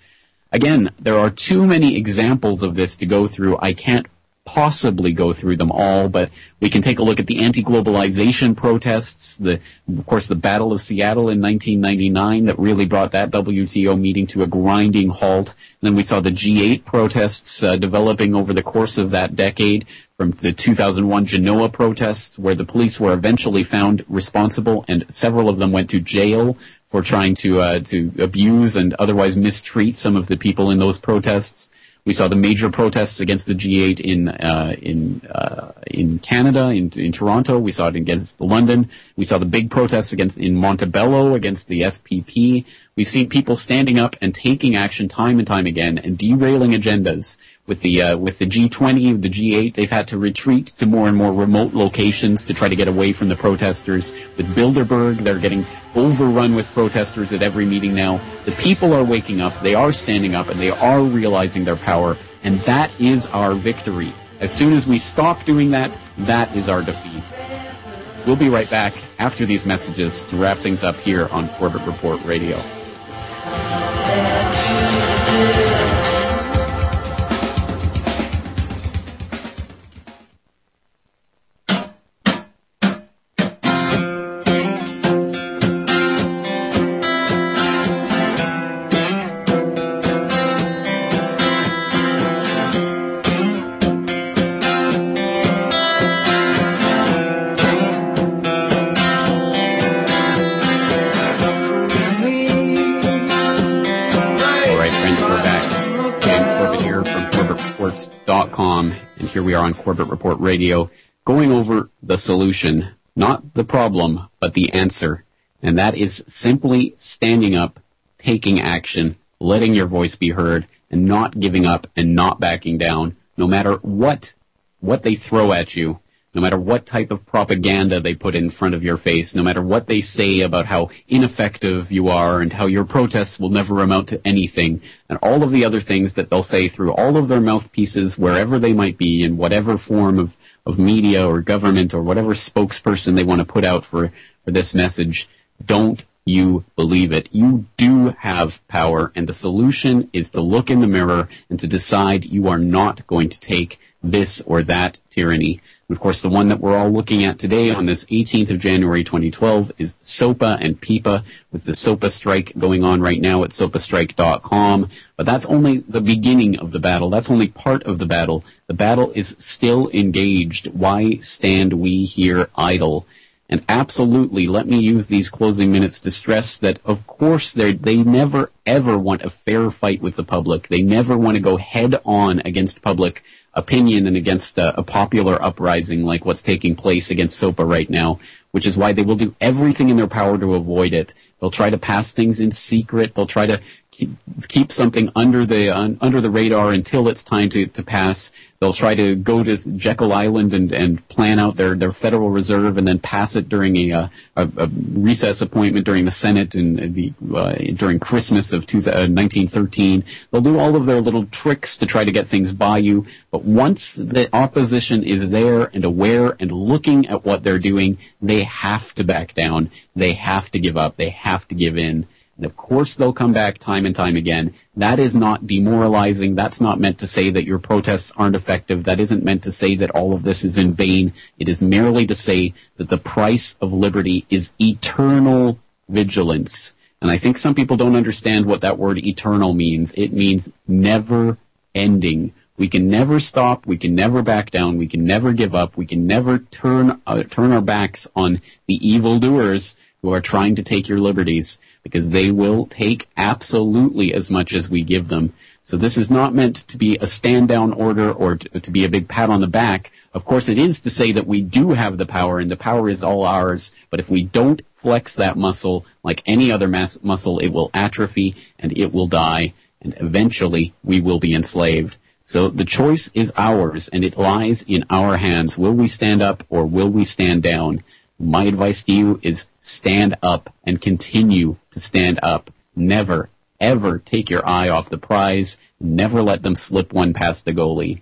Again, 0.51 0.91
there 0.97 1.19
are 1.19 1.29
too 1.29 1.65
many 1.65 1.97
examples 1.97 2.63
of 2.63 2.75
this 2.75 2.95
to 2.97 3.05
go 3.05 3.27
through. 3.27 3.57
I 3.59 3.73
can't 3.73 4.07
possibly 4.45 5.11
go 5.11 5.33
through 5.33 5.57
them 5.57 5.71
all, 5.71 6.07
but 6.07 6.29
we 6.59 6.69
can 6.69 6.81
take 6.81 6.99
a 6.99 7.03
look 7.03 7.19
at 7.19 7.25
the 7.25 7.39
anti-globalization 7.39 8.55
protests, 8.55 9.37
the, 9.37 9.59
of 9.89 10.05
course, 10.05 10.27
the 10.27 10.35
Battle 10.35 10.71
of 10.71 10.81
Seattle 10.81 11.29
in 11.29 11.41
1999 11.41 12.45
that 12.45 12.59
really 12.59 12.85
brought 12.85 13.11
that 13.11 13.31
WTO 13.31 13.99
meeting 13.99 14.27
to 14.27 14.43
a 14.43 14.47
grinding 14.47 15.09
halt. 15.09 15.55
And 15.81 15.87
then 15.87 15.95
we 15.95 16.03
saw 16.03 16.19
the 16.19 16.29
G8 16.29 16.85
protests 16.85 17.63
uh, 17.63 17.75
developing 17.75 18.35
over 18.35 18.53
the 18.53 18.63
course 18.63 18.99
of 18.99 19.09
that 19.11 19.35
decade 19.35 19.87
from 20.15 20.31
the 20.31 20.53
2001 20.53 21.25
Genoa 21.25 21.67
protests 21.67 22.37
where 22.37 22.55
the 22.55 22.65
police 22.65 22.99
were 22.99 23.13
eventually 23.13 23.63
found 23.63 24.05
responsible 24.07 24.85
and 24.87 25.03
several 25.09 25.49
of 25.49 25.57
them 25.57 25.71
went 25.71 25.89
to 25.89 25.99
jail 25.99 26.55
for 26.87 27.01
trying 27.01 27.35
to 27.35 27.59
uh, 27.59 27.79
to 27.79 28.13
abuse 28.19 28.75
and 28.77 28.93
otherwise 28.93 29.35
mistreat 29.35 29.97
some 29.97 30.15
of 30.15 30.27
the 30.27 30.37
people 30.37 30.71
in 30.71 30.77
those 30.77 30.99
protests. 30.99 31.69
We 32.06 32.14
saw 32.14 32.28
the 32.28 32.36
major 32.36 32.70
protests 32.70 33.20
against 33.20 33.47
the 33.47 33.56
G8 33.56 33.99
in 33.99 34.30
uh, 34.30 34.76
in 34.80 35.22
uh, 35.26 35.72
in 35.88 36.20
Canada, 36.20 36.70
in, 36.70 36.91
in 36.95 37.12
Toronto. 37.12 37.58
We 37.58 37.72
saw 37.72 37.88
it 37.88 37.95
against 37.95 38.39
London. 38.39 38.91
We 39.16 39.26
saw 39.26 39.39
the 39.39 39.47
big 39.47 39.72
protests 39.72 40.14
against 40.14 40.38
in 40.38 40.56
Montebello 40.56 41.34
against 41.34 41.68
the 41.68 41.82
SPP. 41.82 42.64
We've 42.95 43.08
seen 43.08 43.28
people 43.28 43.56
standing 43.56 43.97
up 43.97 44.16
and 44.22 44.36
taking 44.36 44.76
action 44.76 45.08
time 45.08 45.39
and 45.39 45.47
time 45.47 45.66
again 45.66 45.97
and 45.97 46.16
derailing 46.16 46.72
agendas 46.72 47.38
with 47.68 47.82
the 47.82 48.01
uh, 48.01 48.18
with 48.18 48.38
the 48.38 48.45
G20, 48.45 49.22
the 49.22 49.30
G8, 49.30 49.74
they've 49.74 49.89
had 49.89 50.07
to 50.09 50.18
retreat 50.18 50.68
to 50.68 50.86
more 50.86 51.07
and 51.07 51.18
more 51.18 51.34
remote 51.34 51.74
locations 51.74 52.45
to 52.45 52.53
try 52.53 52.70
to 52.70 52.76
get 52.76 52.88
away 52.88 53.11
from 53.11 53.30
the 53.30 53.36
protesters. 53.36 54.13
With 54.38 54.55
Bilderberg, 54.55 55.24
they're 55.24 55.39
getting 55.39 55.66
overrun 55.95 56.53
with 56.53 56.72
protesters 56.74 57.34
at 57.34 57.41
every 57.41 57.66
meeting 57.66 57.95
now. 57.95 58.22
The 58.45 58.51
people 58.53 58.93
are 58.93 59.03
waking 59.03 59.41
up, 59.41 59.59
they 59.61 59.74
are 59.74 59.91
standing 59.91 60.36
up, 60.36 60.49
and 60.49 60.59
they 60.59 60.70
are 60.70 61.01
realizing 61.01 61.66
their 61.66 61.76
power, 61.76 62.18
and 62.43 62.59
that 62.61 62.91
is 62.99 63.28
our 63.28 63.53
victory. 63.53 64.13
As 64.39 64.53
soon 64.53 64.74
as 64.74 64.86
we 64.86 64.99
stop 64.99 65.43
doing 65.45 65.72
that, 65.72 65.97
that 66.20 66.55
is 66.55 66.70
our 66.70 66.84
defeat. 66.84 67.24
We'll 68.28 68.36
be 68.36 68.49
right 68.49 68.70
back 68.70 68.93
after 69.18 69.45
these 69.45 69.66
messages 69.66 70.24
to 70.26 70.36
wrap 70.36 70.57
things 70.57 70.84
up 70.84 70.95
here 70.97 71.28
on 71.30 71.47
Corbett 71.49 71.86
Report 71.86 72.22
Radio. 72.24 72.59
On 109.59 109.73
Corbett 109.73 110.07
Report 110.07 110.39
Radio, 110.39 110.89
going 111.23 111.51
over 111.51 111.89
the 112.01 112.17
solution, 112.17 112.89
not 113.15 113.53
the 113.53 113.63
problem, 113.63 114.27
but 114.39 114.53
the 114.53 114.71
answer. 114.73 115.23
And 115.61 115.77
that 115.79 115.95
is 115.95 116.23
simply 116.27 116.93
standing 116.97 117.55
up, 117.55 117.79
taking 118.17 118.61
action, 118.61 119.15
letting 119.39 119.73
your 119.73 119.88
voice 119.88 120.15
be 120.15 120.29
heard, 120.29 120.67
and 120.89 121.05
not 121.05 121.39
giving 121.39 121.65
up 121.65 121.88
and 121.95 122.15
not 122.15 122.39
backing 122.39 122.77
down, 122.77 123.15
no 123.38 123.47
matter 123.47 123.75
what, 123.77 124.33
what 124.79 125.03
they 125.03 125.15
throw 125.15 125.51
at 125.51 125.75
you 125.75 125.99
no 126.36 126.41
matter 126.41 126.57
what 126.57 126.86
type 126.86 127.11
of 127.11 127.25
propaganda 127.25 128.01
they 128.01 128.13
put 128.13 128.36
in 128.36 128.49
front 128.49 128.75
of 128.75 128.83
your 128.83 128.97
face, 128.97 129.33
no 129.33 129.41
matter 129.41 129.61
what 129.61 129.88
they 129.88 130.01
say 130.01 130.41
about 130.41 130.65
how 130.65 130.89
ineffective 131.07 131.93
you 131.93 132.09
are 132.09 132.41
and 132.41 132.51
how 132.51 132.65
your 132.67 132.83
protests 132.83 133.39
will 133.39 133.49
never 133.49 133.81
amount 133.81 134.09
to 134.09 134.21
anything, 134.27 134.81
and 135.07 135.17
all 135.23 135.43
of 135.43 135.51
the 135.51 135.63
other 135.63 135.79
things 135.79 136.13
that 136.13 136.29
they'll 136.29 136.43
say 136.43 136.67
through 136.67 136.93
all 136.93 137.15
of 137.15 137.29
their 137.29 137.39
mouthpieces, 137.39 138.19
wherever 138.19 138.59
they 138.59 138.73
might 138.73 138.97
be, 138.97 139.23
in 139.23 139.38
whatever 139.38 139.77
form 139.77 140.19
of, 140.19 140.36
of 140.65 140.77
media 140.77 141.25
or 141.25 141.39
government 141.39 141.93
or 141.93 142.03
whatever 142.03 142.33
spokesperson 142.33 143.15
they 143.15 143.23
want 143.23 143.39
to 143.39 143.45
put 143.45 143.63
out 143.63 143.86
for, 143.86 144.11
for 144.43 144.51
this 144.51 144.75
message, 144.75 145.29
don't 145.65 146.03
you 146.25 146.65
believe 146.75 147.11
it. 147.13 147.29
You 147.31 147.65
do 147.77 148.09
have 148.19 148.67
power, 148.67 149.11
and 149.15 149.27
the 149.27 149.33
solution 149.33 150.09
is 150.11 150.31
to 150.31 150.41
look 150.41 150.69
in 150.69 150.81
the 150.81 150.88
mirror 150.88 151.29
and 151.49 151.59
to 151.59 151.67
decide 151.67 152.25
you 152.25 152.49
are 152.49 152.59
not 152.59 153.07
going 153.07 153.29
to 153.29 153.39
take 153.39 153.79
this 154.03 154.41
or 154.41 154.63
that 154.63 154.99
tyranny. 155.09 155.61
Of 155.88 155.99
course, 155.99 156.23
the 156.23 156.29
one 156.29 156.47
that 156.47 156.59
we're 156.59 156.75
all 156.75 156.89
looking 156.89 157.23
at 157.23 157.38
today 157.38 157.69
on 157.69 157.86
this 157.86 158.05
18th 158.05 158.49
of 158.49 158.57
January 158.57 159.03
2012 159.03 159.71
is 159.77 159.97
SOPA 160.01 160.57
and 160.59 160.81
PIPA 160.81 161.23
with 161.51 161.65
the 161.65 161.75
SOPA 161.75 162.09
strike 162.09 162.53
going 162.57 162.83
on 162.83 163.01
right 163.01 163.21
now 163.21 163.43
at 163.43 163.51
sopastrike.com. 163.51 164.89
But 165.15 165.27
that's 165.27 165.45
only 165.45 165.83
the 165.88 166.01
beginning 166.01 166.57
of 166.57 166.71
the 166.71 166.79
battle. 166.79 167.11
That's 167.11 167.29
only 167.29 167.49
part 167.49 167.83
of 167.83 167.99
the 167.99 168.07
battle. 168.07 168.43
The 168.65 168.73
battle 168.73 169.11
is 169.13 169.36
still 169.38 169.91
engaged. 169.91 170.73
Why 170.73 171.17
stand 171.17 171.73
we 171.73 172.05
here 172.05 172.49
idle? 172.55 173.05
And 173.47 173.63
absolutely, 173.69 174.47
let 174.47 174.65
me 174.65 174.79
use 174.79 175.05
these 175.05 175.29
closing 175.29 175.71
minutes 175.71 175.99
to 175.99 176.09
stress 176.09 176.57
that, 176.57 176.79
of 176.83 177.05
course, 177.05 177.53
they 177.53 177.73
never 177.75 178.49
ever 178.65 178.97
want 178.97 179.21
a 179.21 179.29
fair 179.29 179.69
fight 179.69 180.01
with 180.01 180.15
the 180.15 180.23
public. 180.23 180.67
They 180.67 180.81
never 180.81 181.15
want 181.15 181.38
to 181.38 181.43
go 181.43 181.57
head 181.57 182.01
on 182.03 182.39
against 182.39 182.81
public 182.81 183.23
opinion 183.56 184.08
and 184.08 184.18
against 184.18 184.58
a, 184.58 184.78
a 184.78 184.84
popular 184.84 185.41
uprising 185.41 186.03
like 186.03 186.26
what's 186.26 186.41
taking 186.41 186.76
place 186.76 187.10
against 187.10 187.38
SOPA 187.38 187.66
right 187.66 187.89
now, 187.89 188.20
which 188.51 188.68
is 188.68 188.78
why 188.78 188.91
they 188.91 189.01
will 189.01 189.16
do 189.16 189.34
everything 189.39 189.89
in 189.89 189.97
their 189.97 190.08
power 190.08 190.38
to 190.38 190.56
avoid 190.56 190.93
it. 190.93 191.14
They'll 191.39 191.51
try 191.51 191.70
to 191.70 191.78
pass 191.78 192.12
things 192.12 192.39
in 192.39 192.51
secret. 192.51 193.16
They'll 193.16 193.26
try 193.26 193.47
to 193.47 193.62
keep, 193.95 194.09
keep 194.47 194.71
something 194.71 195.09
under 195.15 195.45
the 195.45 195.69
uh, 195.69 195.89
under 196.01 196.19
the 196.19 196.29
radar 196.29 196.71
until 196.71 197.07
it's 197.07 197.23
time 197.23 197.49
to, 197.49 197.65
to 197.67 197.83
pass. 197.83 198.31
They'll 198.59 198.73
try 198.73 198.95
to 198.95 199.15
go 199.15 199.43
to 199.43 199.57
Jekyll 199.77 200.13
Island 200.13 200.53
and, 200.53 200.73
and 200.73 201.07
plan 201.09 201.39
out 201.39 201.57
their, 201.57 201.75
their 201.75 201.91
Federal 201.91 202.29
Reserve 202.29 202.77
and 202.77 202.87
then 202.87 202.99
pass 202.99 203.35
it 203.35 203.49
during 203.49 203.75
a, 203.91 204.09
a, 204.35 204.49
a 204.57 204.67
recess 204.93 205.41
appointment 205.41 205.85
during 205.85 206.05
the 206.05 206.11
Senate 206.11 206.55
and 206.55 206.95
the, 206.95 207.13
uh, 207.35 207.53
during 207.73 207.99
Christmas 207.99 208.53
of 208.53 208.65
two, 208.65 208.77
uh, 208.77 209.11
1913. 209.11 210.03
They'll 210.31 210.41
do 210.41 210.57
all 210.57 210.75
of 210.75 210.85
their 210.85 211.01
little 211.01 211.25
tricks 211.27 211.77
to 211.77 211.85
try 211.85 212.05
to 212.05 212.11
get 212.11 212.27
things 212.27 212.53
by 212.53 212.77
you. 212.77 213.05
But 213.29 213.43
once 213.43 213.95
the 213.95 214.33
opposition 214.33 215.03
is 215.03 215.29
there 215.29 215.65
and 215.73 215.83
aware 215.83 216.35
and 216.39 216.51
looking 216.51 217.07
at 217.07 217.25
what 217.25 217.43
they're 217.43 217.59
doing, 217.59 217.97
they 218.21 218.43
have 218.43 218.95
to 218.95 219.03
back 219.03 219.33
down. 219.35 219.69
They 219.95 220.13
have 220.13 220.49
to 220.51 220.59
give 220.59 220.77
up. 220.77 220.95
They 220.95 221.09
have 221.09 221.47
to 221.49 221.55
give 221.55 221.77
in. 221.77 222.07
And 222.38 222.45
of 222.45 222.57
course 222.57 222.95
they'll 222.95 223.13
come 223.13 223.31
back 223.31 223.57
time 223.57 223.86
and 223.86 223.95
time 223.95 224.15
again. 224.15 224.53
That 224.75 224.99
is 224.99 225.15
not 225.15 225.47
demoralizing. 225.47 226.36
That's 226.36 226.59
not 226.59 226.79
meant 226.79 226.97
to 226.99 227.07
say 227.07 227.29
that 227.29 227.45
your 227.45 227.59
protests 227.59 228.11
aren't 228.17 228.36
effective. 228.36 228.83
That 228.83 228.99
isn't 228.99 229.23
meant 229.23 229.43
to 229.43 229.51
say 229.51 229.75
that 229.75 229.91
all 229.91 230.13
of 230.13 230.23
this 230.23 230.43
is 230.43 230.57
in 230.57 230.73
vain. 230.73 231.13
It 231.39 231.47
is 231.47 231.63
merely 231.63 232.05
to 232.07 232.15
say 232.15 232.53
that 232.75 232.89
the 232.89 232.97
price 232.97 233.57
of 233.61 233.71
liberty 233.71 234.25
is 234.29 234.53
eternal 234.59 235.59
vigilance. 235.88 236.75
And 237.01 237.09
I 237.09 237.17
think 237.17 237.38
some 237.38 237.55
people 237.55 237.77
don't 237.77 237.95
understand 237.95 238.45
what 238.45 238.61
that 238.61 238.77
word 238.77 238.97
eternal 238.97 239.53
means. 239.53 239.93
It 239.93 240.11
means 240.11 240.51
never 240.67 241.38
ending. 241.73 242.33
We 242.57 242.67
can 242.67 242.88
never 242.88 243.19
stop. 243.19 243.67
We 243.67 243.77
can 243.77 243.95
never 243.95 244.21
back 244.21 244.49
down. 244.49 244.77
We 244.77 244.88
can 244.88 245.05
never 245.05 245.33
give 245.33 245.53
up. 245.53 245.77
We 245.77 245.86
can 245.86 246.07
never 246.07 246.39
turn 246.39 247.01
uh, 247.05 247.23
turn 247.23 247.51
our 247.51 247.61
backs 247.61 248.07
on 248.15 248.41
the 248.65 248.75
evildoers 248.88 249.75
who 250.01 250.13
are 250.13 250.21
trying 250.21 250.55
to 250.55 250.63
take 250.63 250.88
your 250.88 250.99
liberties 250.99 251.59
because 251.86 252.09
they 252.09 252.31
will 252.31 252.65
take 252.65 253.07
absolutely 253.15 254.11
as 254.11 254.31
much 254.31 254.55
as 254.55 254.71
we 254.71 254.81
give 254.81 255.07
them. 255.07 255.31
So 255.61 255.77
this 255.77 255.97
is 255.97 256.09
not 256.09 256.33
meant 256.33 256.55
to 256.67 256.77
be 256.77 256.97
a 256.97 257.05
stand 257.05 257.47
down 257.47 257.71
order 257.73 258.11
or 258.11 258.38
to, 258.38 258.59
to, 258.59 258.71
be 258.71 258.83
a 258.83 258.89
big 258.89 259.07
pat 259.07 259.29
on 259.29 259.39
the 259.39 259.47
back. 259.47 259.91
Of 260.11 260.25
course, 260.25 260.49
it 260.49 260.57
is 260.57 260.79
to 260.79 260.89
say 260.89 261.11
that 261.11 261.27
we 261.27 261.41
do 261.41 261.69
have 261.73 261.99
the 261.99 262.07
power 262.07 262.39
and 262.39 262.49
the 262.49 262.57
power 262.57 262.89
is 262.89 263.03
all 263.03 263.23
ours. 263.23 263.71
But 263.91 263.99
if 263.99 264.09
we 264.09 264.23
don't 264.23 264.63
flex 264.71 265.15
that 265.15 265.38
muscle 265.38 265.86
like 266.01 266.23
any 266.25 266.51
other 266.51 266.67
muscle, 266.67 267.38
it 267.38 267.49
will 267.49 267.69
atrophy 267.71 268.36
and 268.57 268.75
it 268.75 268.91
will 268.91 269.07
die. 269.07 269.53
And 269.79 269.95
eventually 269.99 270.73
we 270.83 270.99
will 271.01 271.19
be 271.19 271.36
enslaved. 271.36 271.97
So 272.23 272.49
the 272.49 272.65
choice 272.65 273.11
is 273.13 273.31
ours 273.38 273.89
and 273.89 274.03
it 274.03 274.17
lies 274.17 274.63
in 274.63 274.86
our 274.89 275.17
hands. 275.17 275.59
Will 275.59 275.73
we 275.73 275.88
stand 275.88 276.23
up 276.23 276.43
or 276.49 276.65
will 276.65 276.89
we 276.89 277.05
stand 277.05 277.43
down? 277.43 277.83
my 278.19 278.45
advice 278.45 278.83
to 278.83 278.93
you 278.93 279.19
is 279.21 279.47
stand 279.59 280.15
up 280.23 280.53
and 280.63 280.81
continue 280.81 281.57
to 281.76 281.82
stand 281.82 282.19
up. 282.23 282.51
Never, 282.73 283.30
ever 283.59 283.99
take 283.99 284.30
your 284.30 284.47
eye 284.47 284.69
off 284.69 284.89
the 284.89 284.97
prize. 284.97 285.57
Never 285.78 286.23
let 286.23 286.41
them 286.41 286.55
slip 286.55 286.93
one 286.93 287.13
past 287.13 287.43
the 287.43 287.53
goalie. 287.53 288.01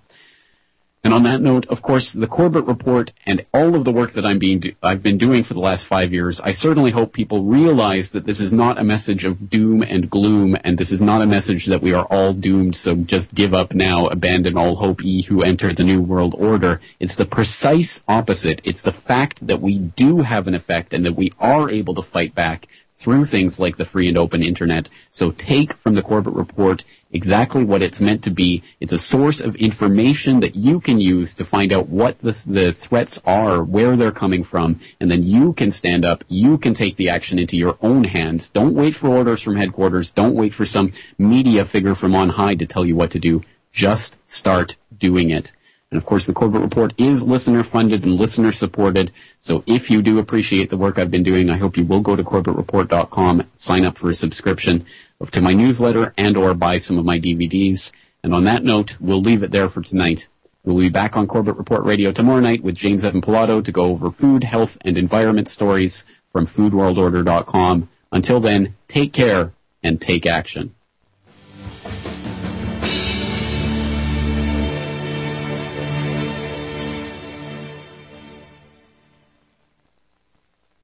And 1.03 1.13
on 1.13 1.23
that 1.23 1.41
note, 1.41 1.65
of 1.65 1.81
course, 1.81 2.13
the 2.13 2.27
Corbett 2.27 2.65
Report 2.65 3.11
and 3.25 3.41
all 3.51 3.75
of 3.75 3.83
the 3.83 3.91
work 3.91 4.13
that 4.13 4.25
I'm 4.25 4.39
being 4.39 4.59
do- 4.59 4.75
I've 4.81 5.03
been 5.03 5.17
doing 5.17 5.43
for 5.43 5.53
the 5.53 5.59
last 5.59 5.85
five 5.85 6.13
years, 6.13 6.39
I 6.39 6.51
certainly 6.51 6.91
hope 6.91 7.11
people 7.11 7.43
realize 7.43 8.11
that 8.11 8.25
this 8.25 8.39
is 8.39 8.53
not 8.53 8.79
a 8.79 8.85
message 8.85 9.25
of 9.25 9.49
doom 9.49 9.81
and 9.81 10.09
gloom, 10.09 10.55
and 10.63 10.77
this 10.77 10.93
is 10.93 11.01
not 11.01 11.21
a 11.21 11.25
message 11.25 11.65
that 11.65 11.81
we 11.81 11.93
are 11.93 12.05
all 12.05 12.31
doomed, 12.31 12.77
so 12.77 12.95
just 12.95 13.35
give 13.35 13.53
up 13.53 13.73
now, 13.73 14.05
abandon 14.07 14.55
all 14.55 14.77
hope, 14.77 15.03
ye 15.03 15.23
who 15.23 15.41
enter 15.41 15.73
the 15.73 15.83
New 15.83 15.99
World 15.99 16.35
Order. 16.37 16.79
It's 17.01 17.15
the 17.15 17.25
precise 17.25 18.01
opposite. 18.07 18.61
It's 18.63 18.83
the 18.83 18.93
fact 18.93 19.47
that 19.47 19.59
we 19.59 19.79
do 19.79 20.19
have 20.19 20.47
an 20.47 20.55
effect 20.55 20.93
and 20.93 21.03
that 21.05 21.17
we 21.17 21.33
are 21.37 21.69
able 21.69 21.95
to 21.95 22.01
fight 22.01 22.33
back 22.33 22.67
through 22.95 23.25
things 23.25 23.59
like 23.59 23.77
the 23.77 23.85
free 23.85 24.07
and 24.07 24.17
open 24.17 24.43
internet. 24.43 24.87
So 25.09 25.31
take 25.31 25.73
from 25.73 25.95
the 25.95 26.01
Corbett 26.01 26.33
Report 26.33 26.85
exactly 27.11 27.63
what 27.63 27.81
it's 27.81 27.99
meant 27.99 28.23
to 28.23 28.31
be. 28.31 28.63
It's 28.79 28.93
a 28.93 28.97
source 28.97 29.41
of 29.41 29.55
information 29.55 30.39
that 30.39 30.55
you 30.55 30.79
can 30.79 30.99
use 30.99 31.33
to 31.35 31.45
find 31.45 31.73
out 31.73 31.89
what 31.89 32.19
the, 32.19 32.43
the 32.47 32.71
threats 32.71 33.21
are, 33.25 33.63
where 33.63 33.95
they're 33.95 34.11
coming 34.11 34.43
from, 34.43 34.79
and 34.99 35.11
then 35.11 35.23
you 35.23 35.53
can 35.53 35.71
stand 35.71 36.05
up, 36.05 36.23
you 36.27 36.57
can 36.57 36.73
take 36.73 36.95
the 36.95 37.09
action 37.09 37.39
into 37.39 37.57
your 37.57 37.77
own 37.81 38.03
hands. 38.03 38.49
Don't 38.49 38.73
wait 38.75 38.95
for 38.95 39.09
orders 39.09 39.41
from 39.41 39.57
headquarters. 39.57 40.11
Don't 40.11 40.35
wait 40.35 40.53
for 40.53 40.65
some 40.65 40.93
media 41.17 41.65
figure 41.65 41.95
from 41.95 42.15
on 42.15 42.29
high 42.29 42.55
to 42.55 42.65
tell 42.65 42.85
you 42.85 42.95
what 42.95 43.11
to 43.11 43.19
do. 43.19 43.41
Just 43.71 44.17
start 44.29 44.77
doing 44.97 45.29
it. 45.29 45.51
And 45.93 46.01
of 46.01 46.07
course, 46.07 46.25
the 46.25 46.33
Corbett 46.33 46.63
Report 46.63 46.91
is 46.97 47.21
listener 47.21 47.63
funded 47.63 48.03
and 48.03 48.15
listener 48.15 48.51
supported. 48.51 49.11
So 49.37 49.63
if 49.67 49.91
you 49.91 50.01
do 50.01 50.17
appreciate 50.17 50.71
the 50.71 50.75
work 50.75 50.97
I've 50.97 51.11
been 51.11 51.21
doing, 51.21 51.51
I 51.51 51.57
hope 51.57 51.77
you 51.77 51.85
will 51.85 51.99
go 51.99 52.15
to 52.15 52.23
corbettreport.com, 52.23 53.43
sign 53.53 53.85
up 53.85 53.99
for 53.99 54.09
a 54.09 54.15
subscription 54.15 54.87
to 55.29 55.39
my 55.39 55.53
newsletter 55.53 56.11
and 56.17 56.35
or 56.35 56.55
buy 56.55 56.79
some 56.79 56.97
of 56.97 57.05
my 57.05 57.19
DVDs. 57.19 57.91
And 58.23 58.33
on 58.33 58.43
that 58.45 58.63
note, 58.63 58.99
we'll 58.99 59.21
leave 59.21 59.43
it 59.43 59.51
there 59.51 59.69
for 59.69 59.83
tonight. 59.83 60.27
We'll 60.63 60.79
be 60.79 60.89
back 60.89 61.15
on 61.15 61.27
Corbett 61.27 61.57
Report 61.57 61.83
Radio 61.83 62.11
tomorrow 62.11 62.39
night 62.39 62.63
with 62.63 62.73
James 62.73 63.03
Evan 63.03 63.21
Pilato 63.21 63.63
to 63.63 63.71
go 63.71 63.83
over 63.83 64.09
food, 64.09 64.45
health, 64.45 64.79
and 64.83 64.97
environment 64.97 65.47
stories 65.47 66.07
from 66.27 66.47
foodworldorder.com. 66.47 67.87
Until 68.11 68.39
then, 68.39 68.75
take 68.87 69.13
care 69.13 69.53
and 69.83 70.01
take 70.01 70.25
action. 70.25 70.73